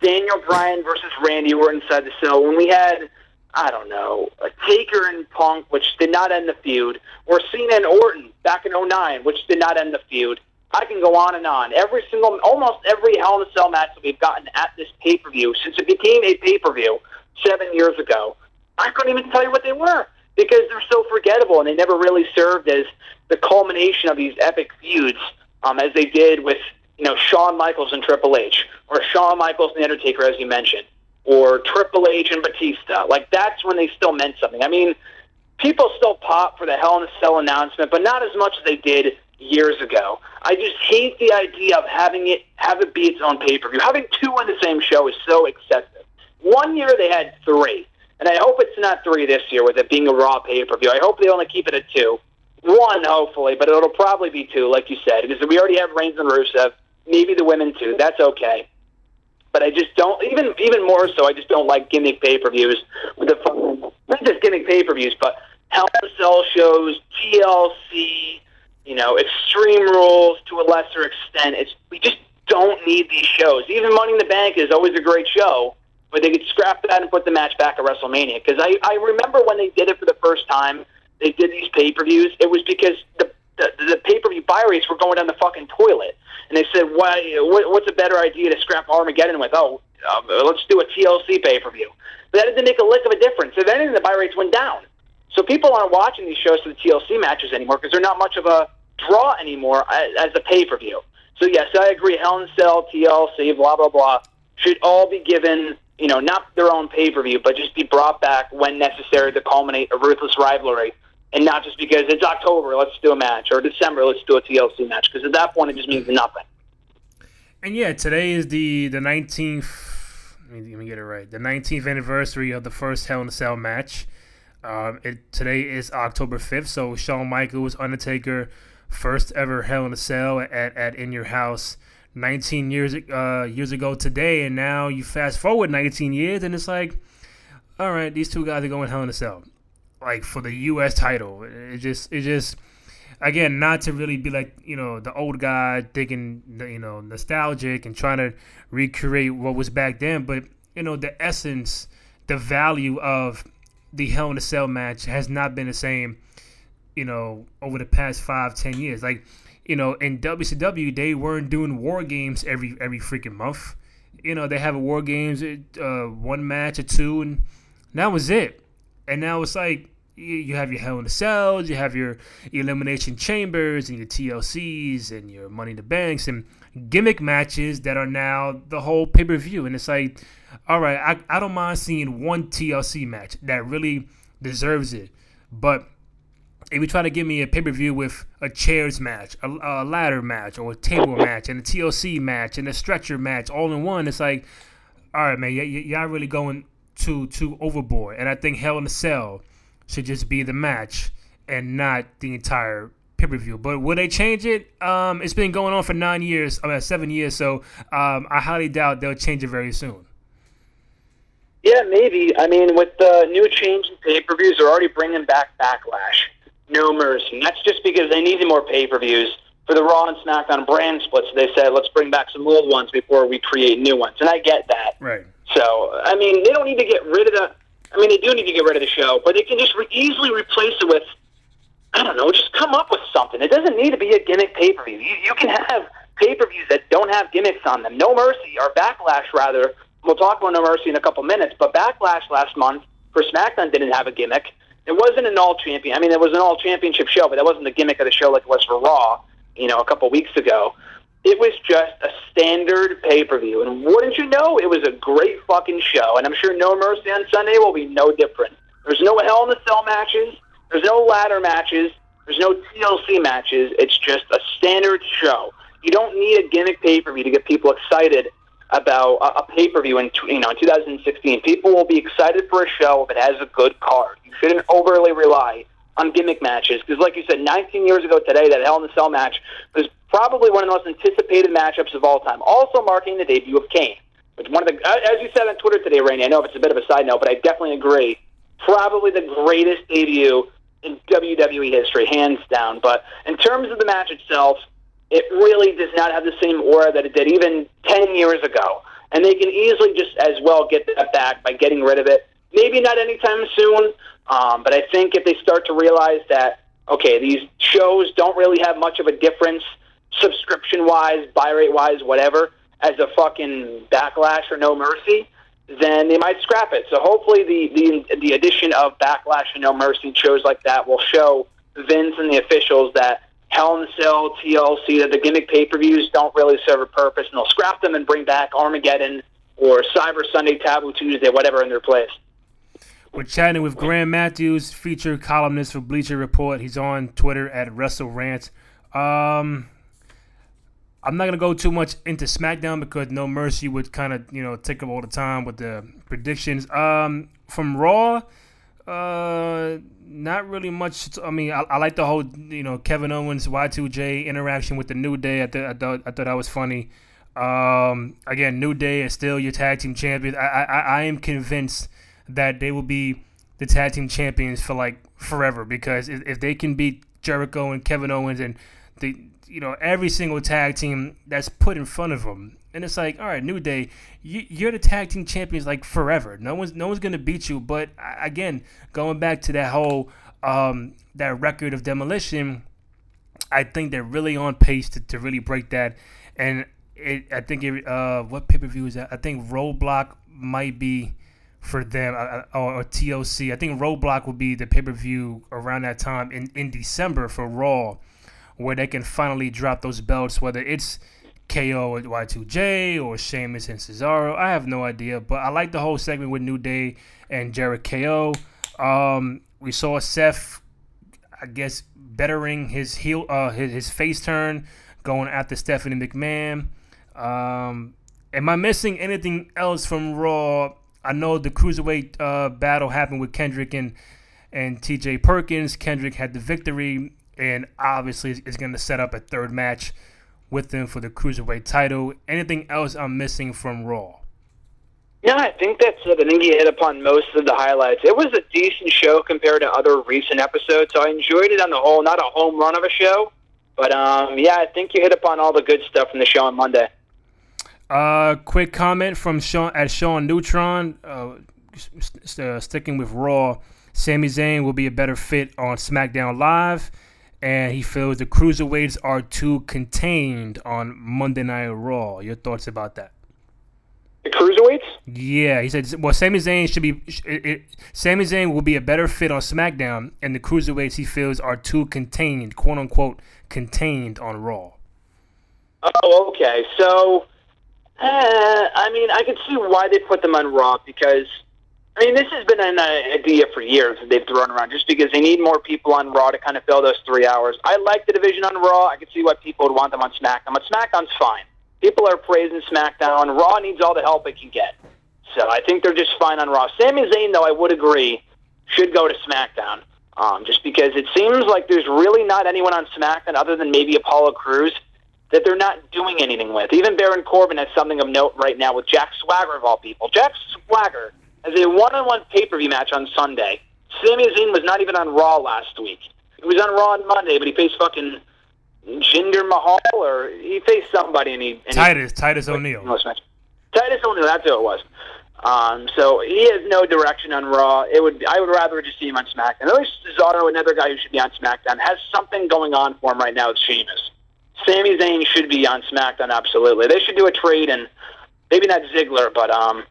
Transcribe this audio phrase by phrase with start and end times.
[0.00, 3.10] Daniel Bryan versus Randy Orton inside the cell, when we had
[3.54, 7.76] I don't know, a Taker and Punk, which did not end the feud, or Cena
[7.76, 10.38] and Orton back in 09, which did not end the feud.
[10.72, 11.72] I can go on and on.
[11.72, 15.16] Every single, almost every Hell in a Cell match that we've gotten at this pay
[15.16, 17.00] per view since it became a pay per view
[17.44, 18.36] seven years ago,
[18.78, 20.06] I couldn't even tell you what they were
[20.36, 22.84] because they're so forgettable and they never really served as
[23.28, 25.18] the culmination of these epic feuds,
[25.62, 26.58] um, as they did with
[26.98, 30.46] you know Shawn Michaels and Triple H, or Shawn Michaels and The Undertaker, as you
[30.46, 30.84] mentioned
[31.24, 33.06] or Triple H and Batista.
[33.06, 34.62] Like that's when they still meant something.
[34.62, 34.94] I mean,
[35.58, 38.64] people still pop for the Hell in a Cell announcement, but not as much as
[38.64, 40.20] they did years ago.
[40.42, 43.70] I just hate the idea of having it have it be its own pay per
[43.70, 43.80] view.
[43.80, 46.04] Having two on the same show is so excessive.
[46.40, 47.86] One year they had three,
[48.18, 50.76] and I hope it's not three this year with it being a Raw pay per
[50.76, 50.90] view.
[50.90, 52.18] I hope they only keep it at two.
[52.62, 56.18] One, hopefully, but it'll probably be two, like you said, because we already have Reigns
[56.18, 56.72] and Rusev.
[57.06, 57.96] Maybe the women too.
[57.98, 58.68] That's okay
[59.52, 61.26] but I just don't even even more so.
[61.26, 62.80] I just don't like gimmick pay per views
[63.16, 65.36] with the not just gimmick pay per views, but
[65.70, 68.40] Hell in Cell shows, TLC,
[68.90, 71.54] you know, Extreme Rules to a lesser extent.
[71.54, 72.16] It's we just
[72.48, 73.62] don't need these shows.
[73.68, 75.76] Even Money in the Bank is always a great show,
[76.10, 78.44] but they could scrap that and put the match back at WrestleMania.
[78.44, 80.84] Because I I remember when they did it for the first time,
[81.20, 82.34] they did these pay per views.
[82.40, 85.38] It was because the the, the pay per view buy rates were going down the
[85.40, 86.18] fucking toilet
[86.48, 87.22] and they said, "Why?
[87.42, 89.52] What, what's a better idea to scrap Armageddon with?
[89.54, 89.80] Oh,
[90.10, 91.92] um, let's do a TLC pay per view."
[92.32, 93.54] But that didn't make a lick of a difference.
[93.56, 94.82] If anything, the buy rates went down.
[95.30, 98.36] So people aren't watching these shows for the TLC matches anymore because they're not much
[98.36, 98.68] of a
[99.08, 101.00] draw anymore as, a pay per view.
[101.40, 102.16] So yes, I agree.
[102.16, 104.20] Hell in a Cell, TLC, blah blah blah,
[104.56, 107.82] should all be given, you know, not their own pay per view, but just be
[107.84, 110.92] brought back when necessary to culminate a ruthless rivalry
[111.32, 114.42] and not just because it's October, let's do a match, or December, let's do a
[114.42, 116.42] TLC match, because at that point it just means nothing.
[117.62, 120.36] And yeah, today is the the nineteenth.
[120.50, 121.30] Let me, get it right.
[121.30, 124.08] The nineteenth anniversary of the first Hell in a Cell match.
[124.64, 128.50] Um, it today is October fifth, so Shawn Michaels, Undertaker,
[128.90, 131.76] first ever Hell in a Cell at at In Your House.
[132.12, 136.66] 19 years uh, years ago today, and now you fast forward 19 years, and it's
[136.66, 136.98] like,
[137.78, 139.44] all right, these two guys are going Hell in a Cell
[140.00, 140.94] like for the U.S.
[140.94, 141.42] title.
[141.44, 142.56] It just it just
[143.20, 147.84] again not to really be like you know the old guy thinking you know nostalgic
[147.86, 148.32] and trying to
[148.70, 151.88] recreate what was back then, but you know the essence,
[152.26, 153.44] the value of
[153.92, 156.18] the Hell in a Cell match has not been the same.
[157.00, 159.24] You know over the past five ten years, like
[159.64, 163.74] you know in WCW they weren't doing war games every every freaking month.
[164.22, 167.42] You know they have a war games, uh, one match or two, and
[167.94, 168.60] that was it.
[169.08, 169.88] And now it's like
[170.20, 172.18] you have your Hell in the Cells, you have your
[172.52, 176.44] Elimination Chambers, and your TLCs, and your Money in the Banks, and
[176.90, 179.66] gimmick matches that are now the whole pay per view.
[179.66, 180.20] And it's like,
[180.68, 184.06] all right, I, I don't mind seeing one TLC match that really
[184.42, 185.10] deserves it.
[185.50, 185.88] But
[186.70, 189.48] if you try to give me a pay per view with a chairs match, a,
[189.48, 193.50] a, ladder match, or a table match, and a TLC match, and a stretcher match
[193.50, 194.44] all in one, it's like,
[195.14, 196.64] all right, man, y- y- y'all really going
[196.94, 198.16] too too overboard.
[198.18, 199.42] And I think Hell in a Cell
[199.86, 201.10] should just be the match
[201.48, 203.58] and not the entire pay per view.
[203.58, 204.70] But will they change it?
[204.80, 207.62] Um, it's been going on for nine years, I mean, seven years, so
[207.92, 210.06] um, I highly doubt they'll change it very soon.
[211.62, 212.32] Yeah, maybe.
[212.38, 216.28] I mean, with the new change in pay per views, they're already bringing back Backlash,
[216.70, 217.26] No Mercy.
[217.32, 220.66] And that's just because they needed more pay per views for the Raw and SmackDown
[220.66, 221.28] brand splits.
[221.34, 224.16] They said, let's bring back some old ones before we create new ones.
[224.20, 224.92] And I get that.
[225.00, 225.24] Right.
[225.54, 227.54] So, I mean, they don't need to get rid of the
[227.92, 229.74] I mean, they do need to get rid of the show, but they can just
[229.74, 231.02] re- easily replace it with,
[231.92, 233.42] I don't know, just come up with something.
[233.42, 234.98] It doesn't need to be a gimmick pay per view.
[234.98, 235.82] You, you can have
[236.16, 237.98] pay per views that don't have gimmicks on them.
[237.98, 239.74] No Mercy, or Backlash, rather.
[240.04, 243.72] We'll talk about No Mercy in a couple minutes, but Backlash last month for SmackDown
[243.72, 244.52] didn't have a gimmick.
[244.90, 245.96] It wasn't an all champion.
[245.96, 248.10] I mean, it was an all championship show, but that wasn't the gimmick of the
[248.10, 249.22] show like it was for Raw,
[249.54, 250.74] you know, a couple weeks ago.
[251.22, 253.62] It was just a standard pay per view.
[253.62, 256.18] And wouldn't you know, it was a great fucking show.
[256.18, 258.56] And I'm sure No Mercy on Sunday will be no different.
[258.84, 260.34] There's no Hell in the Cell matches,
[260.72, 261.92] there's no ladder matches,
[262.26, 263.70] there's no TLC matches.
[263.78, 265.54] It's just a standard show.
[265.84, 268.26] You don't need a gimmick pay per view to get people excited
[268.72, 271.42] about a, a pay per view in you know in 2016.
[271.42, 274.18] People will be excited for a show if it has a good card.
[274.24, 275.64] You shouldn't overly rely
[275.96, 278.92] on gimmick matches because, like you said, 19 years ago today, that Hell in a
[278.94, 279.36] Cell match
[279.74, 282.40] was probably one of the most anticipated matchups of all time.
[282.42, 283.96] Also marking the debut of Kane.
[284.36, 286.24] Which one of the, as you said on Twitter today, Rainey.
[286.24, 288.18] I know it's a bit of a side note, but I definitely agree.
[288.58, 290.48] Probably the greatest debut
[290.82, 292.80] in WWE history, hands down.
[292.80, 294.58] But in terms of the match itself,
[295.10, 298.82] it really does not have the same aura that it did even 10 years ago.
[299.12, 302.28] And they can easily just as well get that back by getting rid of it.
[302.52, 303.92] Maybe not anytime soon,
[304.28, 308.60] um, but I think if they start to realize that, okay, these shows don't really
[308.62, 309.64] have much of a difference
[310.20, 315.28] subscription wise, buy rate wise, whatever, as a fucking backlash or no mercy,
[315.80, 316.84] then they might scrap it.
[316.90, 320.98] So hopefully the, the, the addition of backlash and no mercy shows like that will
[320.98, 321.46] show
[321.76, 325.78] Vince and the officials that Hell in a Cell, TLC, that the gimmick pay per
[325.78, 329.22] views don't really serve a purpose, and they'll scrap them and bring back Armageddon
[329.56, 332.10] or Cyber Sunday, Taboo Tuesday, whatever in their place.
[333.12, 336.60] We're chatting with Graham Matthews, featured columnist for Bleacher Report.
[336.60, 338.50] He's on Twitter at WrestleRant.
[338.94, 339.68] Um,
[341.02, 344.42] I'm not gonna go too much into SmackDown because No Mercy would kind of you
[344.44, 346.70] know take up all the time with the predictions.
[346.70, 348.22] Um, from Raw,
[348.86, 349.78] uh,
[350.10, 351.18] not really much.
[351.22, 354.94] I mean, I, I like the whole you know Kevin Owens Y2J interaction with the
[354.94, 355.42] New Day.
[355.42, 356.90] I, th- I thought I thought that was funny.
[357.36, 360.34] Um, again, New Day is still your tag team champion.
[360.34, 361.88] I, I I am convinced
[362.28, 363.22] that they will be
[363.58, 367.84] the tag team champions for like forever because if, if they can beat Jericho and
[367.84, 368.56] Kevin Owens and
[368.98, 372.96] the you know every single tag team that's put in front of them, and it's
[372.96, 373.90] like all right, New Day,
[374.22, 376.36] you, are the tag team champions like forever.
[376.38, 377.60] No one's no one's gonna beat you.
[377.60, 377.90] But
[378.20, 378.62] again,
[378.92, 380.10] going back to that whole
[380.42, 382.62] um, that record of demolition,
[383.50, 385.96] I think they're really on pace to, to really break that.
[386.36, 386.66] And
[386.96, 389.08] it, I think it, uh, what pay per view is that?
[389.10, 391.14] I think Roadblock might be
[391.60, 393.52] for them uh, or, or TLC.
[393.52, 397.28] I think Roadblock will be the pay per view around that time in, in December
[397.28, 397.98] for Raw,
[398.56, 400.98] where they can finally drop those belts, whether it's
[401.50, 404.36] KO or Y2J or Sheamus and Cesaro.
[404.36, 406.96] I have no idea, but I like the whole segment with New Day
[407.28, 408.32] and Jericho.
[408.78, 410.62] Um, we saw Seth,
[411.42, 414.66] I guess, bettering his heel, uh, his, his face turn,
[415.02, 416.68] going after Stephanie McMahon.
[417.16, 417.94] Um,
[418.32, 420.74] am I missing anything else from Raw?
[421.04, 423.94] I know the cruiserweight uh, battle happened with Kendrick and
[424.52, 425.18] and T.J.
[425.18, 425.76] Perkins.
[425.76, 429.92] Kendrick had the victory, and obviously is going to set up a third match
[430.50, 432.14] with them for the cruiserweight title.
[432.28, 434.16] Anything else I'm missing from Raw?
[435.22, 436.18] Yeah, I think that's it.
[436.18, 438.00] I think you hit upon most of the highlights.
[438.04, 441.70] It was a decent show compared to other recent episodes, so I enjoyed it on
[441.70, 442.02] the whole.
[442.02, 443.30] Not a home run of a show,
[443.76, 446.46] but um, yeah, I think you hit upon all the good stuff from the show
[446.46, 446.88] on Monday.
[447.90, 450.98] Uh, quick comment from Sean at Sean Neutron.
[451.04, 451.32] Uh,
[451.76, 453.58] st- uh, sticking with Raw,
[453.92, 456.90] Sami Zayn will be a better fit on SmackDown Live,
[457.42, 462.20] and he feels the cruiserweights are too contained on Monday Night Raw.
[462.20, 463.12] Your thoughts about that?
[464.24, 464.80] The cruiserweights?
[465.06, 466.02] Yeah, he said.
[466.02, 467.02] Well, Sami Zayn should be.
[467.24, 467.62] It, it,
[467.92, 471.56] Sami Zayn will be a better fit on SmackDown, and the cruiserweights he feels are
[471.56, 474.72] too contained, quote unquote, contained on Raw.
[475.82, 476.64] Oh, okay.
[476.78, 477.26] So
[478.00, 481.26] uh, I mean, I can see why they put them on Raw because,
[482.00, 484.88] I mean, this has been an uh, idea for years that they've thrown around just
[484.88, 487.58] because they need more people on Raw to kind of fill those three hours.
[487.64, 488.86] I like the division on Raw.
[488.86, 491.44] I can see why people would want them on SmackDown, but SmackDown's fine.
[491.82, 493.38] People are praising SmackDown.
[493.38, 494.76] Raw needs all the help it can get.
[495.36, 496.68] So I think they're just fine on Raw.
[496.80, 498.24] Sami Zayn, though, I would agree,
[498.64, 499.82] should go to SmackDown.
[500.16, 503.94] Um, just because it seems like there's really not anyone on SmackDown other than maybe
[503.96, 504.72] Apollo Crews
[505.32, 506.72] that they're not doing anything with.
[506.72, 510.08] Even Baron Corbin has something of note right now with Jack Swagger of all people.
[510.08, 510.32] Jack
[510.66, 511.12] Swagger
[511.44, 513.60] has a one-on-one pay-per-view match on Sunday.
[514.04, 516.00] Sami Zayn was not even on Raw last week.
[516.38, 518.20] He was on Raw on Monday, but he faced fucking
[518.86, 522.82] Jinder Mahal or he faced somebody and he and Titus he, Titus O'Neil.
[523.74, 524.80] Titus O'Neil, that's who it was.
[525.42, 527.84] Um, so he has no direction on Raw.
[527.90, 529.68] It would I would rather just see him on SmackDown.
[529.68, 533.12] At least Cesaro, another guy who should be on SmackDown, has something going on for
[533.12, 534.10] him right now with Sheamus.
[534.66, 536.30] Sami Zayn should be on SmackDown.
[536.30, 537.88] Absolutely, they should do a trade and
[538.50, 539.84] maybe not Ziggler, but um,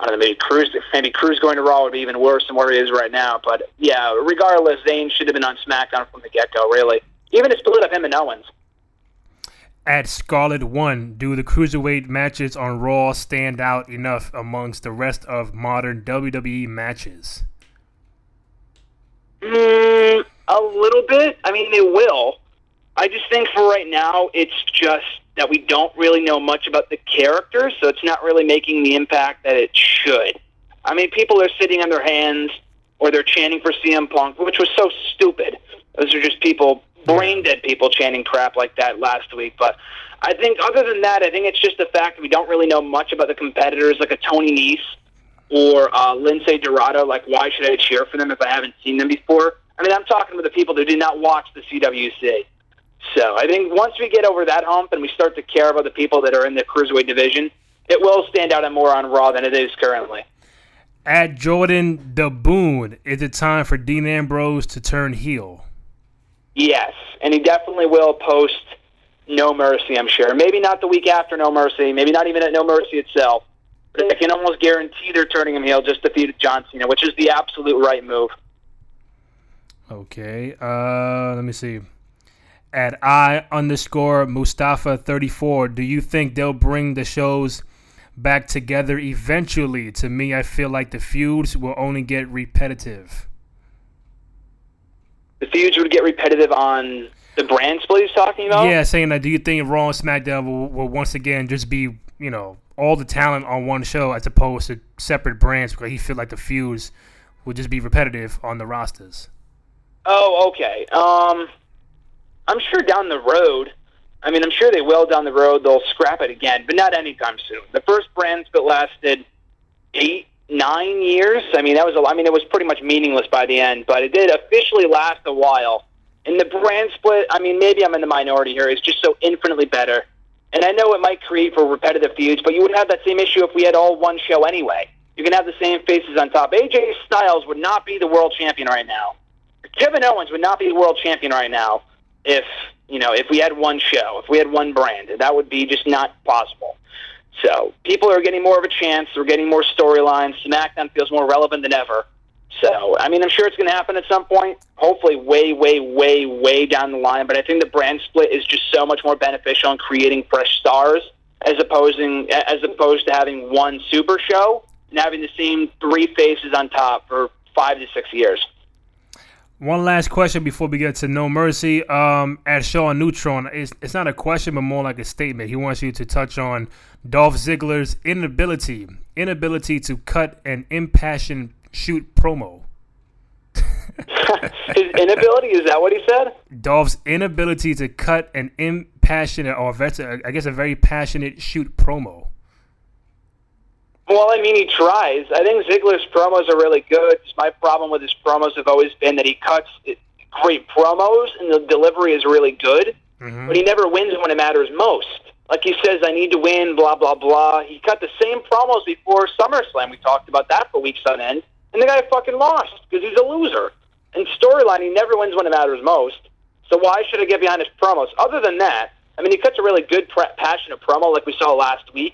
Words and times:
I 0.00 0.06
don't 0.06 0.18
know, 0.18 0.24
maybe 0.24 0.36
Crews. 0.40 0.74
Maybe 0.92 1.10
Crews 1.10 1.38
going 1.38 1.56
to 1.56 1.62
Raw 1.62 1.84
would 1.84 1.92
be 1.92 2.00
even 2.00 2.18
worse 2.20 2.44
than 2.46 2.56
where 2.56 2.72
he 2.72 2.78
is 2.78 2.90
right 2.90 3.10
now. 3.10 3.40
But 3.44 3.70
yeah, 3.78 4.14
regardless, 4.14 4.80
Zayn 4.86 5.10
should 5.10 5.28
have 5.28 5.34
been 5.34 5.44
on 5.44 5.56
SmackDown 5.66 6.10
from 6.10 6.22
the 6.22 6.28
get 6.30 6.52
go. 6.52 6.68
Really, 6.70 7.00
even 7.32 7.50
to 7.50 7.58
split 7.58 7.84
up 7.84 7.92
him 7.92 8.04
and 8.04 8.14
Owens. 8.14 8.46
At 9.84 10.06
Scarlet 10.06 10.62
One, 10.62 11.14
do 11.14 11.34
the 11.34 11.42
cruiserweight 11.42 12.08
matches 12.08 12.56
on 12.56 12.78
Raw 12.78 13.12
stand 13.12 13.60
out 13.60 13.88
enough 13.88 14.32
amongst 14.32 14.84
the 14.84 14.92
rest 14.92 15.24
of 15.24 15.54
modern 15.54 16.02
WWE 16.02 16.68
matches? 16.68 17.42
Mm, 19.40 20.24
a 20.46 20.60
little 20.60 21.02
bit. 21.08 21.36
I 21.42 21.50
mean, 21.50 21.72
they 21.72 21.80
will. 21.80 22.38
I 22.96 23.08
just 23.08 23.24
think 23.28 23.48
for 23.54 23.68
right 23.68 23.88
now, 23.88 24.30
it's 24.32 24.54
just 24.72 25.04
that 25.36 25.48
we 25.48 25.58
don't 25.58 25.96
really 25.96 26.20
know 26.22 26.38
much 26.38 26.66
about 26.66 26.90
the 26.90 26.98
characters, 26.98 27.74
so 27.80 27.88
it's 27.88 28.04
not 28.04 28.22
really 28.22 28.44
making 28.44 28.82
the 28.82 28.94
impact 28.94 29.44
that 29.44 29.56
it 29.56 29.70
should. 29.74 30.38
I 30.84 30.94
mean, 30.94 31.10
people 31.10 31.40
are 31.42 31.48
sitting 31.60 31.80
on 31.80 31.88
their 31.88 32.02
hands 32.02 32.50
or 32.98 33.10
they're 33.10 33.22
chanting 33.22 33.60
for 33.60 33.72
CM 33.84 34.10
Punk, 34.10 34.38
which 34.38 34.58
was 34.58 34.68
so 34.76 34.90
stupid. 35.14 35.56
Those 35.98 36.14
are 36.14 36.20
just 36.20 36.40
people, 36.40 36.82
brain 37.06 37.42
dead 37.42 37.62
people 37.62 37.90
chanting 37.90 38.24
crap 38.24 38.56
like 38.56 38.76
that 38.76 38.98
last 38.98 39.34
week. 39.34 39.54
But 39.58 39.76
I 40.22 40.34
think 40.34 40.58
other 40.62 40.86
than 40.86 41.00
that, 41.02 41.22
I 41.22 41.30
think 41.30 41.46
it's 41.46 41.58
just 41.58 41.78
the 41.78 41.88
fact 41.92 42.16
that 42.16 42.22
we 42.22 42.28
don't 42.28 42.48
really 42.48 42.66
know 42.66 42.80
much 42.80 43.12
about 43.12 43.28
the 43.28 43.34
competitors 43.34 43.96
like 43.98 44.12
a 44.12 44.18
Tony 44.18 44.52
Nese 44.52 44.78
or 45.50 45.94
uh, 45.94 46.14
Lince 46.14 46.62
Dorado. 46.62 47.04
Like, 47.04 47.24
why 47.26 47.50
should 47.50 47.70
I 47.70 47.76
cheer 47.76 48.06
for 48.06 48.18
them 48.18 48.30
if 48.30 48.40
I 48.40 48.48
haven't 48.48 48.74
seen 48.84 48.98
them 48.98 49.08
before? 49.08 49.54
I 49.78 49.82
mean, 49.82 49.92
I'm 49.92 50.04
talking 50.04 50.36
with 50.36 50.44
the 50.44 50.50
people 50.50 50.76
who 50.76 50.84
did 50.84 50.98
not 50.98 51.18
watch 51.18 51.48
the 51.54 51.62
CWC. 51.62 52.44
So 53.14 53.36
I 53.36 53.46
think 53.46 53.72
once 53.74 53.94
we 54.00 54.08
get 54.08 54.24
over 54.24 54.44
that 54.44 54.64
hump 54.64 54.92
and 54.92 55.02
we 55.02 55.08
start 55.08 55.34
to 55.36 55.42
care 55.42 55.70
about 55.70 55.84
the 55.84 55.90
people 55.90 56.22
that 56.22 56.34
are 56.34 56.46
in 56.46 56.54
the 56.54 56.64
cruiserweight 56.64 57.06
division, 57.06 57.50
it 57.88 58.00
will 58.00 58.26
stand 58.28 58.52
out 58.52 58.70
more 58.72 58.94
on 58.94 59.06
Raw 59.06 59.32
than 59.32 59.44
it 59.44 59.54
is 59.54 59.70
currently. 59.80 60.24
At 61.04 61.34
Jordan 61.34 62.12
the 62.14 62.30
Boone, 62.30 62.98
is 63.04 63.22
it 63.22 63.32
time 63.32 63.64
for 63.64 63.76
Dean 63.76 64.06
Ambrose 64.06 64.66
to 64.66 64.80
turn 64.80 65.14
heel? 65.14 65.66
Yes, 66.54 66.92
and 67.20 67.34
he 67.34 67.40
definitely 67.40 67.86
will 67.86 68.14
post 68.14 68.62
No 69.26 69.52
Mercy, 69.52 69.98
I'm 69.98 70.08
sure. 70.08 70.34
Maybe 70.34 70.60
not 70.60 70.80
the 70.80 70.86
week 70.86 71.08
after 71.08 71.36
No 71.36 71.50
Mercy, 71.50 71.92
maybe 71.92 72.12
not 72.12 72.28
even 72.28 72.42
at 72.42 72.52
No 72.52 72.64
Mercy 72.64 72.98
itself. 72.98 73.44
But 73.94 74.10
I 74.10 74.14
can 74.14 74.30
almost 74.30 74.60
guarantee 74.60 75.12
they're 75.12 75.26
turning 75.26 75.54
him 75.54 75.64
heel 75.64 75.82
just 75.82 76.02
to 76.02 76.08
defeat 76.08 76.38
John 76.38 76.64
Cena, 76.70 76.86
which 76.86 77.02
is 77.02 77.10
the 77.18 77.30
absolute 77.30 77.78
right 77.84 78.02
move. 78.02 78.30
Okay, 79.90 80.54
uh, 80.60 81.34
let 81.34 81.44
me 81.44 81.52
see. 81.52 81.80
At 82.74 82.98
I 83.02 83.44
underscore 83.52 84.26
Mustafa 84.26 84.96
34, 84.96 85.68
do 85.68 85.82
you 85.82 86.00
think 86.00 86.34
they'll 86.34 86.54
bring 86.54 86.94
the 86.94 87.04
shows 87.04 87.62
back 88.16 88.46
together 88.46 88.98
eventually? 88.98 89.92
To 89.92 90.08
me, 90.08 90.34
I 90.34 90.42
feel 90.42 90.70
like 90.70 90.90
the 90.90 90.98
feuds 90.98 91.56
will 91.56 91.74
only 91.76 92.02
get 92.02 92.28
repetitive. 92.28 93.28
The 95.40 95.46
feuds 95.48 95.76
would 95.76 95.90
get 95.90 96.02
repetitive 96.02 96.50
on 96.52 97.10
the 97.36 97.44
brand 97.44 97.80
split 97.82 98.02
he's 98.02 98.12
talking 98.12 98.46
about? 98.46 98.64
Yeah, 98.64 98.82
saying 98.82 99.08
that. 99.10 99.22
Do 99.22 99.28
you 99.28 99.38
think 99.38 99.68
Raw 99.68 99.88
and 99.88 99.96
SmackDown 99.96 100.46
will, 100.46 100.68
will 100.68 100.88
once 100.88 101.14
again 101.14 101.48
just 101.48 101.68
be, 101.68 101.98
you 102.18 102.30
know, 102.30 102.58
all 102.76 102.96
the 102.96 103.04
talent 103.04 103.44
on 103.46 103.66
one 103.66 103.82
show 103.82 104.12
as 104.12 104.26
opposed 104.26 104.66
to 104.68 104.80
separate 104.98 105.38
brands 105.38 105.72
because 105.72 105.90
he 105.90 105.98
feel 105.98 106.16
like 106.16 106.30
the 106.30 106.36
feuds 106.36 106.92
would 107.44 107.56
just 107.56 107.70
be 107.70 107.80
repetitive 107.80 108.38
on 108.42 108.58
the 108.58 108.66
rosters? 108.66 109.28
Oh, 110.04 110.48
okay. 110.48 110.86
Um, 110.92 111.48
I'm 112.48 112.58
sure 112.70 112.80
down 112.80 113.08
the 113.08 113.20
road. 113.20 113.72
I 114.22 114.30
mean, 114.30 114.42
I'm 114.44 114.50
sure 114.50 114.70
they 114.70 114.80
will 114.80 115.06
down 115.06 115.24
the 115.24 115.32
road. 115.32 115.64
They'll 115.64 115.82
scrap 115.90 116.20
it 116.20 116.30
again, 116.30 116.64
but 116.66 116.76
not 116.76 116.94
anytime 116.94 117.36
soon. 117.48 117.62
The 117.72 117.80
first 117.82 118.08
brand 118.14 118.46
split 118.46 118.64
lasted 118.64 119.24
eight, 119.94 120.26
nine 120.48 121.02
years. 121.02 121.42
I 121.54 121.62
mean, 121.62 121.74
that 121.74 121.86
was. 121.86 121.96
A, 121.96 122.08
I 122.08 122.14
mean, 122.14 122.26
it 122.26 122.32
was 122.32 122.44
pretty 122.44 122.66
much 122.66 122.80
meaningless 122.82 123.26
by 123.28 123.46
the 123.46 123.58
end, 123.60 123.84
but 123.86 124.02
it 124.02 124.12
did 124.12 124.30
officially 124.30 124.86
last 124.86 125.20
a 125.26 125.32
while. 125.32 125.86
And 126.24 126.38
the 126.38 126.44
brand 126.44 126.90
split. 126.94 127.26
I 127.30 127.40
mean, 127.40 127.58
maybe 127.58 127.84
I'm 127.84 127.94
in 127.94 128.00
the 128.00 128.06
minority 128.06 128.52
here. 128.52 128.68
It's 128.68 128.80
just 128.80 129.02
so 129.02 129.16
infinitely 129.20 129.66
better. 129.66 130.04
And 130.52 130.64
I 130.64 130.70
know 130.70 130.92
it 130.94 131.00
might 131.00 131.22
create 131.22 131.54
for 131.54 131.66
repetitive 131.66 132.14
feuds, 132.14 132.42
but 132.44 132.54
you 132.54 132.62
would 132.62 132.74
have 132.76 132.88
that 132.88 133.00
same 133.06 133.18
issue 133.18 133.42
if 133.42 133.54
we 133.54 133.64
had 133.64 133.74
all 133.74 133.98
one 133.98 134.18
show 134.28 134.44
anyway. 134.44 134.88
You 135.16 135.24
can 135.24 135.32
have 135.32 135.46
the 135.46 135.54
same 135.60 135.82
faces 135.86 136.16
on 136.18 136.30
top. 136.30 136.52
AJ 136.52 136.92
Styles 137.06 137.46
would 137.46 137.56
not 137.56 137.86
be 137.86 137.98
the 137.98 138.06
world 138.06 138.34
champion 138.38 138.68
right 138.68 138.86
now. 138.86 139.16
Kevin 139.78 140.04
Owens 140.04 140.30
would 140.30 140.42
not 140.42 140.58
be 140.58 140.68
the 140.68 140.74
world 140.74 140.98
champion 141.02 141.32
right 141.32 141.50
now 141.50 141.82
if 142.24 142.44
you 142.88 142.98
know 142.98 143.12
if 143.12 143.26
we 143.30 143.38
had 143.38 143.56
one 143.56 143.78
show, 143.78 144.20
if 144.22 144.28
we 144.28 144.38
had 144.38 144.50
one 144.50 144.72
brand. 144.72 145.10
That 145.18 145.34
would 145.34 145.48
be 145.48 145.66
just 145.66 145.86
not 145.86 146.22
possible. 146.24 146.76
So 147.42 147.72
people 147.84 148.10
are 148.10 148.20
getting 148.20 148.42
more 148.42 148.58
of 148.58 148.64
a 148.64 148.68
chance. 148.68 149.08
They're 149.14 149.24
getting 149.24 149.48
more 149.48 149.62
storylines. 149.62 150.34
SmackDown 150.44 150.92
feels 150.92 151.10
more 151.10 151.28
relevant 151.28 151.62
than 151.62 151.72
ever. 151.72 152.06
So 152.60 152.96
I 152.98 153.08
mean, 153.08 153.22
I'm 153.22 153.30
sure 153.30 153.46
it's 153.46 153.56
going 153.56 153.68
to 153.68 153.74
happen 153.74 153.96
at 153.96 154.04
some 154.08 154.24
point. 154.26 154.58
Hopefully, 154.76 155.16
way, 155.16 155.52
way, 155.52 155.80
way, 155.80 156.26
way 156.26 156.66
down 156.66 156.92
the 156.92 156.98
line. 156.98 157.26
But 157.26 157.36
I 157.36 157.42
think 157.42 157.62
the 157.62 157.70
brand 157.70 158.00
split 158.04 158.30
is 158.30 158.44
just 158.44 158.62
so 158.72 158.84
much 158.84 159.00
more 159.04 159.16
beneficial 159.16 159.72
in 159.72 159.78
creating 159.78 160.24
fresh 160.28 160.58
stars 160.58 161.02
as 161.44 161.54
opposing 161.58 162.30
as 162.30 162.62
opposed 162.62 163.06
to 163.06 163.12
having 163.12 163.52
one 163.52 163.80
super 163.90 164.18
show 164.18 164.64
and 164.90 164.98
having 164.98 165.20
the 165.20 165.30
same 165.36 165.70
three 165.80 166.14
faces 166.14 166.52
on 166.54 166.68
top 166.68 167.08
for 167.08 167.30
five 167.54 167.78
to 167.78 167.86
six 167.94 168.12
years. 168.12 168.46
One 169.62 169.84
last 169.84 170.10
question 170.10 170.42
before 170.42 170.66
we 170.66 170.76
get 170.76 170.96
to 170.96 171.06
No 171.06 171.28
Mercy. 171.28 171.86
Um, 171.86 172.40
at 172.44 172.64
Sean 172.64 172.98
Neutron, 172.98 173.48
it's, 173.52 173.72
it's 173.80 173.94
not 173.94 174.08
a 174.08 174.12
question, 174.12 174.56
but 174.56 174.62
more 174.62 174.82
like 174.82 174.98
a 174.98 175.04
statement. 175.04 175.50
He 175.50 175.54
wants 175.54 175.82
you 175.82 175.92
to 175.92 176.04
touch 176.04 176.36
on 176.36 176.66
Dolph 177.08 177.36
Ziggler's 177.36 177.94
inability 178.04 178.88
inability 179.14 179.78
to 179.78 179.98
cut 179.98 180.40
an 180.44 180.66
impassioned 180.68 181.54
shoot 181.70 182.12
promo. 182.16 182.62
His 183.54 184.90
inability 184.98 185.48
is 185.52 185.62
that 185.66 185.80
what 185.80 185.92
he 185.92 186.00
said? 186.08 186.32
Dolph's 186.60 186.96
inability 187.06 187.76
to 187.76 187.88
cut 187.88 188.32
an 188.34 188.50
impassioned 188.58 189.46
or 189.46 189.72
I 189.80 190.32
guess 190.32 190.46
a 190.46 190.50
very 190.50 190.74
passionate 190.74 191.40
shoot 191.40 191.76
promo. 191.76 192.31
Well, 194.12 194.28
I 194.30 194.42
mean, 194.42 194.56
he 194.56 194.66
tries. 194.66 195.24
I 195.34 195.42
think 195.42 195.64
Ziggler's 195.64 196.04
promos 196.14 196.46
are 196.50 196.56
really 196.56 196.84
good. 196.90 197.18
My 197.38 197.48
problem 197.48 197.90
with 197.90 198.02
his 198.02 198.14
promos 198.24 198.54
have 198.56 198.68
always 198.68 198.92
been 199.00 199.16
that 199.16 199.24
he 199.24 199.34
cuts 199.34 199.70
great 200.30 200.68
promos 200.68 201.28
and 201.40 201.50
the 201.50 201.60
delivery 201.60 202.12
is 202.12 202.26
really 202.26 202.52
good, 202.52 202.94
mm-hmm. 203.20 203.46
but 203.46 203.56
he 203.56 203.62
never 203.62 203.88
wins 203.88 204.12
when 204.20 204.30
it 204.30 204.36
matters 204.36 204.68
most. 204.74 205.06
Like 205.48 205.64
he 205.64 205.74
says, 205.82 206.00
I 206.04 206.12
need 206.12 206.30
to 206.32 206.38
win, 206.38 206.76
blah, 206.76 206.94
blah, 206.94 207.14
blah. 207.14 207.62
He 207.62 207.78
cut 207.78 208.00
the 208.00 208.08
same 208.20 208.40
promos 208.40 208.84
before 208.84 209.28
SummerSlam. 209.40 209.90
We 209.90 209.96
talked 209.96 210.28
about 210.28 210.46
that 210.50 210.70
for 210.70 210.82
weeks 210.82 211.00
on 211.08 211.20
end. 211.20 211.42
And 211.72 211.80
the 211.80 211.86
guy 211.86 212.02
fucking 212.10 212.38
lost 212.38 212.72
because 212.90 213.08
he's 213.08 213.18
a 213.18 213.24
loser. 213.24 213.72
And 214.14 214.26
storyline, 214.38 214.80
he 214.80 214.90
never 214.90 215.16
wins 215.16 215.34
when 215.34 215.46
it 215.46 215.50
matters 215.50 215.80
most. 215.82 216.20
So 216.68 216.76
why 216.76 217.02
should 217.08 217.20
I 217.20 217.24
get 217.24 217.40
behind 217.40 217.62
his 217.62 217.70
promos? 217.82 218.08
Other 218.18 218.42
than 218.42 218.58
that, 218.58 218.90
I 219.16 219.22
mean, 219.22 219.30
he 219.30 219.38
cuts 219.38 219.58
a 219.58 219.62
really 219.62 219.82
good, 219.82 220.08
passionate 220.36 220.80
promo 220.82 221.12
like 221.14 221.24
we 221.24 221.34
saw 221.38 221.54
last 221.54 221.92
week. 221.94 222.12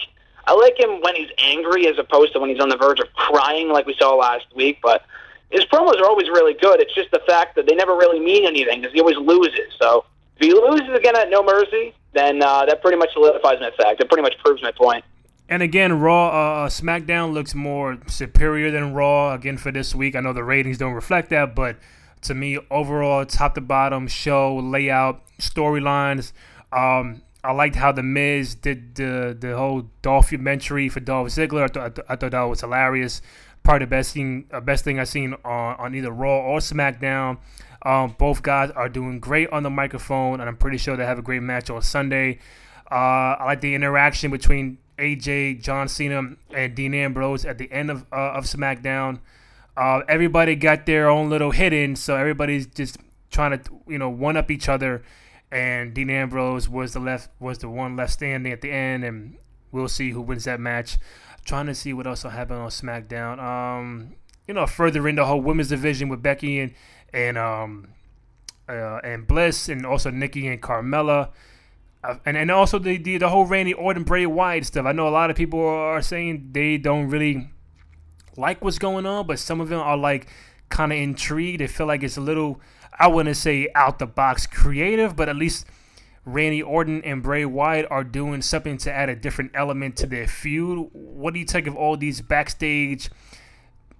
I 0.49 0.55
like 0.55 0.81
him 0.81 1.03
when 1.03 1.15
he's 1.15 1.29
angry 1.37 1.87
as 1.89 1.99
opposed 1.99 2.33
to 2.33 2.41
when 2.41 2.49
he's 2.49 2.59
on 2.59 2.71
the 2.71 2.77
verge 2.79 3.01
of 3.01 3.13
crying 3.13 3.69
like 3.69 3.85
we 3.85 3.95
saw 3.99 4.15
last 4.15 4.47
week. 4.55 4.79
But 4.83 5.03
his 5.51 5.67
promos 5.67 6.01
are 6.01 6.07
always 6.07 6.29
really 6.29 6.55
good. 6.55 6.81
It's 6.81 6.95
just 6.95 7.11
the 7.11 7.21
fact 7.27 7.55
that 7.57 7.67
they 7.67 7.75
never 7.75 7.93
really 7.93 8.19
mean 8.19 8.47
anything 8.47 8.81
because 8.81 8.95
he 8.95 9.01
always 9.01 9.19
loses. 9.19 9.69
So 9.79 10.07
if 10.39 10.47
he 10.47 10.55
loses 10.55 10.89
again 10.97 11.17
at 11.17 11.29
No 11.29 11.43
Mercy, 11.43 11.93
then 12.15 12.43
uh, 12.43 12.65
that 12.65 12.81
pretty 12.81 12.97
much 12.97 13.11
solidifies 13.13 13.61
my 13.61 13.71
fact. 13.77 14.01
It 14.01 14.09
pretty 14.09 14.23
much 14.23 14.39
proves 14.43 14.63
my 14.63 14.73
point. 14.73 15.05
And 15.51 15.63
again, 15.63 16.01
Raw, 16.01 16.29
uh, 16.29 16.65
uh, 16.65 16.69
SmackDown 16.71 17.35
looks 17.35 17.55
more 17.55 17.99
superior 18.07 18.71
than 18.71 18.95
Raw 18.95 19.35
again 19.35 19.59
for 19.59 19.71
this 19.71 19.95
week. 19.95 20.17
I 20.17 20.21
know 20.21 20.33
the 20.33 20.45
ratings 20.45 20.79
don't 20.79 20.95
reflect 20.95 21.29
that, 21.29 21.55
but 21.55 21.77
to 22.23 22.35
me, 22.35 22.59
overall, 22.71 23.27
top 23.27 23.55
to 23.57 23.61
bottom, 23.61 24.09
show 24.09 24.57
layout, 24.57 25.23
storylines. 25.39 26.33
Um, 26.73 27.23
I 27.49 27.53
liked 27.53 27.77
how 27.77 27.93
the 27.93 28.03
Miz 28.03 28.55
did 28.55 28.97
the 28.97 29.35
the 29.39 29.57
whole 29.57 29.89
documentary 30.03 30.91
for 30.91 31.01
Dolph 31.01 31.29
Ziggler. 31.29 31.65
I, 31.65 31.69
th- 31.69 31.83
I, 31.83 31.89
th- 31.89 32.07
I 32.11 32.17
thought 32.17 32.33
that 32.33 32.43
was 32.43 32.61
hilarious. 32.61 33.23
Probably 33.63 33.87
the 33.87 33.91
best 33.91 34.13
thing, 34.13 34.45
uh, 34.53 34.61
best 34.61 34.85
thing 34.85 35.01
I've 35.01 35.09
seen 35.09 35.35
on, 35.47 35.77
on 35.77 35.95
either 35.95 36.11
Raw 36.11 36.41
or 36.41 36.59
SmackDown. 36.59 37.39
Um, 37.87 38.15
both 38.19 38.43
guys 38.43 38.71
are 38.73 38.91
doing 38.91 39.19
great 39.19 39.49
on 39.49 39.63
the 39.63 39.71
microphone, 39.71 40.41
and 40.41 40.49
I'm 40.49 40.59
pretty 40.59 40.77
sure 40.77 40.95
they 40.95 41.07
have 41.07 41.19
a 41.19 41.23
great 41.23 41.41
match 41.41 41.71
on 41.71 41.81
Sunday. 41.81 42.39
Uh, 42.91 43.41
I 43.41 43.45
like 43.47 43.63
the 43.63 43.75
interaction 43.75 44.31
between 44.31 44.77
AJ, 44.99 45.63
John 45.63 45.89
Cena, 45.89 46.35
and 46.53 46.75
Dean 46.75 46.93
Ambrose 46.93 47.47
at 47.47 47.57
the 47.57 47.73
end 47.73 47.91
of 47.91 48.05
uh, 48.13 48.33
of 48.33 48.45
SmackDown. 48.45 49.21
Uh, 49.75 50.03
everybody 50.07 50.55
got 50.55 50.85
their 50.85 51.09
own 51.09 51.31
little 51.31 51.53
hidden, 51.53 51.97
so 51.97 52.15
everybody's 52.15 52.67
just 52.67 52.99
trying 53.31 53.59
to 53.59 53.71
you 53.87 53.97
know 53.97 54.11
one 54.11 54.37
up 54.37 54.51
each 54.51 54.69
other 54.69 55.03
and 55.51 55.95
Dean 55.95 56.11
Ambrose 56.11 56.69
was 56.69 56.93
the 56.93 57.01
left 57.01 57.31
was 57.41 57.59
the 57.59 57.69
one 57.69 57.97
left 57.97 58.13
standing 58.13 58.53
at 58.53 58.61
the 58.61 58.71
end, 58.71 59.05
and 59.05 59.37
we'll 59.73 59.89
see 59.89 60.11
who 60.11 60.21
wins 60.21 60.45
that 60.45 60.61
match. 60.61 60.99
trying 61.45 61.67
to 61.67 61.75
see 61.75 61.93
what 61.93 62.07
else 62.07 62.25
will 62.25 62.31
happen 62.31 62.57
on 62.57 62.69
SmackDown. 62.69 63.39
Um, 63.39 64.15
you 64.47 64.55
know, 64.55 64.67
further 64.67 65.09
in 65.09 65.17
the 65.17 65.25
whole 65.25 65.41
women's 65.41 65.69
division 65.69 66.09
with 66.09 66.23
Becky 66.23 66.61
and 66.61 66.75
and 67.13 67.39
um 67.39 67.89
uh, 68.69 69.01
and 69.03 69.27
Bliss, 69.27 69.69
and 69.69 69.87
also 69.87 70.11
Nikki 70.11 70.47
and 70.47 70.61
Carmella. 70.61 71.31
Uh, 72.05 72.17
and, 72.25 72.37
and 72.37 72.51
also 72.51 72.79
the, 72.79 72.97
the 72.97 73.19
the 73.19 73.29
whole 73.29 73.47
Randy 73.47 73.75
Orton 73.75 74.05
Bray 74.05 74.27
Wyatt 74.27 74.67
stuff. 74.67 74.87
I 74.87 74.93
know 74.93 75.09
a 75.09 75.11
lot 75.11 75.31
of 75.31 75.37
people 75.37 75.67
are 75.67 76.03
saying 76.03 76.51
they 76.53 76.77
don't 76.77 77.09
really 77.09 77.51
like 78.37 78.63
what's 78.63 78.79
going 78.79 79.07
on, 79.07 79.27
but 79.27 79.39
some 79.39 79.61
of 79.61 79.69
them 79.69 79.81
are 79.81 79.97
like 79.97 80.29
kind 80.69 80.93
of 80.93 80.99
intrigued. 80.99 81.61
They 81.61 81.67
feel 81.67 81.87
like 81.87 82.03
it's 82.03 82.17
a 82.17 82.21
little 82.21 82.61
I 82.99 83.07
wouldn't 83.07 83.37
say 83.37 83.69
out 83.75 83.99
the 83.99 84.07
box 84.07 84.47
creative, 84.47 85.15
but 85.15 85.29
at 85.29 85.37
least 85.37 85.67
Randy 86.25 86.63
Orton 86.63 87.03
and 87.05 87.23
Bray 87.23 87.45
Wyatt 87.45 87.87
are 87.91 88.05
doing 88.05 88.43
something 88.43 88.77
to 88.79 88.93
add 88.93 89.09
a 89.09 89.15
different 89.15 89.53
element 89.55 89.97
to 89.99 90.07
their 90.07 90.27
feud. 90.27 90.91
What 90.93 91.33
do 91.33 91.41
you 91.41 91.47
think 91.47 91.67
of 91.67 91.77
all 91.77 91.97
these 91.97 92.21
backstage, 92.21 93.09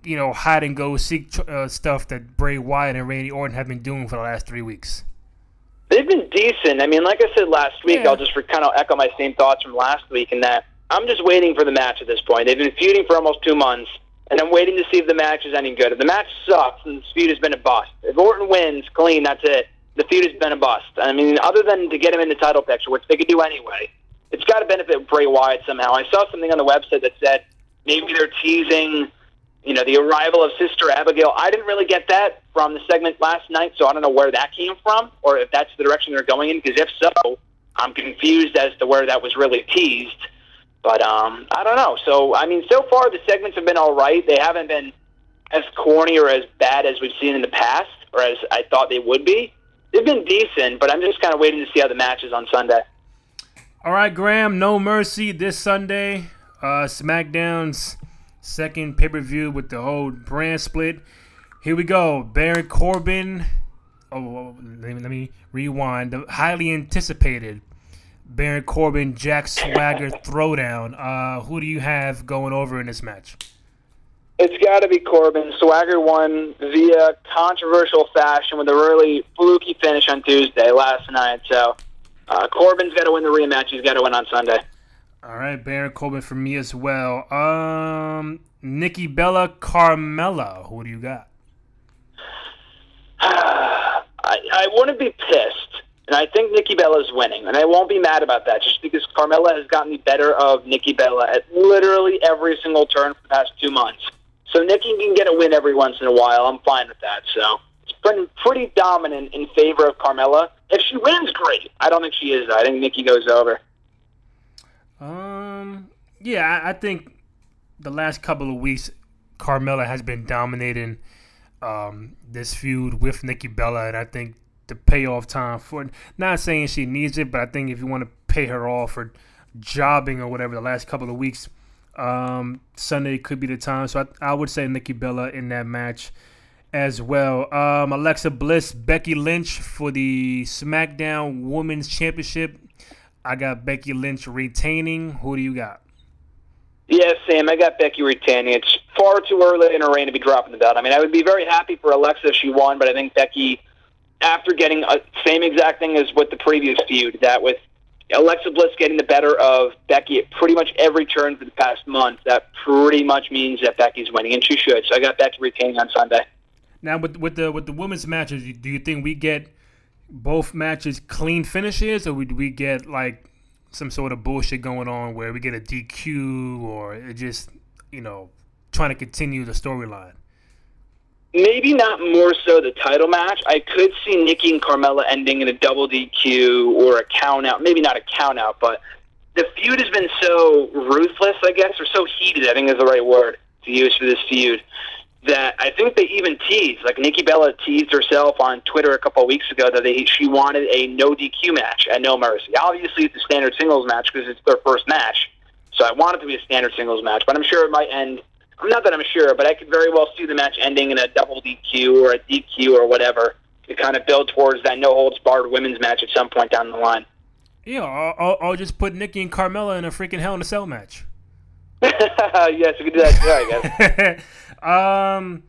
you 0.05 0.17
know, 0.17 0.33
hide 0.33 0.65
and 0.65 0.77
go 0.77 0.97
seek 0.97 1.39
uh, 1.49 1.69
stuff 1.69 2.09
that 2.09 2.37
Bray 2.37 2.59
Wyatt 2.59 2.97
and 2.97 3.09
Randy 3.09 3.31
Orton 3.31 3.57
have 3.57 3.69
been 3.69 3.83
doing 3.83 4.09
for 4.09 4.17
the 4.17 4.23
last 4.23 4.47
three 4.47 4.63
weeks? 4.63 5.05
They've 5.91 6.07
been 6.07 6.29
decent. 6.31 6.83
I 6.83 6.87
mean, 6.87 7.03
like 7.03 7.21
I 7.23 7.35
said 7.35 7.49
last 7.49 7.83
week, 7.85 8.01
yeah. 8.03 8.11
I'll 8.11 8.17
just 8.17 8.35
kind 8.35 8.65
of 8.65 8.73
echo 8.77 8.95
my 8.95 9.09
same 9.17 9.35
thoughts 9.35 9.63
from 9.63 9.75
last 9.75 10.11
week 10.11 10.33
in 10.33 10.41
that 10.43 10.65
I'm 10.91 11.07
just 11.07 11.25
waiting 11.25 11.55
for 11.55 11.65
the 11.65 11.73
match 11.73 12.03
at 12.03 12.07
this 12.07 12.21
point. 12.21 12.47
They've 12.47 12.59
been 12.59 12.75
feuding 12.79 13.05
for 13.07 13.17
almost 13.17 13.39
two 13.43 13.55
months. 13.55 13.91
And 14.31 14.41
I'm 14.41 14.51
waiting 14.51 14.77
to 14.77 14.85
see 14.91 14.99
if 14.99 15.07
the 15.07 15.15
match 15.15 15.47
is 15.47 15.55
any 15.55 15.75
good. 15.75 15.93
If 15.93 15.99
the 15.99 16.05
match 16.05 16.27
sucks, 16.47 16.85
and 16.85 16.99
the 16.99 17.05
feud 17.15 17.31
has 17.31 17.39
been 17.39 17.55
a 17.55 17.59
bust. 17.59 17.91
If 18.03 18.17
Orton 18.19 18.49
wins 18.49 18.85
clean, 18.93 19.23
that's 19.23 19.41
it. 19.43 19.69
The 19.97 20.05
feud 20.05 20.27
has 20.27 20.39
been 20.39 20.53
a 20.53 20.57
bust. 20.57 20.87
I 20.97 21.13
mean, 21.13 21.39
other 21.43 21.63
than 21.63 21.91
to 21.91 21.99
get 21.99 22.15
him 22.15 22.21
in 22.21 22.29
the 22.29 22.35
title 22.35 22.63
picture, 22.63 22.91
which 22.91 23.03
they 23.09 23.17
could 23.17 23.27
do 23.27 23.41
anyway, 23.41 23.91
it's 24.31 24.45
got 24.45 24.61
to 24.61 24.67
benefit 24.67 25.09
Bray 25.09 25.27
Wyatt 25.27 25.63
somehow. 25.67 25.93
I 25.93 26.05
saw 26.11 26.31
something 26.31 26.53
on 26.53 26.59
the 26.59 26.65
website 26.65 27.03
that 27.03 27.13
said 27.25 27.45
maybe 27.87 28.13
they're 28.13 28.31
teasing, 28.43 29.11
you 29.65 29.75
know, 29.75 29.85
the 29.85 29.97
arrival 29.97 30.45
of 30.45 30.53
Sister 30.59 30.91
Abigail. 30.91 31.33
I 31.37 31.51
didn't 31.51 31.67
really 31.67 31.87
get 31.87 32.07
that 32.09 32.43
from 32.53 32.75
the 32.75 32.81
segment 32.89 33.21
last 33.21 33.49
night, 33.51 33.73
so 33.77 33.87
I 33.87 33.93
don't 33.93 34.03
know 34.03 34.11
where 34.11 34.31
that 34.31 34.53
came 34.55 34.75
from 34.83 35.11
or 35.23 35.39
if 35.39 35.51
that's 35.51 35.71
the 35.79 35.85
direction 35.85 36.13
they're 36.13 36.23
going 36.23 36.51
in. 36.51 36.61
Because 36.63 36.81
if 36.81 36.89
so, 37.01 37.39
I'm 37.77 37.95
confused 37.95 38.57
as 38.57 38.77
to 38.79 38.87
where 38.87 39.07
that 39.07 39.23
was 39.23 39.37
really 39.37 39.63
teased. 39.63 40.17
But 40.83 41.03
um, 41.03 41.47
I 41.53 41.65
don't 41.65 41.77
know. 41.77 41.97
So 42.05 42.35
I 42.35 42.47
mean, 42.47 42.65
so 42.71 42.87
far 42.91 43.11
the 43.11 43.19
segments 43.29 43.57
have 43.57 43.67
been 43.67 43.77
all 43.77 43.95
right. 43.95 44.27
They 44.27 44.39
haven't 44.41 44.69
been 44.69 44.93
as 45.51 45.63
corny 45.77 46.19
or 46.19 46.29
as 46.29 46.45
bad 46.59 46.87
as 46.87 47.01
we've 47.01 47.13
seen 47.21 47.35
in 47.35 47.43
the 47.43 47.49
past, 47.49 47.89
or 48.13 48.23
as 48.23 48.37
I 48.51 48.65
thought 48.71 48.91
they 48.91 48.99
would 48.99 49.25
be. 49.25 49.53
They've 49.93 50.05
been 50.05 50.25
decent, 50.25 50.81
but 50.81 50.93
I'm 50.93 51.01
just 51.01 51.21
kind 51.21 51.33
of 51.33 51.41
waiting 51.41 51.65
to 51.65 51.73
see 51.73 51.81
how 51.81 51.89
the 51.89 51.95
match 51.95 52.23
is 52.23 52.33
on 52.33 52.47
Sunday. 52.53 52.81
All 53.85 53.93
right, 53.93 54.13
Graham. 54.13 54.59
No 54.59 54.79
mercy 54.79 55.33
this 55.33 55.57
Sunday. 55.59 56.31
Uh, 56.61 56.85
SmackDown's 56.85 57.97
second 58.41 58.97
pay 58.97 59.09
per 59.09 59.21
view 59.21 59.51
with 59.51 59.71
the 59.71 59.81
whole 59.81 60.11
brand 60.11 60.61
split. 60.61 61.01
Here 61.63 61.77
we 61.77 61.85
go. 61.85 62.23
Baron 62.23 62.69
Corbin. 62.69 63.47
Oh, 64.11 64.57
let 64.59 64.95
me, 64.95 65.01
let 65.01 65.11
me 65.11 65.31
rewind. 65.53 66.11
The 66.11 66.25
highly 66.29 66.73
anticipated 66.73 67.61
Baron 68.29 68.63
Corbin 68.65 69.15
Jack 69.15 69.49
Swagger 69.49 70.11
throwdown. 70.11 70.95
Uh, 70.99 71.41
who 71.43 71.61
do 71.61 71.67
you 71.67 71.81
have 71.81 72.27
going 72.27 72.53
over 72.53 72.81
in 72.81 72.87
this 72.87 73.03
match? 73.03 73.37
It's 74.39 74.63
got 74.65 74.81
to 74.81 74.89
be 74.89 75.01
Corbin. 75.01 75.53
Swagger 75.59 75.99
won 75.99 76.55
via 76.61 77.17
controversial 77.35 78.09
fashion 78.15 78.59
with 78.59 78.69
a 78.69 78.75
really 78.75 79.25
fluky 79.35 79.77
finish 79.83 80.09
on 80.09 80.23
Tuesday 80.23 80.71
last 80.71 81.11
night. 81.11 81.41
So 81.51 81.75
uh, 82.29 82.47
Corbin's 82.49 82.95
got 82.95 83.05
to 83.05 83.13
win 83.13 83.25
the 83.25 83.31
rematch. 83.31 83.71
He's 83.71 83.83
got 83.83 83.95
to 83.95 84.03
win 84.03 84.15
on 84.15 84.27
Sunday. 84.31 84.59
All 85.25 85.37
right, 85.37 85.57
Baron 85.57 85.91
Corbin 85.91 86.21
for 86.21 86.37
me 86.37 86.55
as 86.55 86.73
well. 86.75 87.33
Um, 87.33 88.41
Nikki 88.63 89.09
Bella, 89.09 89.49
Carmella. 89.49 90.69
Who 90.69 90.85
do 90.85 90.91
you 90.91 91.01
got? 91.01 91.29
I, 93.21 93.97
I 94.23 94.69
wouldn't 94.75 95.01
be 95.01 95.13
pissed 95.29 95.83
and 96.09 96.17
I 96.17 96.27
think 96.27 96.53
Nikki 96.53 96.75
Bella 96.75 97.01
is 97.01 97.13
winning, 97.13 97.47
and 97.47 97.57
I 97.57 97.67
won't 97.67 97.89
be 97.89 97.99
mad 97.99 98.23
about 98.23 98.47
that, 98.47 98.63
just 98.63 98.81
because 98.81 99.07
Carmella 99.15 99.55
has 99.55 99.67
gotten 99.67 99.93
the 99.93 99.99
better 99.99 100.33
of 100.33 100.67
Nikki 100.67 100.95
Bella 100.95 101.29
at 101.31 101.45
literally 101.55 102.19
every 102.23 102.59
single 102.63 102.87
turn 102.87 103.13
for 103.13 103.23
the 103.23 103.29
past 103.29 103.53
two 103.61 103.71
months. 103.71 104.03
So 104.53 104.61
Nikki 104.61 104.97
can 104.97 105.15
get 105.15 105.29
a 105.29 105.37
win 105.37 105.53
every 105.53 105.75
once 105.75 105.97
in 106.01 106.07
a 106.07 106.13
while. 106.13 106.47
I'm 106.47 106.61
fine 106.61 106.89
with 106.89 106.99
that. 107.03 107.21
So 107.35 107.61
it's 107.83 107.93
been 108.03 108.27
pretty 108.43 108.73
dominant 108.75 109.35
in 109.35 109.47
favor 109.55 109.87
of 109.87 109.99
Carmella. 109.99 110.49
If 110.71 110.81
she 110.81 110.97
wins, 110.97 111.31
great. 111.33 111.71
I 111.81 111.91
don't 111.91 112.01
think 112.01 112.15
she 112.15 112.33
is. 112.33 112.49
I 112.51 112.63
think 112.63 112.81
Nikki 112.81 113.03
goes 113.03 113.27
over. 113.29 113.61
Um. 115.01 115.91
Yeah, 116.21 116.61
I, 116.65 116.71
I 116.71 116.73
think 116.73 117.15
the 117.79 117.91
last 117.91 118.23
couple 118.23 118.51
of 118.51 118.57
weeks, 118.57 118.91
Carmella 119.39 119.87
has 119.87 120.03
been 120.03 120.25
dominating 120.25 120.99
um, 121.63 122.17
this 122.27 122.55
feud 122.55 123.01
with 123.01 123.23
Nikki 123.23 123.47
Bella, 123.47 123.89
and 123.89 123.97
I 123.97 124.05
think 124.05 124.35
the 124.69 124.77
payoff 124.77 125.27
time 125.27 125.59
for 125.59 125.83
it. 125.83 125.91
Not 126.17 126.41
saying 126.41 126.69
she 126.69 126.87
needs 126.87 127.19
it, 127.19 127.31
but 127.31 127.41
I 127.41 127.47
think 127.47 127.71
if 127.71 127.81
you 127.81 127.87
want 127.87 128.05
to 128.05 128.11
pay 128.29 128.47
her 128.47 128.69
off 128.69 128.93
for 128.93 129.13
jobbing 129.59 130.21
or 130.21 130.29
whatever 130.29 130.55
the 130.55 130.61
last 130.61 130.87
couple 130.87 131.11
of 131.11 131.17
weeks, 131.17 131.49
um, 131.97 132.61
Sunday 132.77 133.19
could 133.19 133.41
be 133.41 133.47
the 133.47 133.57
time. 133.57 133.89
So 133.89 134.07
I, 134.21 134.31
I, 134.31 134.35
would 134.35 134.49
say 134.49 134.69
Nikki 134.69 134.93
Bella 134.93 135.31
in 135.31 135.49
that 135.49 135.67
match 135.67 136.13
as 136.73 137.03
well. 137.03 137.53
Um, 137.53 137.93
Alexa 137.93 138.31
Bliss, 138.31 138.73
Becky 138.73 139.15
Lynch 139.15 139.59
for 139.59 139.91
the 139.91 140.45
SmackDown 140.45 141.43
Women's 141.43 141.89
Championship. 141.89 142.59
I 143.25 143.35
got 143.37 143.65
Becky 143.65 143.93
Lynch 143.93 144.27
retaining. 144.27 145.13
Who 145.15 145.37
do 145.37 145.43
you 145.43 145.55
got? 145.55 145.83
Yeah, 146.87 147.13
Sam, 147.29 147.51
I 147.51 147.57
got 147.57 147.79
Becky 147.79 148.03
retaining. 148.03 148.55
It's 148.55 148.79
far 148.97 149.21
too 149.21 149.43
early 149.43 149.75
in 149.75 149.83
her 149.83 149.93
reign 149.93 150.07
to 150.07 150.13
be 150.13 150.19
dropping 150.19 150.53
the 150.53 150.59
belt. 150.59 150.77
I 150.79 150.83
mean, 150.83 150.93
I 150.93 150.99
would 150.99 151.13
be 151.13 151.23
very 151.23 151.45
happy 151.45 151.77
for 151.77 151.91
Alexa 151.91 152.29
if 152.29 152.35
she 152.35 152.49
won, 152.49 152.79
but 152.79 152.89
I 152.89 152.95
think 152.95 153.13
Becky 153.13 153.61
after 154.21 154.53
getting 154.53 154.85
a 154.85 154.97
same 155.27 155.43
exact 155.43 155.79
thing 155.79 155.97
as 155.97 156.13
with 156.15 156.31
the 156.31 156.37
previous 156.37 156.79
feud, 156.89 157.19
that 157.23 157.43
with 157.43 157.57
Alexa 158.13 158.51
Bliss 158.51 158.71
getting 158.79 158.97
the 158.97 159.05
better 159.05 159.39
of 159.39 159.73
Becky 159.89 160.19
at 160.19 160.31
pretty 160.31 160.55
much 160.55 160.71
every 160.79 161.05
turn 161.05 161.37
for 161.37 161.45
the 161.45 161.51
past 161.53 161.87
month, 161.87 162.21
that 162.25 162.51
pretty 162.65 163.05
much 163.05 163.31
means 163.31 163.61
that 163.63 163.77
Becky's 163.77 164.11
winning, 164.13 164.33
and 164.33 164.43
she 164.43 164.57
should. 164.57 164.85
So 164.89 164.97
I 164.97 164.99
got 164.99 165.19
Becky 165.19 165.37
retaining 165.41 165.79
on 165.79 165.89
Sunday. 165.95 166.27
Now 166.81 166.97
with 166.97 167.17
with 167.17 167.37
the 167.37 167.53
with 167.53 167.67
the 167.67 167.73
women's 167.73 168.07
matches, 168.07 168.45
do 168.61 168.69
you 168.69 168.79
think 168.79 169.05
we 169.05 169.15
get 169.15 169.49
both 170.09 170.55
matches 170.55 171.01
clean 171.01 171.45
finishes, 171.45 172.07
or 172.07 172.25
do 172.25 172.35
we 172.35 172.51
get 172.51 172.87
like 172.87 173.31
some 173.71 173.91
sort 173.91 174.13
of 174.13 174.25
bullshit 174.25 174.63
going 174.63 174.89
on 174.89 175.15
where 175.15 175.33
we 175.33 175.41
get 175.41 175.55
a 175.55 175.61
DQ 175.61 176.63
or 176.63 177.13
just 177.13 177.51
you 177.93 178.01
know 178.01 178.31
trying 178.73 178.91
to 178.91 178.95
continue 178.95 179.45
the 179.45 179.53
storyline? 179.53 180.15
Maybe 181.43 181.75
not 181.75 182.01
more 182.01 182.35
so 182.45 182.61
the 182.61 182.73
title 182.73 183.09
match. 183.09 183.41
I 183.47 183.61
could 183.61 183.93
see 184.05 184.17
Nikki 184.17 184.51
and 184.51 184.63
Carmella 184.63 185.05
ending 185.09 185.41
in 185.41 185.49
a 185.49 185.53
double 185.53 185.89
DQ 185.89 186.75
or 186.75 186.99
a 186.99 187.05
count 187.05 187.47
out. 187.47 187.63
Maybe 187.63 187.81
not 187.81 187.97
a 187.97 188.01
count 188.01 188.39
out, 188.39 188.59
but 188.61 188.81
the 189.35 189.47
feud 189.57 189.81
has 189.81 189.91
been 189.91 190.09
so 190.21 190.69
ruthless, 190.71 191.37
I 191.45 191.53
guess, 191.53 191.79
or 191.79 191.87
so 191.95 192.07
heated, 192.19 192.49
I 192.49 192.55
think 192.55 192.71
is 192.71 192.77
the 192.77 192.85
right 192.85 193.05
word 193.05 193.39
to 193.65 193.71
use 193.71 193.97
for 193.97 194.05
this 194.05 194.19
feud, 194.29 194.63
that 195.27 195.55
I 195.59 195.71
think 195.71 195.95
they 195.95 196.05
even 196.05 196.39
teased. 196.49 196.85
Like 196.85 196.99
Nikki 196.99 197.23
Bella 197.23 197.53
teased 197.65 197.93
herself 197.93 198.37
on 198.41 198.61
Twitter 198.63 198.93
a 198.93 198.99
couple 198.99 199.23
of 199.23 199.29
weeks 199.29 199.51
ago 199.51 199.71
that 199.73 199.83
they, 199.83 200.05
she 200.07 200.27
wanted 200.27 200.69
a 200.75 200.89
no 200.89 201.15
DQ 201.15 201.55
match 201.55 201.87
at 201.93 202.03
No 202.03 202.19
Mercy. 202.19 202.57
Obviously, 202.57 203.05
it's 203.05 203.17
a 203.17 203.21
standard 203.21 203.55
singles 203.59 203.87
match 203.87 204.13
because 204.13 204.29
it's 204.29 204.41
their 204.45 204.59
first 204.65 204.89
match. 204.89 205.31
So 205.73 205.85
I 205.85 205.93
want 205.93 206.17
it 206.17 206.21
to 206.21 206.27
be 206.27 206.35
a 206.35 206.41
standard 206.41 206.73
singles 206.77 207.05
match, 207.05 207.25
but 207.27 207.37
I'm 207.37 207.45
sure 207.45 207.65
it 207.65 207.71
might 207.71 207.89
end 207.93 208.21
I'm 208.61 208.69
not 208.69 208.85
that 208.85 208.93
I'm 208.93 209.03
sure, 209.13 209.35
but 209.35 209.47
I 209.47 209.55
could 209.55 209.71
very 209.71 209.91
well 209.91 210.09
see 210.17 210.27
the 210.27 210.35
match 210.35 210.57
ending 210.61 210.91
in 210.91 210.99
a 210.99 211.09
double 211.09 211.41
DQ 211.43 212.03
or 212.03 212.13
a 212.13 212.19
DQ 212.19 212.75
or 212.75 212.87
whatever 212.87 213.37
to 213.69 213.75
kind 213.75 213.97
of 213.97 214.07
build 214.07 214.33
towards 214.35 214.63
that 214.65 214.79
no 214.79 214.93
holds 214.93 215.19
barred 215.21 215.51
women's 215.51 215.81
match 215.81 216.03
at 216.03 216.09
some 216.15 216.29
point 216.29 216.51
down 216.51 216.71
the 216.71 216.77
line. 216.77 217.05
Yeah, 217.65 217.83
I'll, 217.83 218.39
I'll 218.41 218.57
just 218.57 218.79
put 218.79 218.95
Nikki 218.95 219.21
and 219.21 219.31
Carmella 219.31 219.79
in 219.79 219.85
a 219.85 219.91
freaking 219.91 220.21
Hell 220.21 220.35
in 220.35 220.41
a 220.41 220.45
Cell 220.45 220.67
match. 220.67 221.05
yes, 221.83 222.75
we 222.79 222.91
could 222.91 222.95
do 222.95 223.01
that 223.01 223.21
too, 223.23 223.31
I 223.31 224.17
guess. 224.17 224.23
um, 224.63 225.43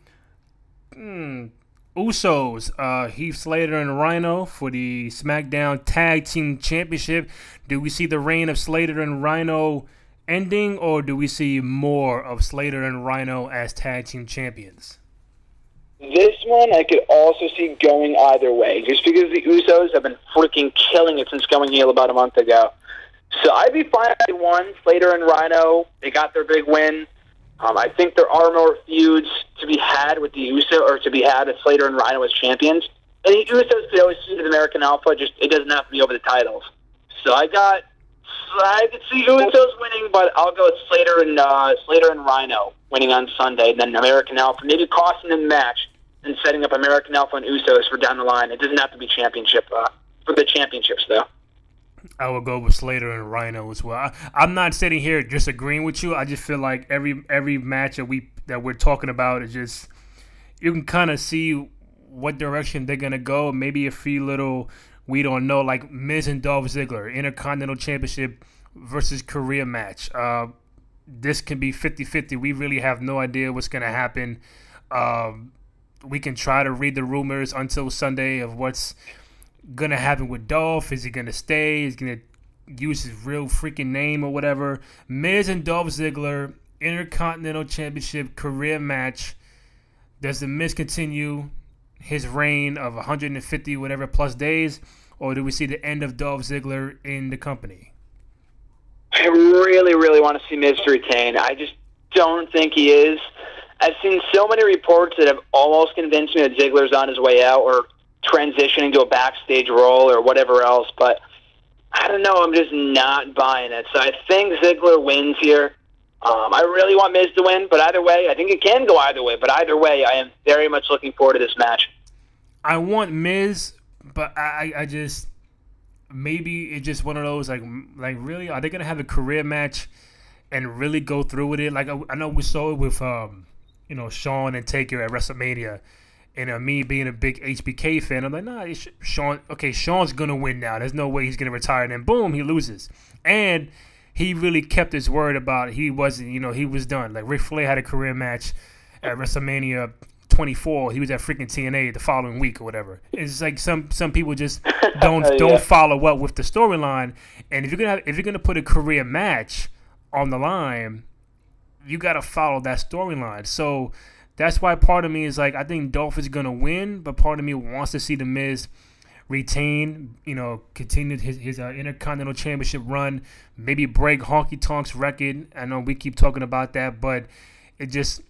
hmm, 0.93 1.45
Usos, 1.95 2.72
uh, 2.78 3.10
Heath 3.10 3.38
Slater 3.38 3.76
and 3.76 3.97
Rhino 3.97 4.45
for 4.45 4.70
the 4.70 5.07
SmackDown 5.07 5.82
Tag 5.86 6.26
Team 6.26 6.57
Championship. 6.57 7.30
Do 7.68 7.80
we 7.80 7.89
see 7.89 8.05
the 8.05 8.20
reign 8.20 8.49
of 8.49 8.57
Slater 8.57 9.01
and 9.01 9.24
Rhino? 9.24 9.88
Ending, 10.30 10.78
or 10.78 11.02
do 11.02 11.16
we 11.16 11.28
see 11.28 11.60
more 11.60 12.24
of 12.24 12.46
Slater 12.46 12.84
and 12.84 13.06
Rhino 13.06 13.48
as 13.48 13.74
tag 13.74 14.06
team 14.06 14.26
champions? 14.26 15.00
This 16.00 16.36
one 16.46 16.74
I 16.74 16.84
could 16.84 17.02
also 17.10 17.48
see 17.58 17.76
going 17.82 18.16
either 18.16 18.54
way, 18.54 18.84
just 18.88 19.04
because 19.04 19.32
the 19.34 19.42
Usos 19.42 19.94
have 19.94 20.04
been 20.04 20.16
freaking 20.34 20.74
killing 20.92 21.20
it 21.20 21.28
since 21.30 21.46
going 21.48 21.72
heel 21.72 21.90
about 21.90 22.10
a 22.10 22.14
month 22.14 22.38
ago. 22.38 22.72
So 23.44 23.52
I'd 23.52 23.74
be 23.74 23.84
fine 23.84 24.12
if 24.12 24.18
they 24.28 24.34
won. 24.34 24.74
Slater 24.84 25.14
and 25.14 25.24
Rhino, 25.24 25.88
they 26.02 26.10
got 26.10 26.34
their 26.34 26.46
big 26.46 26.66
win. 26.68 27.06
Um, 27.60 27.78
I 27.78 27.90
think 27.90 28.16
there 28.16 28.30
are 28.30 28.54
more 28.54 28.78
feuds 28.88 29.28
to 29.60 29.68
be 29.68 29.78
had 29.78 30.20
with 30.20 30.32
the 30.32 30.48
Usos, 30.48 30.80
or 30.80 31.00
to 31.00 31.12
be 31.12 31.22
had 31.22 31.48
with 31.48 31.58
Slater 31.64 31.86
and 31.86 31.98
Rhino 31.98 32.24
as 32.24 32.32
champions. 32.32 32.88
And 33.26 33.36
the 33.36 33.46
Usos 33.52 33.90
could 33.90 34.00
always 34.00 34.18
the 34.28 34.46
American 34.46 34.82
Alpha, 34.82 35.16
just 35.16 35.34
it 35.42 35.52
doesn't 35.52 35.70
have 35.70 35.86
to 35.86 35.92
be 35.92 36.02
over 36.02 36.14
the 36.14 36.20
titles. 36.20 36.64
So 37.26 37.34
I 37.34 37.48
got 37.48 37.84
I 38.58 38.88
could 38.92 39.02
see 39.12 39.26
Usos 39.26 39.80
winning, 39.80 40.10
but 40.12 40.32
I'll 40.36 40.54
go 40.54 40.66
with 40.66 40.76
Slater 40.90 41.22
and 41.22 41.40
uh, 41.40 41.74
Slater 41.86 42.12
and 42.12 42.26
Rhino 42.26 42.74
winning 42.92 43.12
on 43.12 43.28
Sunday, 43.38 43.72
and 43.72 43.80
then 43.80 43.96
American 43.96 44.38
Alpha, 44.38 44.62
maybe 44.64 44.88
costing 44.88 45.30
them 45.30 45.44
the 45.44 45.48
match 45.48 45.78
and 46.24 46.36
setting 46.44 46.64
up 46.64 46.72
American 46.74 47.16
Alpha 47.16 47.38
and 47.38 47.46
Usos 47.46 47.90
for 47.90 47.98
down 47.98 48.18
the 48.18 48.24
line. 48.24 48.52
It 48.52 48.60
doesn't 48.60 48.80
have 48.80 48.92
to 48.92 48.98
be 48.98 49.08
championship 49.08 49.66
uh, 49.76 49.88
for 50.26 50.36
the 50.36 50.44
championships 50.44 51.06
though. 51.08 51.24
I 52.18 52.28
will 52.30 52.42
go 52.42 52.60
with 52.60 52.76
Slater 52.76 53.12
and 53.12 53.30
Rhino 53.32 53.70
as 53.72 53.84
well. 53.84 54.12
I, 54.34 54.44
am 54.44 54.54
not 54.54 54.74
sitting 54.74 55.00
here 55.00 55.22
disagreeing 55.22 55.84
with 55.84 56.02
you. 56.02 56.16
I 56.16 56.26
just 56.26 56.44
feel 56.44 56.58
like 56.58 56.90
every 56.90 57.24
every 57.30 57.58
match 57.58 57.98
that 57.98 58.06
we 58.06 58.30
that 58.48 58.64
we're 58.64 58.74
talking 58.74 59.10
about 59.10 59.44
is 59.44 59.54
just 59.54 59.88
you 60.60 60.72
can 60.72 60.86
kind 60.86 61.12
of 61.12 61.20
see 61.20 61.54
what 62.10 62.38
direction 62.38 62.86
they're 62.86 62.96
gonna 62.96 63.18
go. 63.18 63.52
Maybe 63.52 63.86
a 63.88 63.92
few 63.92 64.26
little 64.26 64.70
we 65.10 65.24
don't 65.24 65.47
know, 65.47 65.62
like 65.62 65.91
Miz 65.91 66.28
and 66.28 66.41
Dolph 66.41 66.68
Ziggler, 66.68 67.14
Intercontinental 67.14 67.76
Championship 67.76 68.45
versus 68.76 69.22
career 69.22 69.66
match. 69.66 70.14
Uh, 70.14 70.47
this 71.07 71.41
can 71.41 71.60
be 71.60 71.72
50 71.72 72.03
50. 72.03 72.36
We 72.36 72.53
really 72.53 72.80
have 72.80 73.01
no 73.01 73.20
idea 73.20 73.51
what's 73.51 73.68
going 73.68 73.82
to 73.82 73.89
happen. 73.89 74.39
Um, 74.91 75.51
we 76.05 76.20
can 76.20 76.36
try 76.36 76.64
to 76.64 76.72
read 76.72 76.95
the 76.95 77.03
rumors 77.03 77.51
until 77.53 77.89
Sunday 77.89 78.39
of 78.39 78.55
what's 78.55 78.93
going 79.76 79.91
to 79.91 79.97
happen 79.97 80.28
with 80.28 80.47
Dolph. 80.47 80.91
Is 80.91 81.03
he 81.03 81.10
going 81.10 81.26
to 81.26 81.34
stay? 81.34 81.84
Is 81.84 81.95
he 81.95 82.05
going 82.05 82.22
to 82.22 82.84
use 82.84 83.03
his 83.03 83.26
real 83.26 83.47
freaking 83.47 83.88
name 83.88 84.24
or 84.24 84.32
whatever? 84.32 84.80
Miz 85.07 85.49
and 85.49 85.64
Dolph 85.64 85.88
Ziggler 85.88 86.53
Intercontinental 86.80 87.66
Championship 87.66 88.36
career 88.36 88.80
match. 88.80 89.36
Does 90.22 90.39
the 90.39 90.47
Miz 90.47 90.74
continue 90.74 91.49
his 92.00 92.28
reign 92.28 92.78
of 92.78 92.95
150 92.95 93.78
whatever 93.78 94.08
plus 94.08 94.36
days, 94.36 94.80
or 95.20 95.34
do 95.34 95.43
we 95.43 95.52
see 95.52 95.66
the 95.66 95.84
end 95.86 96.04
of 96.04 96.18
Dolph 96.18 96.41
Ziggler 96.41 96.97
in 97.04 97.30
the 97.30 97.38
company? 97.38 97.93
I 99.12 99.28
really, 99.28 99.95
really 99.95 100.22
want 100.22 100.41
to 100.41 100.43
see 100.47 100.56
Miz 100.56 100.80
retain. 100.88 101.38
I 101.38 101.56
just 101.56 101.74
don't 102.14 102.52
think 102.52 102.74
he 102.74 102.91
is. 102.91 103.20
I've 103.82 103.93
seen 104.02 104.22
so 104.34 104.47
many 104.47 104.64
reports 104.66 105.16
that 105.18 105.28
have 105.28 105.39
almost 105.52 105.95
convinced 105.95 106.36
me 106.36 106.41
that 106.41 106.58
Ziggler's 106.58 106.93
on 106.93 107.08
his 107.08 107.20
way 107.20 107.43
out 107.43 107.62
or 107.62 107.88
transitioning 108.24 108.91
to 108.93 109.02
a 109.02 109.06
backstage 109.06 109.70
role 109.70 110.12
or 110.12 110.22
whatever 110.22 110.62
else, 110.62 110.88
but 110.97 111.20
I 111.91 112.08
don't 112.08 112.22
know. 112.22 112.43
I'm 112.43 112.54
just 112.54 112.72
not 112.72 113.34
buying 113.36 113.72
it. 113.72 113.86
So 113.93 114.00
I 114.00 114.12
think 114.28 114.54
Ziggler 114.60 115.04
wins 115.04 115.38
here. 115.39 115.74
Um, 116.22 116.54
I 116.54 116.62
really 116.62 116.96
want 116.96 117.14
Miz 117.14 117.28
to 117.38 117.44
win, 117.44 117.68
but 117.72 117.80
either 117.80 118.02
way, 118.02 118.28
I 118.30 118.36
think 118.36 118.52
it 118.52 118.62
can 118.62 118.86
go 118.86 118.98
either 118.98 119.24
way. 119.24 119.38
But 119.38 119.52
either 119.52 119.78
way, 119.78 120.04
I 120.04 120.12
am 120.14 120.32
very 120.46 120.68
much 120.68 120.88
looking 120.90 121.14
forward 121.14 121.34
to 121.34 121.40
this 121.40 121.56
match. 121.58 121.90
I 122.64 122.78
want 122.78 123.12
Miz, 123.12 123.74
but 124.14 124.38
I, 124.38 124.74
I 124.76 124.86
just 124.86 125.28
maybe 126.12 126.66
it's 126.66 126.86
just 126.86 127.06
one 127.06 127.16
of 127.16 127.24
those 127.24 127.50
like 127.50 127.62
like 127.96 128.18
really 128.20 128.50
are 128.50 128.60
they 128.60 128.70
gonna 128.70 128.84
have 128.84 129.00
a 129.00 129.04
career 129.04 129.44
match 129.44 129.88
and 130.52 130.80
really 130.80 131.00
go 131.00 131.24
through 131.24 131.48
with 131.48 131.62
it? 131.62 131.72
Like 131.72 131.88
I, 131.88 132.00
I 132.10 132.16
know 132.16 132.28
we 132.28 132.42
saw 132.42 132.72
it 132.72 132.76
with 132.78 133.02
um 133.02 133.46
you 133.88 133.96
know 133.96 134.10
Shawn 134.10 134.56
and 134.56 134.68
Taker 134.68 135.02
at 135.02 135.12
WrestleMania. 135.12 135.80
And 136.36 136.50
uh, 136.52 136.60
me 136.60 136.84
being 136.84 137.08
a 137.08 137.12
big 137.12 137.42
HBK 137.42 138.02
fan, 138.04 138.24
I'm 138.24 138.32
like, 138.32 138.44
nah, 138.44 138.66
Shawn. 139.02 139.42
Okay, 139.50 139.72
Shawn's 139.72 140.14
gonna 140.14 140.36
win 140.36 140.60
now. 140.60 140.80
There's 140.80 140.94
no 140.94 141.08
way 141.08 141.26
he's 141.26 141.38
gonna 141.38 141.52
retire. 141.52 141.84
And 141.84 141.92
then 141.92 142.04
boom, 142.04 142.34
he 142.34 142.44
loses. 142.44 142.90
And 143.26 143.72
he 144.20 144.34
really 144.34 144.62
kept 144.62 144.92
his 144.92 145.10
word 145.10 145.38
about 145.38 145.72
he 145.72 145.90
wasn't, 145.90 146.30
you 146.30 146.42
know, 146.42 146.52
he 146.52 146.66
was 146.66 146.86
done. 146.86 147.14
Like 147.14 147.24
Ric 147.26 147.40
Flair 147.40 147.66
had 147.66 147.78
a 147.78 147.82
career 147.82 148.14
match 148.14 148.52
at 149.02 149.16
WrestleMania 149.16 149.94
24. 150.28 150.92
He 150.92 151.00
was 151.00 151.10
at 151.10 151.22
freaking 151.22 151.48
TNA 151.48 151.94
the 151.94 152.02
following 152.02 152.38
week 152.38 152.60
or 152.60 152.66
whatever. 152.66 153.02
It's 153.14 153.40
like 153.40 153.58
some 153.58 153.90
some 153.92 154.12
people 154.12 154.36
just 154.36 154.60
don't 155.00 155.24
yeah. 155.24 155.38
don't 155.38 155.62
follow 155.62 156.06
up 156.06 156.20
with 156.20 156.36
the 156.36 156.42
storyline. 156.42 157.14
And 157.50 157.64
if 157.64 157.72
you're 157.72 157.78
gonna 157.78 157.92
have, 157.92 158.02
if 158.06 158.18
you're 158.18 158.24
gonna 158.24 158.40
put 158.40 158.58
a 158.58 158.62
career 158.62 159.06
match 159.06 159.70
on 160.12 160.32
the 160.32 160.38
line, 160.38 161.04
you 161.88 161.98
gotta 161.98 162.22
follow 162.22 162.60
that 162.60 162.80
storyline. 162.80 163.48
So 163.48 163.94
that's 164.36 164.62
why 164.62 164.76
part 164.76 165.06
of 165.06 165.12
me 165.12 165.24
is 165.24 165.38
like 165.38 165.56
I 165.56 165.64
think 165.64 165.94
Dolph 165.94 166.18
is 166.18 166.28
gonna 166.28 166.52
win, 166.52 167.00
but 167.04 167.16
part 167.16 167.40
of 167.40 167.46
me 167.46 167.54
wants 167.54 167.94
to 167.94 168.02
see 168.02 168.16
the 168.16 168.26
Miz 168.26 168.68
retain, 169.30 170.16
you 170.26 170.36
know, 170.36 170.64
continue 170.74 171.18
his, 171.18 171.38
his 171.38 171.60
uh, 171.60 171.70
Intercontinental 171.70 172.34
Championship 172.34 172.82
run, 172.86 173.22
maybe 173.56 173.86
break 173.86 174.22
Honky 174.22 174.60
Tonk's 174.60 174.96
record. 174.96 175.48
I 175.56 175.66
know 175.66 175.80
we 175.80 175.96
keep 175.96 176.16
talking 176.16 176.44
about 176.44 176.74
that, 176.74 177.00
but 177.00 177.28
it 177.78 177.88
just, 177.88 178.22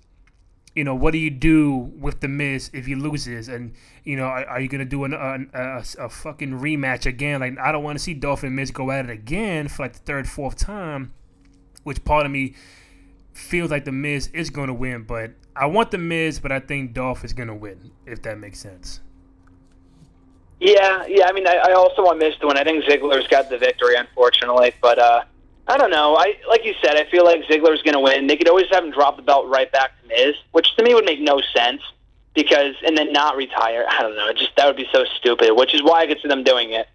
you 0.75 0.83
know, 0.83 0.93
what 0.93 1.13
do 1.13 1.17
you 1.17 1.29
do 1.29 1.75
with 1.75 2.19
the 2.19 2.27
Miz 2.27 2.69
if 2.73 2.85
he 2.85 2.95
loses? 2.95 3.47
And 3.47 3.73
you 4.03 4.17
know, 4.17 4.25
are, 4.25 4.45
are 4.45 4.61
you 4.61 4.67
gonna 4.67 4.85
do 4.85 5.05
an, 5.05 5.13
a, 5.13 5.39
a, 5.53 5.83
a, 6.05 6.09
fucking 6.09 6.59
rematch 6.59 7.05
again? 7.05 7.39
Like 7.39 7.57
I 7.57 7.71
don't 7.71 7.83
want 7.83 7.97
to 7.97 8.03
see 8.03 8.13
Dolph 8.13 8.43
and 8.43 8.55
Miz 8.55 8.69
go 8.69 8.91
at 8.91 9.05
it 9.05 9.11
again 9.11 9.69
for 9.69 9.83
like 9.83 9.93
the 9.93 9.99
third, 9.99 10.27
fourth 10.27 10.57
time. 10.57 11.13
Which 11.83 12.03
part 12.03 12.25
of 12.25 12.31
me 12.31 12.55
feels 13.31 13.71
like 13.71 13.85
the 13.85 13.91
Miz 13.93 14.27
is 14.33 14.49
gonna 14.49 14.73
win, 14.73 15.03
but 15.03 15.31
I 15.55 15.65
want 15.65 15.91
the 15.91 15.97
Miz, 15.97 16.39
but 16.39 16.51
I 16.51 16.59
think 16.59 16.93
Dolph 16.93 17.23
is 17.23 17.31
gonna 17.31 17.55
win 17.55 17.91
if 18.05 18.21
that 18.23 18.37
makes 18.37 18.59
sense. 18.59 18.99
Yeah, 20.59 21.05
yeah. 21.07 21.27
I 21.27 21.31
mean, 21.31 21.47
I, 21.47 21.55
I 21.55 21.73
also 21.73 22.03
want 22.03 22.19
Miz 22.19 22.35
to 22.41 22.47
win. 22.47 22.57
I 22.57 22.63
think 22.63 22.83
Ziggler's 22.83 23.27
got 23.27 23.49
the 23.49 23.57
victory, 23.57 23.95
unfortunately. 23.95 24.73
But 24.81 24.99
uh, 24.99 25.23
I 25.67 25.77
don't 25.77 25.91
know. 25.91 26.15
I 26.17 26.33
like 26.49 26.65
you 26.65 26.73
said. 26.83 26.97
I 26.97 27.09
feel 27.09 27.23
like 27.23 27.43
Ziggler's 27.43 27.81
going 27.81 27.93
to 27.93 27.99
win. 27.99 28.27
They 28.27 28.35
could 28.35 28.49
always 28.49 28.67
have 28.71 28.83
him 28.83 28.91
drop 28.91 29.15
the 29.15 29.21
belt 29.21 29.47
right 29.47 29.71
back 29.71 29.91
to 30.01 30.07
Miz, 30.07 30.35
which 30.51 30.75
to 30.75 30.83
me 30.83 30.93
would 30.93 31.05
make 31.05 31.21
no 31.21 31.41
sense 31.55 31.81
because 32.33 32.75
and 32.85 32.97
then 32.97 33.13
not 33.13 33.37
retire. 33.37 33.85
I 33.89 34.01
don't 34.01 34.15
know. 34.15 34.31
Just 34.33 34.55
that 34.57 34.67
would 34.67 34.75
be 34.75 34.87
so 34.91 35.05
stupid. 35.17 35.53
Which 35.53 35.73
is 35.73 35.81
why 35.81 36.01
I 36.01 36.07
could 36.07 36.19
see 36.21 36.27
them 36.27 36.43
doing 36.43 36.71
it. 36.71 36.87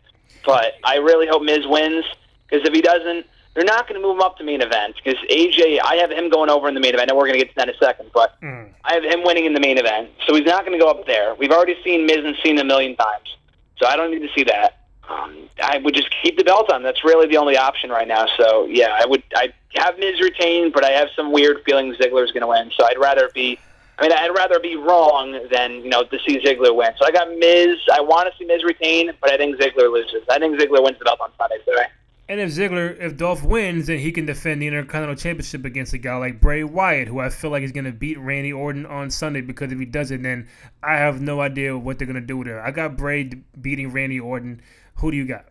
But 0.45 0.75
I 0.85 0.97
really 0.97 1.27
hope 1.27 1.43
Miz 1.43 1.67
wins 1.67 2.05
because 2.47 2.67
if 2.67 2.75
he 2.75 2.83
doesn't, 2.83 3.25
they're 3.55 3.65
not 3.65 3.89
going 3.89 4.01
to 4.01 4.07
move 4.07 4.17
him 4.17 4.23
up 4.23 4.37
to 4.39 4.45
main 4.45 4.61
event 4.61 4.97
because 5.03 5.19
AJ. 5.31 5.79
I 5.83 5.95
have 5.97 6.11
him 6.11 6.29
going 6.29 6.51
over 6.51 6.69
in 6.69 6.75
the 6.75 6.81
main 6.81 6.95
event. 6.95 7.11
I 7.11 7.15
know 7.15 7.19
we're 7.19 7.29
going 7.29 7.39
to 7.39 7.45
get 7.45 7.51
to 7.51 7.57
that 7.57 7.69
in 7.69 7.75
a 7.75 7.79
second, 7.79 8.11
but 8.13 8.39
mm. 8.43 8.69
I 8.85 8.95
have 8.95 9.05
him 9.05 9.23
winning 9.25 9.47
in 9.47 9.55
the 9.55 9.61
main 9.61 9.79
event, 9.79 10.11
so 10.27 10.35
he's 10.35 10.45
not 10.45 10.67
going 10.67 10.79
to 10.79 10.85
go 10.85 10.91
up 10.91 11.07
there. 11.07 11.35
We've 11.37 11.53
already 11.53 11.77
seen 11.83 12.05
Miz 12.05 12.19
and 12.19 12.37
Cena 12.43 12.61
a 12.63 12.65
million 12.65 12.97
times. 12.97 13.37
So 13.77 13.87
I 13.87 13.97
don't 13.97 14.11
need 14.11 14.27
to 14.27 14.33
see 14.35 14.45
that. 14.45 14.85
Um, 15.09 15.49
I 15.63 15.79
would 15.79 15.95
just 15.95 16.09
keep 16.23 16.39
the 16.39 16.45
belt 16.45 16.71
on. 16.71 16.83
That's 16.83 17.05
really 17.05 17.27
the 17.27 17.37
only 17.37 17.57
option 17.57 17.91
right 17.91 18.09
now. 18.09 18.27
So 18.39 18.67
yeah, 18.67 18.99
I 18.99 19.07
would. 19.07 19.23
I 19.35 19.53
have 19.75 19.99
Miz 19.99 20.21
retain, 20.21 20.71
but 20.73 20.85
I 20.85 20.91
have 20.91 21.09
some 21.15 21.33
weird 21.33 21.63
feelings 21.65 21.97
Ziggler's 21.99 22.33
going 22.33 22.43
to 22.43 22.47
win. 22.47 22.71
So 22.77 22.87
I'd 22.87 22.99
rather 22.99 23.31
be. 23.35 23.59
I 23.99 24.03
mean, 24.03 24.13
I'd 24.13 24.35
rather 24.35 24.59
be 24.59 24.77
wrong 24.77 25.47
than 25.53 25.73
you 25.85 25.91
know 25.91 26.05
to 26.05 26.19
see 26.27 26.41
Ziggler 26.41 26.75
win. 26.75 26.93
So 26.99 27.07
I 27.07 27.11
got 27.11 27.29
Miz. 27.39 27.79
I 27.93 28.01
want 28.01 28.33
to 28.33 28.39
see 28.39 28.45
Miz 28.45 28.65
retain, 28.65 29.13
but 29.21 29.31
I 29.31 29.37
think 29.37 29.57
Ziggler 29.57 29.93
loses. 29.93 30.23
I 30.31 30.39
think 30.39 30.59
Ziggler 30.59 30.83
wins 30.83 30.99
the 30.99 31.05
belt 31.05 31.21
on 31.21 31.31
Sunday 31.39 31.59
today. 31.65 31.87
And 32.27 32.41
if 32.41 32.51
Ziggler, 32.51 32.99
if 32.99 33.19
Dolph 33.19 33.45
wins, 33.45 33.89
then 33.89 33.99
he 33.99 34.11
can 34.11 34.25
defend 34.25 34.63
the 34.63 34.67
Intercontinental 34.67 35.15
Championship 35.15 35.67
against 35.67 35.93
a 35.93 35.99
guy 35.99 36.17
like 36.17 36.41
Bray 36.41 36.65
Wyatt, 36.65 37.09
who 37.09 37.21
I 37.21 37.29
feel 37.29 37.51
like 37.51 37.63
is 37.63 37.73
going 37.73 37.85
to 37.85 37.93
beat 37.93 38.19
Randy 38.19 38.53
Orton 38.53 38.87
on 38.87 39.11
Sunday. 39.11 39.43
Because 39.43 39.73
if 39.73 39.79
he 39.79 39.85
doesn't, 39.85 40.23
then 40.23 40.49
I 40.83 40.97
have 40.97 41.21
no 41.21 41.43
idea 41.43 41.77
what 41.77 41.99
they're 41.99 42.07
going 42.07 42.21
to 42.21 42.27
do 42.27 42.43
there. 42.43 42.65
I 42.65 42.71
got 42.71 42.97
Bray 42.97 43.25
beating 43.61 43.93
Randy 43.93 44.21
Orton. 44.21 44.63
Who 44.97 45.11
do 45.11 45.19
you 45.19 45.27
got? 45.27 45.45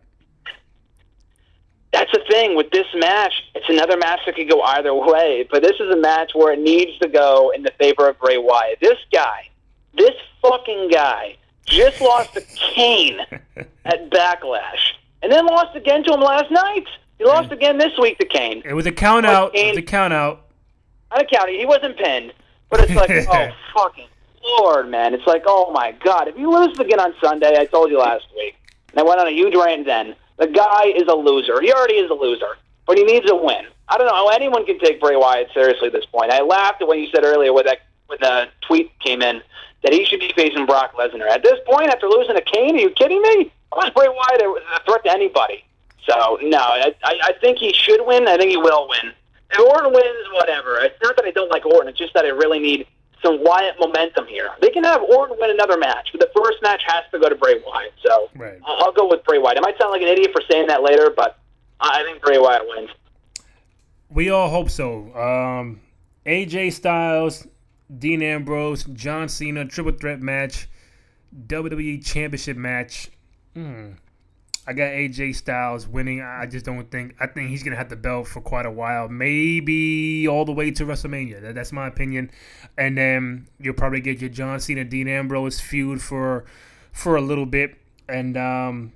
That's 1.92 2.10
the 2.10 2.22
thing 2.28 2.56
with 2.56 2.72
this 2.72 2.86
match. 2.96 3.32
It's 3.54 3.68
another 3.68 3.96
match 3.96 4.20
that 4.26 4.34
could 4.34 4.50
go 4.50 4.60
either 4.62 4.92
way, 4.92 5.46
but 5.48 5.62
this 5.62 5.76
is 5.78 5.92
a 5.92 5.96
match 5.96 6.32
where 6.34 6.52
it 6.54 6.58
needs 6.58 6.98
to 6.98 7.08
go 7.08 7.52
in 7.54 7.62
the 7.62 7.70
favor 7.78 8.08
of 8.08 8.18
Bray 8.18 8.36
Wyatt. 8.36 8.78
This 8.80 8.98
guy, 9.12 9.48
this 9.96 10.10
fucking 10.42 10.90
guy, 10.92 11.36
just 11.66 12.00
lost 12.00 12.34
to 12.34 12.40
Kane 12.40 13.20
at 13.84 14.10
Backlash 14.10 14.94
and 15.24 15.32
then 15.32 15.46
lost 15.46 15.74
again 15.74 16.04
to 16.04 16.12
him 16.12 16.20
last 16.20 16.50
night. 16.50 16.86
He 17.16 17.24
lost 17.24 17.50
again 17.50 17.78
this 17.78 17.92
week 17.98 18.18
to 18.18 18.26
Kane. 18.26 18.62
It 18.64 18.74
was 18.74 18.84
a 18.84 18.92
count 18.92 19.24
out. 19.24 19.54
Kane, 19.54 19.68
it 19.68 19.70
was 19.70 19.78
a 19.78 19.82
count 19.82 20.12
out. 20.12 20.50
Not 21.10 21.22
a 21.22 21.24
count. 21.24 21.48
He 21.48 21.64
wasn't 21.64 21.96
pinned, 21.96 22.34
but 22.68 22.80
it's 22.80 22.94
like, 22.94 23.10
oh 23.28 23.48
fucking 23.74 24.08
lord, 24.58 24.90
man! 24.90 25.14
It's 25.14 25.26
like, 25.26 25.44
oh 25.46 25.72
my 25.72 25.92
god! 26.04 26.28
If 26.28 26.36
you 26.36 26.50
lose 26.50 26.78
again 26.78 27.00
on 27.00 27.14
Sunday, 27.22 27.56
I 27.58 27.64
told 27.64 27.90
you 27.90 27.98
last 27.98 28.26
week, 28.36 28.54
and 28.90 29.00
I 29.00 29.02
went 29.02 29.18
on 29.18 29.26
a 29.26 29.30
huge 29.30 29.54
rant. 29.54 29.86
Then 29.86 30.14
the 30.38 30.46
guy 30.46 30.92
is 30.94 31.04
a 31.08 31.14
loser. 31.14 31.60
He 31.62 31.72
already 31.72 31.94
is 31.94 32.10
a 32.10 32.14
loser, 32.14 32.58
but 32.86 32.98
he 32.98 33.04
needs 33.04 33.30
a 33.30 33.34
win. 33.34 33.64
I 33.88 33.96
don't 33.96 34.06
know 34.06 34.14
how 34.14 34.28
anyone 34.28 34.66
can 34.66 34.78
take 34.78 35.00
Bray 35.00 35.16
Wyatt 35.16 35.48
seriously 35.54 35.86
at 35.86 35.92
this 35.94 36.06
point. 36.06 36.32
I 36.32 36.42
laughed 36.42 36.82
at 36.82 36.88
when 36.88 36.98
you 36.98 37.08
said 37.14 37.24
earlier 37.24 37.54
when 37.54 37.64
that 37.64 37.78
when 38.08 38.18
the 38.20 38.48
tweet 38.60 38.90
came 39.00 39.22
in 39.22 39.40
that 39.82 39.92
he 39.92 40.04
should 40.04 40.20
be 40.20 40.32
facing 40.34 40.66
Brock 40.66 40.94
Lesnar. 40.94 41.28
At 41.30 41.42
this 41.42 41.58
point, 41.66 41.88
after 41.88 42.08
losing 42.08 42.34
to 42.34 42.42
Kane, 42.42 42.76
are 42.76 42.80
you 42.80 42.90
kidding 42.90 43.22
me? 43.22 43.52
Is 43.82 43.90
Bray 43.90 44.08
Wyatt 44.08 44.40
a 44.40 44.84
threat 44.84 45.04
to 45.04 45.10
anybody? 45.10 45.64
So 46.08 46.38
no, 46.42 46.58
I, 46.58 46.94
I 47.02 47.32
think 47.40 47.58
he 47.58 47.72
should 47.72 48.06
win. 48.06 48.28
I 48.28 48.36
think 48.36 48.50
he 48.50 48.56
will 48.56 48.88
win. 48.88 49.12
If 49.50 49.60
Orton 49.60 49.92
wins, 49.92 50.26
whatever. 50.32 50.78
It's 50.80 50.96
not 51.02 51.16
that 51.16 51.24
I 51.24 51.30
don't 51.30 51.50
like 51.50 51.64
Orton. 51.64 51.88
It's 51.88 51.98
just 51.98 52.12
that 52.14 52.24
I 52.24 52.28
really 52.28 52.58
need 52.58 52.86
some 53.22 53.42
Wyatt 53.42 53.76
momentum 53.80 54.26
here. 54.26 54.50
They 54.60 54.70
can 54.70 54.84
have 54.84 55.02
Orton 55.02 55.36
win 55.40 55.50
another 55.50 55.78
match, 55.78 56.10
but 56.12 56.20
the 56.20 56.30
first 56.36 56.58
match 56.62 56.82
has 56.86 57.04
to 57.12 57.18
go 57.18 57.28
to 57.28 57.34
Bray 57.34 57.62
Wyatt. 57.66 57.92
So 58.04 58.28
right. 58.36 58.58
I'll 58.64 58.92
go 58.92 59.08
with 59.08 59.24
Bray 59.24 59.38
Wyatt. 59.38 59.58
I 59.58 59.60
might 59.60 59.78
sound 59.78 59.92
like 59.92 60.02
an 60.02 60.08
idiot 60.08 60.30
for 60.32 60.42
saying 60.50 60.66
that 60.68 60.82
later, 60.82 61.10
but 61.14 61.38
I 61.80 62.02
think 62.02 62.20
Bray 62.22 62.38
Wyatt 62.38 62.62
wins. 62.68 62.90
We 64.10 64.30
all 64.30 64.50
hope 64.50 64.70
so. 64.70 65.14
Um, 65.16 65.80
AJ 66.26 66.74
Styles, 66.74 67.46
Dean 67.98 68.22
Ambrose, 68.22 68.84
John 68.84 69.28
Cena 69.28 69.64
triple 69.64 69.92
threat 69.92 70.20
match, 70.20 70.68
WWE 71.46 72.04
Championship 72.04 72.56
match. 72.56 73.10
Hmm. 73.54 73.92
I 74.66 74.72
got 74.72 74.92
AJ 74.92 75.36
Styles 75.36 75.86
winning. 75.86 76.22
I 76.22 76.46
just 76.46 76.64
don't 76.64 76.90
think. 76.90 77.14
I 77.20 77.26
think 77.26 77.50
he's 77.50 77.62
gonna 77.62 77.76
have 77.76 77.90
the 77.90 77.96
belt 77.96 78.28
for 78.28 78.40
quite 78.40 78.64
a 78.64 78.70
while, 78.70 79.08
maybe 79.08 80.26
all 80.26 80.44
the 80.44 80.52
way 80.52 80.70
to 80.70 80.86
WrestleMania. 80.86 81.52
that's 81.54 81.70
my 81.70 81.86
opinion. 81.86 82.30
And 82.78 82.96
then 82.96 83.48
you'll 83.58 83.74
probably 83.74 84.00
get 84.00 84.20
your 84.20 84.30
John 84.30 84.58
Cena 84.60 84.84
Dean 84.84 85.06
Ambrose 85.06 85.60
feud 85.60 86.00
for 86.00 86.46
for 86.92 87.16
a 87.16 87.20
little 87.20 87.46
bit. 87.46 87.76
And 88.08 88.36
um, 88.38 88.92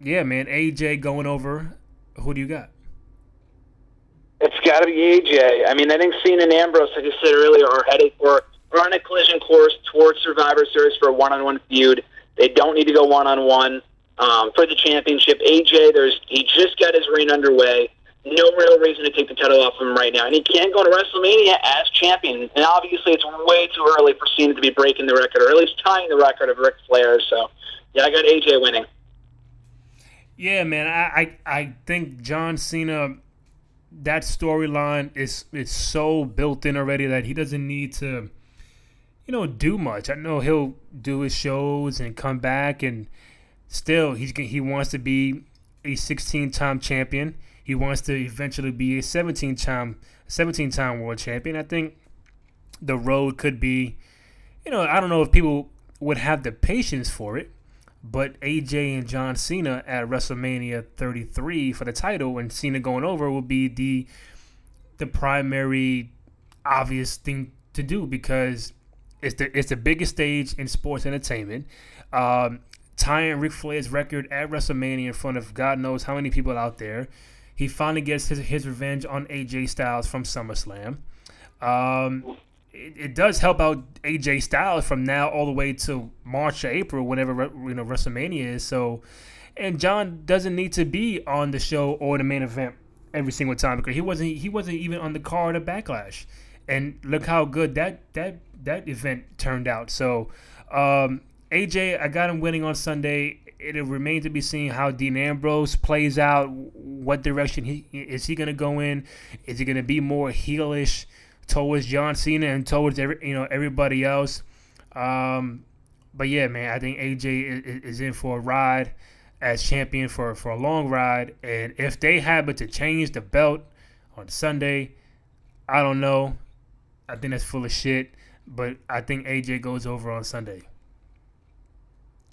yeah, 0.00 0.22
man, 0.22 0.46
AJ 0.46 1.00
going 1.00 1.26
over. 1.26 1.76
Who 2.16 2.32
do 2.32 2.40
you 2.40 2.48
got? 2.48 2.70
It's 4.40 4.58
got 4.66 4.80
to 4.80 4.86
be 4.86 4.92
AJ. 4.92 5.68
I 5.68 5.74
mean, 5.74 5.92
I 5.92 5.98
think 5.98 6.14
Cena 6.24 6.44
and 6.44 6.52
Ambrose, 6.52 6.88
like 6.96 7.04
I 7.04 7.10
said 7.22 7.34
earlier, 7.34 7.66
are 7.66 7.84
headed 7.88 8.12
for 8.18 8.44
are 8.72 8.80
on 8.80 8.92
a 8.92 9.00
collision 9.00 9.40
course 9.40 9.74
towards 9.92 10.20
Survivor 10.20 10.64
Series 10.72 10.96
for 10.98 11.08
a 11.08 11.12
one-on-one 11.12 11.60
feud. 11.68 12.04
They 12.36 12.48
don't 12.48 12.74
need 12.74 12.86
to 12.86 12.92
go 12.92 13.04
one-on-one 13.04 13.82
um, 14.18 14.50
for 14.54 14.66
the 14.66 14.74
championship. 14.74 15.40
AJ, 15.40 15.92
there's 15.92 16.20
he 16.28 16.44
just 16.44 16.78
got 16.78 16.94
his 16.94 17.06
reign 17.14 17.30
underway. 17.30 17.90
No 18.24 18.50
real 18.58 18.78
reason 18.78 19.04
to 19.04 19.10
take 19.10 19.28
the 19.28 19.34
title 19.34 19.62
off 19.62 19.80
him 19.80 19.94
right 19.94 20.12
now, 20.12 20.26
and 20.26 20.34
he 20.34 20.42
can't 20.42 20.72
go 20.74 20.84
to 20.84 20.90
WrestleMania 20.90 21.56
as 21.62 21.88
champion. 21.90 22.50
And 22.54 22.64
obviously, 22.64 23.12
it's 23.12 23.24
way 23.46 23.66
too 23.68 23.94
early 23.98 24.12
for 24.12 24.26
Cena 24.36 24.52
to 24.52 24.60
be 24.60 24.70
breaking 24.70 25.06
the 25.06 25.14
record, 25.14 25.42
or 25.42 25.48
at 25.48 25.56
least 25.56 25.80
tying 25.82 26.08
the 26.10 26.16
record 26.16 26.50
of 26.50 26.58
Ric 26.58 26.74
Flair. 26.86 27.18
So, 27.30 27.50
yeah, 27.94 28.04
I 28.04 28.10
got 28.10 28.24
AJ 28.26 28.60
winning. 28.60 28.84
Yeah, 30.36 30.64
man, 30.64 30.86
I 30.86 31.36
I, 31.46 31.58
I 31.58 31.74
think 31.86 32.20
John 32.20 32.58
Cena 32.58 33.16
that 33.92 34.22
storyline 34.22 35.16
is 35.16 35.46
is 35.52 35.70
so 35.70 36.24
built 36.24 36.64
in 36.64 36.76
already 36.76 37.06
that 37.06 37.24
he 37.24 37.34
doesn't 37.34 37.66
need 37.66 37.92
to, 37.94 38.30
you 39.30 39.36
know, 39.36 39.46
do 39.46 39.78
much. 39.78 40.10
I 40.10 40.14
know 40.14 40.40
he'll 40.40 40.74
do 41.00 41.20
his 41.20 41.32
shows 41.32 42.00
and 42.00 42.16
come 42.16 42.40
back, 42.40 42.82
and 42.82 43.06
still 43.68 44.14
he's 44.14 44.36
he 44.36 44.60
wants 44.60 44.90
to 44.90 44.98
be 44.98 45.44
a 45.84 45.94
16 45.94 46.50
time 46.50 46.80
champion. 46.80 47.36
He 47.62 47.76
wants 47.76 48.00
to 48.02 48.12
eventually 48.12 48.72
be 48.72 48.98
a 48.98 49.02
17 49.04 49.54
time 49.54 50.00
17 50.26 50.70
time 50.72 51.00
world 51.00 51.18
champion. 51.18 51.54
I 51.54 51.62
think 51.62 51.96
the 52.82 52.96
road 52.96 53.38
could 53.38 53.60
be, 53.60 53.98
you 54.64 54.72
know, 54.72 54.80
I 54.80 54.98
don't 54.98 55.10
know 55.10 55.22
if 55.22 55.30
people 55.30 55.68
would 56.00 56.18
have 56.18 56.42
the 56.42 56.50
patience 56.50 57.08
for 57.08 57.38
it 57.38 57.52
but 58.02 58.40
AJ 58.40 58.98
and 58.98 59.06
John 59.06 59.36
Cena 59.36 59.84
at 59.86 60.08
WrestleMania 60.08 60.86
33 60.96 61.74
for 61.74 61.84
the 61.84 61.92
title, 61.92 62.38
and 62.38 62.50
Cena 62.50 62.80
going 62.80 63.04
over 63.04 63.30
will 63.30 63.42
be 63.42 63.68
the 63.68 64.06
the 64.96 65.06
primary 65.06 66.10
obvious 66.64 67.18
thing 67.18 67.52
to 67.74 67.82
do 67.82 68.06
because 68.06 68.72
it's 69.22 69.34
the 69.34 69.56
it's 69.56 69.68
the 69.68 69.76
biggest 69.76 70.14
stage 70.14 70.54
in 70.54 70.68
sports 70.68 71.06
entertainment. 71.06 71.66
Um, 72.12 72.60
tying 72.96 73.40
Ric 73.40 73.52
Flair's 73.52 73.90
record 73.90 74.28
at 74.30 74.50
WrestleMania 74.50 75.06
in 75.06 75.12
front 75.12 75.36
of 75.36 75.54
God 75.54 75.78
knows 75.78 76.02
how 76.02 76.14
many 76.14 76.30
people 76.30 76.56
out 76.56 76.78
there. 76.78 77.08
He 77.54 77.68
finally 77.68 78.00
gets 78.02 78.28
his, 78.28 78.38
his 78.38 78.66
revenge 78.66 79.04
on 79.04 79.26
AJ 79.26 79.68
Styles 79.70 80.06
from 80.06 80.24
SummerSlam. 80.24 80.98
Um, 81.60 82.36
it, 82.72 82.94
it, 82.96 83.14
does 83.14 83.38
help 83.38 83.60
out 83.60 83.94
AJ 84.02 84.42
Styles 84.42 84.86
from 84.86 85.04
now 85.04 85.28
all 85.28 85.46
the 85.46 85.52
way 85.52 85.72
to 85.74 86.10
March 86.24 86.64
or 86.64 86.70
April, 86.70 87.04
whenever 87.04 87.50
you 87.66 87.74
know 87.74 87.84
WrestleMania 87.84 88.46
is. 88.54 88.64
So, 88.64 89.02
and 89.56 89.78
John 89.78 90.22
doesn't 90.24 90.54
need 90.54 90.72
to 90.74 90.84
be 90.84 91.24
on 91.26 91.50
the 91.50 91.58
show 91.58 91.92
or 91.92 92.16
the 92.18 92.24
main 92.24 92.42
event 92.42 92.76
every 93.12 93.32
single 93.32 93.56
time 93.56 93.76
because 93.76 93.94
he 93.94 94.00
wasn't 94.00 94.36
he 94.36 94.48
wasn't 94.48 94.76
even 94.76 94.98
on 94.98 95.12
the 95.12 95.20
card 95.20 95.56
of 95.56 95.64
Backlash, 95.64 96.24
and 96.68 96.98
look 97.04 97.26
how 97.26 97.44
good 97.44 97.74
that 97.74 98.00
that 98.14 98.38
that 98.64 98.88
event 98.88 99.24
turned 99.38 99.68
out. 99.68 99.90
So, 99.90 100.28
um, 100.70 101.22
AJ, 101.50 102.00
I 102.00 102.08
got 102.08 102.30
him 102.30 102.40
winning 102.40 102.64
on 102.64 102.74
Sunday. 102.74 103.40
It'll 103.58 103.84
remain 103.84 104.22
to 104.22 104.30
be 104.30 104.40
seen 104.40 104.70
how 104.70 104.90
Dean 104.90 105.16
Ambrose 105.16 105.76
plays 105.76 106.18
out. 106.18 106.50
What 106.50 107.22
direction 107.22 107.64
he 107.64 107.86
is 107.92 108.26
he 108.26 108.34
going 108.34 108.46
to 108.46 108.52
go 108.52 108.80
in? 108.80 109.06
Is 109.44 109.58
he 109.58 109.64
going 109.64 109.76
to 109.76 109.82
be 109.82 110.00
more 110.00 110.30
heelish? 110.30 111.06
towards 111.50 111.84
John 111.84 112.14
Cena 112.14 112.46
and 112.46 112.66
towards 112.66 112.98
every 112.98 113.18
you 113.20 113.34
know 113.34 113.46
everybody 113.50 114.04
else. 114.04 114.42
Um, 114.92 115.64
but 116.14 116.28
yeah, 116.28 116.48
man, 116.48 116.72
I 116.72 116.78
think 116.78 116.98
AJ 116.98 117.66
is, 117.66 117.82
is, 117.82 118.00
in 118.00 118.12
for 118.12 118.38
a 118.38 118.40
ride 118.40 118.92
as 119.40 119.62
champion 119.62 120.08
for 120.08 120.34
for 120.34 120.50
a 120.52 120.56
long 120.56 120.88
ride. 120.88 121.34
And 121.42 121.74
if 121.76 122.00
they 122.00 122.20
happen 122.20 122.54
to 122.56 122.66
change 122.66 123.12
the 123.12 123.20
belt 123.20 123.60
on 124.16 124.28
Sunday, 124.28 124.94
I 125.68 125.82
don't 125.82 126.00
know. 126.00 126.36
I 127.08 127.16
think 127.16 127.32
that's 127.32 127.44
full 127.44 127.64
of 127.64 127.72
shit. 127.72 128.14
But 128.50 128.76
I 128.88 129.00
think 129.00 129.26
AJ 129.26 129.62
goes 129.62 129.86
over 129.86 130.10
on 130.10 130.24
Sunday. 130.24 130.62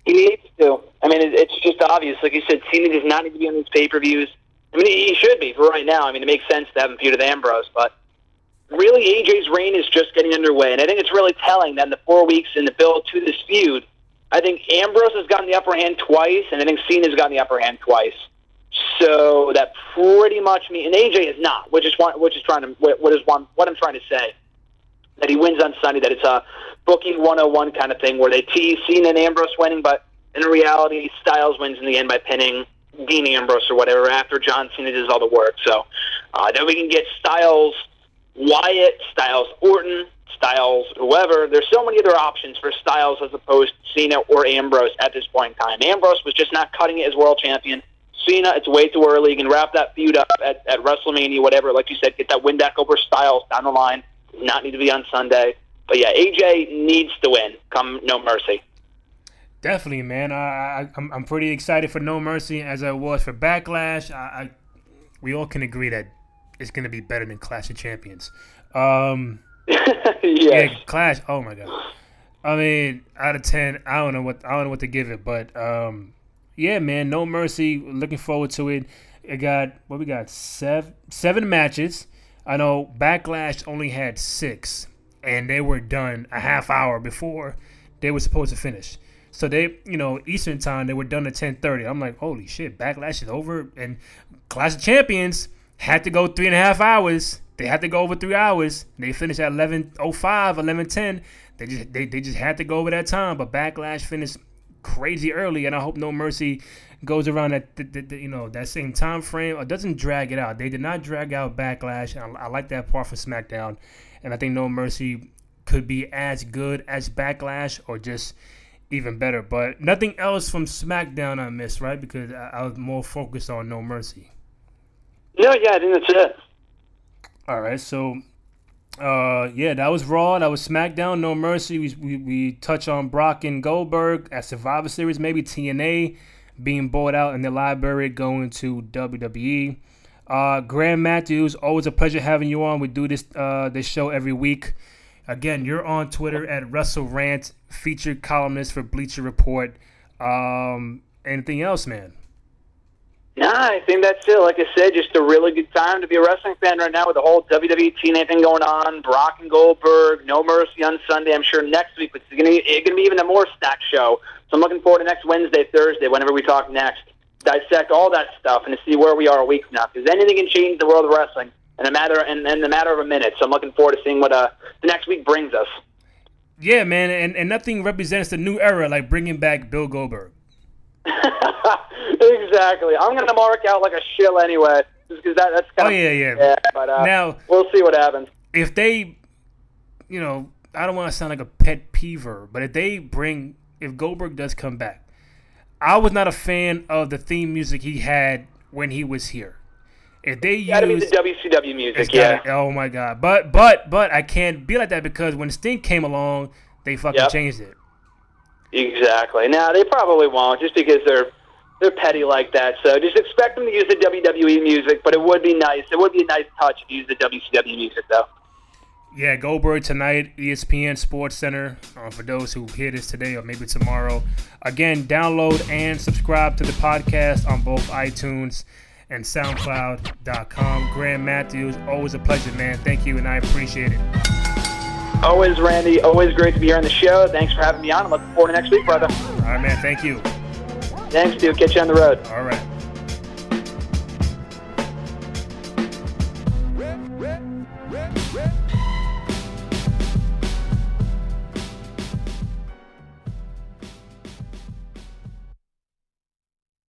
He 0.06 0.14
needs 0.14 0.42
to. 0.60 0.82
I 1.04 1.08
mean, 1.08 1.22
it's 1.22 1.56
just 1.60 1.80
obvious. 1.82 2.18
Like 2.24 2.34
you 2.34 2.42
said, 2.50 2.62
Cena 2.72 2.92
does 2.92 3.04
not 3.06 3.24
need 3.24 3.34
to 3.34 3.40
be 3.40 3.48
on 3.48 3.54
these 3.54 3.70
pay 3.72 3.88
per 3.88 4.00
views. 4.00 4.28
I 4.74 4.78
mean, 4.78 4.88
he 4.88 5.14
should 5.16 5.40
be 5.40 5.54
for 5.54 5.68
right 5.70 5.86
now. 5.86 6.08
I 6.08 6.12
mean, 6.12 6.24
it 6.24 6.26
makes 6.26 6.44
sense 6.50 6.68
to 6.74 6.82
have 6.82 6.92
him 6.92 6.98
feud 6.98 7.14
with 7.14 7.22
Ambrose, 7.22 7.70
but 7.74 7.94
really 8.70 9.24
AJ's 9.24 9.48
reign 9.50 9.76
is 9.76 9.88
just 9.88 10.14
getting 10.16 10.34
underway, 10.34 10.74
and 10.74 10.82
I 10.82 10.86
think 10.86 11.00
it's 11.00 11.12
really 11.12 11.34
telling 11.46 11.76
that 11.76 11.86
in 11.86 11.90
the 11.90 12.00
four 12.06 12.26
weeks 12.26 12.50
in 12.56 12.66
the 12.66 12.74
build 12.74 13.08
to 13.14 13.22
this 13.22 13.36
feud, 13.48 13.86
I 14.32 14.42
think 14.42 14.62
Ambrose 14.72 15.14
has 15.16 15.28
gotten 15.28 15.48
the 15.48 15.56
upper 15.56 15.76
hand 15.76 15.98
twice, 16.00 16.44
and 16.52 16.62
I 16.62 16.66
think 16.66 16.80
Cena's 16.90 17.16
gotten 17.16 17.32
the 17.32 17.40
upper 17.40 17.60
hand 17.60 17.80
twice. 17.80 18.14
So 19.00 19.52
that 19.54 19.74
pretty 19.94 20.42
much 20.42 20.70
me 20.70 20.86
and 20.86 20.94
AJ 20.94 21.36
is 21.36 21.40
not, 21.40 21.72
which 21.72 21.86
is 21.86 21.96
which 22.16 22.36
is 22.36 22.44
trying 22.44 22.62
to 22.62 22.76
what 22.80 23.14
is 23.14 23.26
one 23.26 23.48
what 23.56 23.68
I'm 23.68 23.76
trying 23.76 23.94
to 23.94 24.02
say 24.10 24.34
that 25.20 25.30
he 25.30 25.36
wins 25.36 25.62
on 25.62 25.74
Sunday. 25.82 26.00
That 26.00 26.12
it's 26.12 26.24
a 26.24 26.44
booking 26.86 27.20
101 27.20 27.72
kind 27.74 27.92
of 27.92 28.00
thing 28.00 28.18
where 28.18 28.32
they 28.32 28.42
tease 28.42 28.78
Cena 28.88 29.10
and 29.10 29.18
Ambrose 29.18 29.56
winning, 29.60 29.82
but 29.82 30.06
in 30.36 30.44
reality, 30.44 31.10
Styles 31.22 31.60
wins 31.60 31.78
in 31.80 31.86
the 31.86 31.98
end 31.98 32.08
by 32.08 32.18
pinning 32.18 32.66
Dean 33.08 33.28
Ambrose 33.28 33.70
or 33.70 33.76
whatever 33.76 34.10
after 34.10 34.40
John 34.40 34.70
Cena 34.76 34.92
does 34.92 35.10
all 35.10 35.20
the 35.20 35.28
work. 35.28 35.56
So 35.66 35.86
uh, 36.34 36.52
then 36.52 36.66
we 36.66 36.76
can 36.76 36.90
get 36.90 37.06
Styles 37.20 37.76
Wyatt, 38.36 39.00
Styles 39.12 39.48
Orton, 39.62 40.08
Styles 40.36 40.86
whoever. 40.98 41.48
There's 41.48 41.68
so 41.72 41.84
many 41.84 42.00
other 42.00 42.16
options 42.16 42.58
for 42.58 42.72
Styles 42.72 43.20
as 43.24 43.34
opposed 43.34 43.74
to 43.74 44.00
Cena 44.00 44.20
or 44.28 44.46
Ambrose 44.46 44.92
at 45.00 45.14
this 45.14 45.26
point 45.28 45.54
in 45.54 45.66
time. 45.66 45.80
Ambrose 45.82 46.24
was 46.24 46.34
just 46.34 46.54
not 46.54 46.72
cutting 46.74 47.00
it 47.00 47.08
as 47.08 47.16
world 47.16 47.40
champion. 47.44 47.82
Cena, 48.28 48.54
it's 48.56 48.68
way 48.68 48.88
too 48.90 49.06
early. 49.08 49.32
You 49.32 49.38
can 49.38 49.50
wrap 49.50 49.74
that 49.74 49.96
feud 49.96 50.18
up 50.18 50.28
at, 50.44 50.64
at 50.68 50.80
WrestleMania, 50.80 51.42
whatever. 51.42 51.72
Like 51.72 51.90
you 51.90 51.96
said, 52.04 52.16
get 52.18 52.30
that 52.30 52.44
win 52.44 52.58
back 52.58 52.78
over 52.78 52.98
Styles 52.98 53.44
down 53.50 53.64
the 53.64 53.72
line. 53.72 54.04
Not 54.36 54.64
need 54.64 54.72
to 54.72 54.78
be 54.78 54.92
on 54.92 55.06
Sunday. 55.12 55.56
But 55.88 56.00
yeah, 56.00 56.12
AJ 56.14 56.72
needs 56.72 57.12
to 57.24 57.30
win. 57.30 57.56
Come 57.70 58.00
No 58.04 58.22
Mercy. 58.22 58.62
Definitely, 59.62 60.04
man. 60.04 60.32
I, 60.32 60.36
I 60.36 60.90
I'm, 60.98 61.12
I'm 61.12 61.24
pretty 61.24 61.50
excited 61.50 61.92
for 61.92 62.00
No 62.00 62.20
Mercy 62.20 62.62
as 62.62 62.84
I 62.84 62.92
was 62.92 63.24
for 63.24 63.34
Backlash. 63.34 64.12
I, 64.12 64.16
I 64.16 64.52
we 65.22 65.34
all 65.34 65.48
can 65.48 65.62
agree 65.62 65.90
that 65.90 66.08
it's 66.60 66.72
going 66.72 66.84
to 66.84 66.90
be 66.90 67.02
better 67.02 67.26
than 67.26 67.38
Clash 67.38 67.70
of 67.70 67.78
Champions. 67.78 68.32
Um, 68.74 69.40
yes. 69.68 70.20
Yeah, 70.24 70.68
Clash. 70.86 71.20
Oh 71.28 71.42
my 71.42 71.56
god. 71.56 71.70
I 72.44 72.56
mean, 72.56 73.06
out 73.18 73.36
of 73.36 73.42
ten, 73.42 73.82
I 73.86 73.98
don't 73.98 74.14
know 74.14 74.22
what 74.22 74.46
I 74.46 74.52
don't 74.52 74.66
know 74.66 74.70
what 74.70 74.82
to 74.82 74.88
give 74.88 75.10
it, 75.10 75.24
but 75.24 75.56
um, 75.56 76.14
yeah, 76.56 76.80
man, 76.80 77.10
No 77.10 77.26
Mercy. 77.26 77.80
Looking 77.80 78.18
forward 78.18 78.52
to 78.52 78.70
it. 78.70 78.86
It 79.24 79.38
got 79.38 79.74
what 79.88 80.00
we 80.00 80.06
got 80.06 80.30
seven 80.30 80.94
seven 81.10 81.50
matches. 81.50 82.08
I 82.48 82.56
know 82.56 82.90
Backlash 82.98 83.68
only 83.68 83.90
had 83.90 84.18
six, 84.18 84.88
and 85.22 85.50
they 85.50 85.60
were 85.60 85.82
done 85.82 86.28
a 86.32 86.40
half 86.40 86.70
hour 86.70 87.00
before 87.00 87.58
they 88.00 88.10
were 88.10 88.22
supposed 88.22 88.52
to 88.52 88.58
finish. 88.60 88.98
So 89.32 89.48
they, 89.50 89.80
you 89.86 89.98
know, 89.98 90.20
Eastern 90.26 90.58
time 90.58 90.88
they 90.88 90.94
were 90.94 91.04
done 91.04 91.28
at 91.28 91.36
ten 91.36 91.58
thirty. 91.58 91.86
I'm 91.86 92.00
like, 92.00 92.18
holy 92.18 92.48
shit, 92.48 92.78
Backlash 92.78 93.22
is 93.22 93.30
over, 93.30 93.70
and 93.76 93.98
Clash 94.50 94.76
of 94.76 94.82
Champions 94.82 95.50
had 95.76 96.06
to 96.06 96.10
go 96.10 96.26
three 96.28 96.48
and 96.48 96.56
a 96.56 96.58
half 96.58 96.80
hours. 96.80 97.42
They 97.58 97.68
had 97.68 97.82
to 97.82 97.88
go 97.88 98.00
over 98.00 98.16
three 98.16 98.34
hours. 98.34 98.86
They 98.98 99.12
finished 99.14 99.40
at 99.40 99.52
11.05, 99.52 99.96
11.10. 99.98 101.22
They 101.58 101.66
just 101.66 101.92
they, 101.92 102.06
they 102.06 102.22
just 102.22 102.38
had 102.38 102.58
to 102.58 102.64
go 102.64 102.78
over 102.78 102.92
that 102.92 103.08
time. 103.08 103.38
But 103.38 103.52
Backlash 103.52 104.02
finished 104.02 104.38
crazy 104.84 105.34
early, 105.34 105.66
and 105.66 105.76
I 105.76 105.82
hope 105.82 105.98
No 105.98 106.12
Mercy 106.12 106.62
goes 107.06 107.28
around 107.28 107.52
that 107.52 107.76
the, 107.76 107.84
the, 107.84 108.02
the, 108.02 108.18
you 108.18 108.28
know 108.28 108.50
that 108.50 108.68
same 108.68 108.94
time 108.94 109.22
frame 109.22 109.58
or 109.58 109.66
doesn't 109.66 109.98
drag 109.98 110.32
it 110.32 110.40
out. 110.40 110.58
They 110.58 110.70
did 110.70 110.82
not 110.82 111.04
drag 111.04 111.34
out 111.34 111.56
Backlash. 111.56 112.18
I, 112.18 112.28
I 112.40 112.48
like 112.48 112.70
that 112.70 112.90
part 112.90 113.08
for 113.08 113.16
SmackDown, 113.16 113.78
and 114.24 114.34
I 114.34 114.38
think 114.38 114.54
No 114.54 114.68
Mercy 114.68 115.32
could 115.66 115.88
be 115.88 116.12
as 116.12 116.44
good 116.44 116.84
as 116.88 117.10
Backlash 117.10 117.80
or 117.88 118.00
just 118.00 118.34
even 118.90 119.18
better. 119.18 119.42
But 119.42 119.82
nothing 119.82 120.18
else 120.20 120.50
from 120.50 120.66
SmackDown 120.66 121.40
I 121.40 121.50
missed, 121.50 121.82
right? 121.82 122.00
Because 122.00 122.32
I, 122.32 122.50
I 122.54 122.64
was 122.64 122.78
more 122.78 123.04
focused 123.04 123.50
on 123.50 123.70
No 123.70 123.82
Mercy. 123.82 124.32
No, 125.38 125.54
yeah, 125.54 125.74
I 125.74 125.80
think 125.80 125.94
that's 125.94 126.06
it. 126.10 126.36
All 127.48 127.62
right, 127.62 127.80
so 127.80 128.22
uh, 129.00 129.50
yeah, 129.54 129.74
that 129.76 129.88
was 129.90 130.04
Raw. 130.06 130.40
That 130.40 130.50
was 130.50 130.68
SmackDown. 130.68 131.20
No 131.20 131.36
Mercy. 131.36 131.78
We, 131.78 131.96
we 132.00 132.18
we 132.18 132.52
touch 132.54 132.88
on 132.88 133.10
Brock 133.10 133.44
and 133.44 133.62
Goldberg 133.62 134.30
at 134.32 134.46
Survivor 134.46 134.90
Series. 134.90 135.20
Maybe 135.20 135.44
TNA 135.44 136.18
being 136.62 136.90
bought 136.90 137.16
out 137.16 137.36
in 137.36 137.42
the 137.42 137.52
library, 137.52 138.10
going 138.10 138.50
to 138.52 138.82
WWE. 138.82 139.78
Uh, 140.28 140.62
Graham 140.62 141.02
Matthews, 141.02 141.56
always 141.56 141.88
a 141.88 141.92
pleasure 141.92 142.20
having 142.20 142.50
you 142.50 142.64
on. 142.64 142.80
We 142.80 142.88
do 142.88 143.08
this 143.08 143.26
uh, 143.36 143.70
this 143.70 143.88
show 143.88 144.10
every 144.10 144.34
week. 144.34 144.74
Again, 145.28 145.66
you're 145.66 145.86
on 145.86 146.10
Twitter 146.10 146.48
at 146.48 146.64
WrestleRant, 146.64 147.54
featured 147.70 148.22
columnist 148.22 148.72
for 148.72 148.82
Bleacher 148.84 149.22
Report. 149.22 149.76
Um, 150.20 151.02
anything 151.26 151.62
else, 151.62 151.86
man? 151.86 152.14
Nah, 153.38 153.54
I 153.54 153.82
think 153.86 154.02
that's 154.02 154.28
it. 154.28 154.40
Like 154.40 154.58
I 154.58 154.66
said, 154.76 154.96
just 154.96 155.16
a 155.16 155.22
really 155.22 155.52
good 155.52 155.72
time 155.72 156.02
to 156.02 156.08
be 156.08 156.16
a 156.16 156.22
wrestling 156.22 156.56
fan 156.60 156.80
right 156.80 156.92
now 156.92 157.06
with 157.06 157.14
the 157.14 157.22
whole 157.22 157.44
WWE 157.44 157.94
TNA 158.04 158.28
thing 158.28 158.42
going 158.42 158.64
on. 158.64 159.04
Brock 159.04 159.38
and 159.40 159.48
Goldberg, 159.48 160.26
No 160.26 160.44
Mercy 160.44 160.84
on 160.84 160.98
Sunday. 161.08 161.36
I'm 161.36 161.44
sure 161.44 161.62
next 161.62 162.00
week 162.00 162.12
it's 162.16 162.26
going 162.32 162.46
to 162.46 162.50
be 162.50 162.58
it's 162.66 162.84
going 162.84 162.98
to 162.98 163.00
be 163.00 163.04
even 163.04 163.20
a 163.20 163.24
more 163.24 163.46
stacked 163.56 163.84
show. 163.94 164.20
So 164.50 164.58
I'm 164.58 164.60
looking 164.60 164.82
forward 164.82 165.00
to 165.00 165.04
next 165.04 165.24
Wednesday, 165.24 165.70
Thursday, 165.72 166.08
whenever 166.08 166.34
we 166.34 166.42
talk 166.42 166.72
next. 166.72 167.02
Dissect 167.44 167.92
all 167.92 168.10
that 168.10 168.26
stuff 168.40 168.64
and 168.66 168.76
to 168.76 168.80
see 168.90 168.96
where 168.96 169.16
we 169.16 169.28
are 169.28 169.38
a 169.38 169.46
week 169.46 169.66
from 169.68 169.76
now. 169.76 169.86
Because 169.94 170.10
anything 170.10 170.36
can 170.36 170.50
change 170.50 170.80
the 170.80 170.88
world 170.88 171.06
of 171.06 171.12
wrestling 171.12 171.52
in 171.78 171.86
a 171.86 171.92
matter 171.92 172.20
in, 172.26 172.48
in 172.48 172.62
the 172.62 172.70
matter 172.70 172.92
of 172.92 172.98
a 172.98 173.06
minute. 173.06 173.34
So 173.38 173.46
I'm 173.46 173.52
looking 173.52 173.72
forward 173.74 173.92
to 173.92 174.00
seeing 174.04 174.20
what 174.20 174.32
uh, 174.32 174.50
the 174.82 174.88
next 174.88 175.08
week 175.08 175.24
brings 175.24 175.54
us. 175.54 175.68
Yeah, 176.60 176.86
man, 176.86 177.12
and, 177.12 177.36
and 177.36 177.48
nothing 177.48 177.84
represents 177.84 178.32
the 178.32 178.38
new 178.38 178.60
era 178.60 178.90
like 178.90 179.12
bringing 179.12 179.38
back 179.38 179.70
Bill 179.70 179.88
Goldberg. 179.88 180.32
exactly. 182.22 182.96
I'm 183.00 183.16
going 183.16 183.28
to 183.28 183.34
mark 183.34 183.60
out 183.68 183.82
like 183.82 183.94
a 183.94 184.02
shill 184.18 184.40
anyway, 184.40 184.82
just 185.10 185.24
because 185.24 185.36
that, 185.38 185.50
that's 185.54 185.68
kind 185.76 185.88
oh, 185.88 185.92
yeah, 185.92 186.12
yeah. 186.12 186.36
yeah 186.38 186.56
but 186.74 186.90
uh, 186.90 187.04
now 187.06 187.38
we'll 187.48 187.66
see 187.74 187.82
what 187.82 187.96
happens. 187.96 188.28
If 188.54 188.76
they, 188.76 189.18
you 190.10 190.20
know, 190.20 190.50
I 190.74 190.86
don't 190.86 190.96
want 190.96 191.12
to 191.12 191.18
sound 191.18 191.30
like 191.30 191.40
a 191.40 191.46
pet 191.46 191.92
peever, 191.92 192.48
but 192.52 192.62
if 192.64 192.74
they 192.74 193.00
bring, 193.00 193.56
if 193.80 193.96
Goldberg 193.98 194.36
does 194.36 194.54
come 194.54 194.78
back, 194.78 195.08
I 195.82 195.98
was 195.98 196.12
not 196.12 196.28
a 196.28 196.32
fan 196.32 196.86
of 196.90 197.10
the 197.10 197.18
theme 197.18 197.54
music 197.54 197.84
he 197.84 198.00
had 198.00 198.48
when 198.72 198.92
he 198.92 199.04
was 199.04 199.30
here. 199.30 199.56
if 200.24 200.42
they 200.42 200.56
use, 200.56 200.68
Gotta 200.68 200.88
be 200.88 200.96
the 200.96 201.06
WCW 201.06 201.76
music, 201.76 202.12
yeah. 202.14 202.38
gotta- 202.38 202.50
oh 202.52 202.72
my 202.72 202.90
god! 202.90 203.22
But 203.22 203.52
but 203.54 203.90
but 203.90 204.12
I 204.12 204.24
can't 204.24 204.66
be 204.68 204.78
like 204.78 204.90
that 204.90 205.04
because 205.04 205.36
when 205.36 205.50
Sting 205.52 205.80
came 205.80 206.04
along, 206.04 206.50
they 206.84 206.98
fucking 206.98 207.22
Yep. 207.22 207.30
changed 207.32 207.60
it. 207.62 207.77
Exactly. 208.72 209.48
Now 209.48 209.72
they 209.72 209.84
probably 209.84 210.28
won't, 210.28 210.60
just 210.60 210.76
because 210.76 211.00
they're 211.06 211.32
they're 211.80 211.92
petty 211.92 212.24
like 212.24 212.52
that. 212.54 212.76
So 212.84 212.98
just 213.00 213.18
expect 213.18 213.56
them 213.56 213.66
to 213.66 213.72
use 213.72 213.86
the 213.88 213.96
WWE 213.96 214.64
music, 214.64 215.04
but 215.04 215.14
it 215.14 215.22
would 215.22 215.44
be 215.44 215.54
nice. 215.54 215.84
It 215.92 216.00
would 216.00 216.12
be 216.12 216.24
a 216.24 216.26
nice 216.26 216.46
touch 216.60 216.80
to 216.88 216.94
use 216.94 217.08
the 217.08 217.16
WCW 217.16 217.76
music, 217.76 218.04
though. 218.10 218.26
Yeah, 219.16 219.36
Goldberg 219.36 219.84
tonight, 219.84 220.36
ESPN 220.38 220.98
Sports 220.98 221.36
Center. 221.36 221.78
Uh, 221.96 222.10
for 222.10 222.24
those 222.24 222.54
who 222.54 222.68
hear 222.68 222.92
this 222.92 223.08
today 223.08 223.36
or 223.36 223.42
maybe 223.42 223.66
tomorrow, 223.66 224.22
again, 224.62 225.06
download 225.06 225.68
and 225.70 226.00
subscribe 226.00 226.58
to 226.58 226.64
the 226.64 226.74
podcast 226.74 227.48
on 227.50 227.62
both 227.62 227.88
iTunes 227.90 228.64
and 229.10 229.24
SoundCloud.com. 229.24 230.94
Graham 230.94 231.26
Matthews, 231.26 231.78
always 231.88 232.14
a 232.14 232.20
pleasure, 232.20 232.52
man. 232.54 232.78
Thank 232.80 233.06
you, 233.06 233.18
and 233.18 233.28
I 233.28 233.38
appreciate 233.38 233.94
it. 233.94 234.47
Always, 235.24 235.60
Randy. 235.60 236.00
Always 236.02 236.34
great 236.36 236.54
to 236.54 236.60
be 236.60 236.68
here 236.68 236.78
on 236.78 236.84
the 236.84 236.90
show. 236.90 237.28
Thanks 237.28 237.54
for 237.54 237.62
having 237.62 237.82
me 237.82 237.92
on. 237.92 238.06
I'm 238.06 238.12
looking 238.12 238.34
forward 238.34 238.54
to 238.54 238.54
next 238.54 238.72
week, 238.72 238.86
brother. 238.86 239.08
All 239.10 239.54
right, 239.54 239.62
man. 239.62 239.82
Thank 239.82 240.04
you. 240.04 240.20
Thanks, 241.10 241.42
dude. 241.42 241.58
Catch 241.58 241.76
you 241.76 241.82
on 241.82 241.88
the 241.88 241.96
road. 241.96 242.26
All 242.28 242.44
right. 242.44 242.62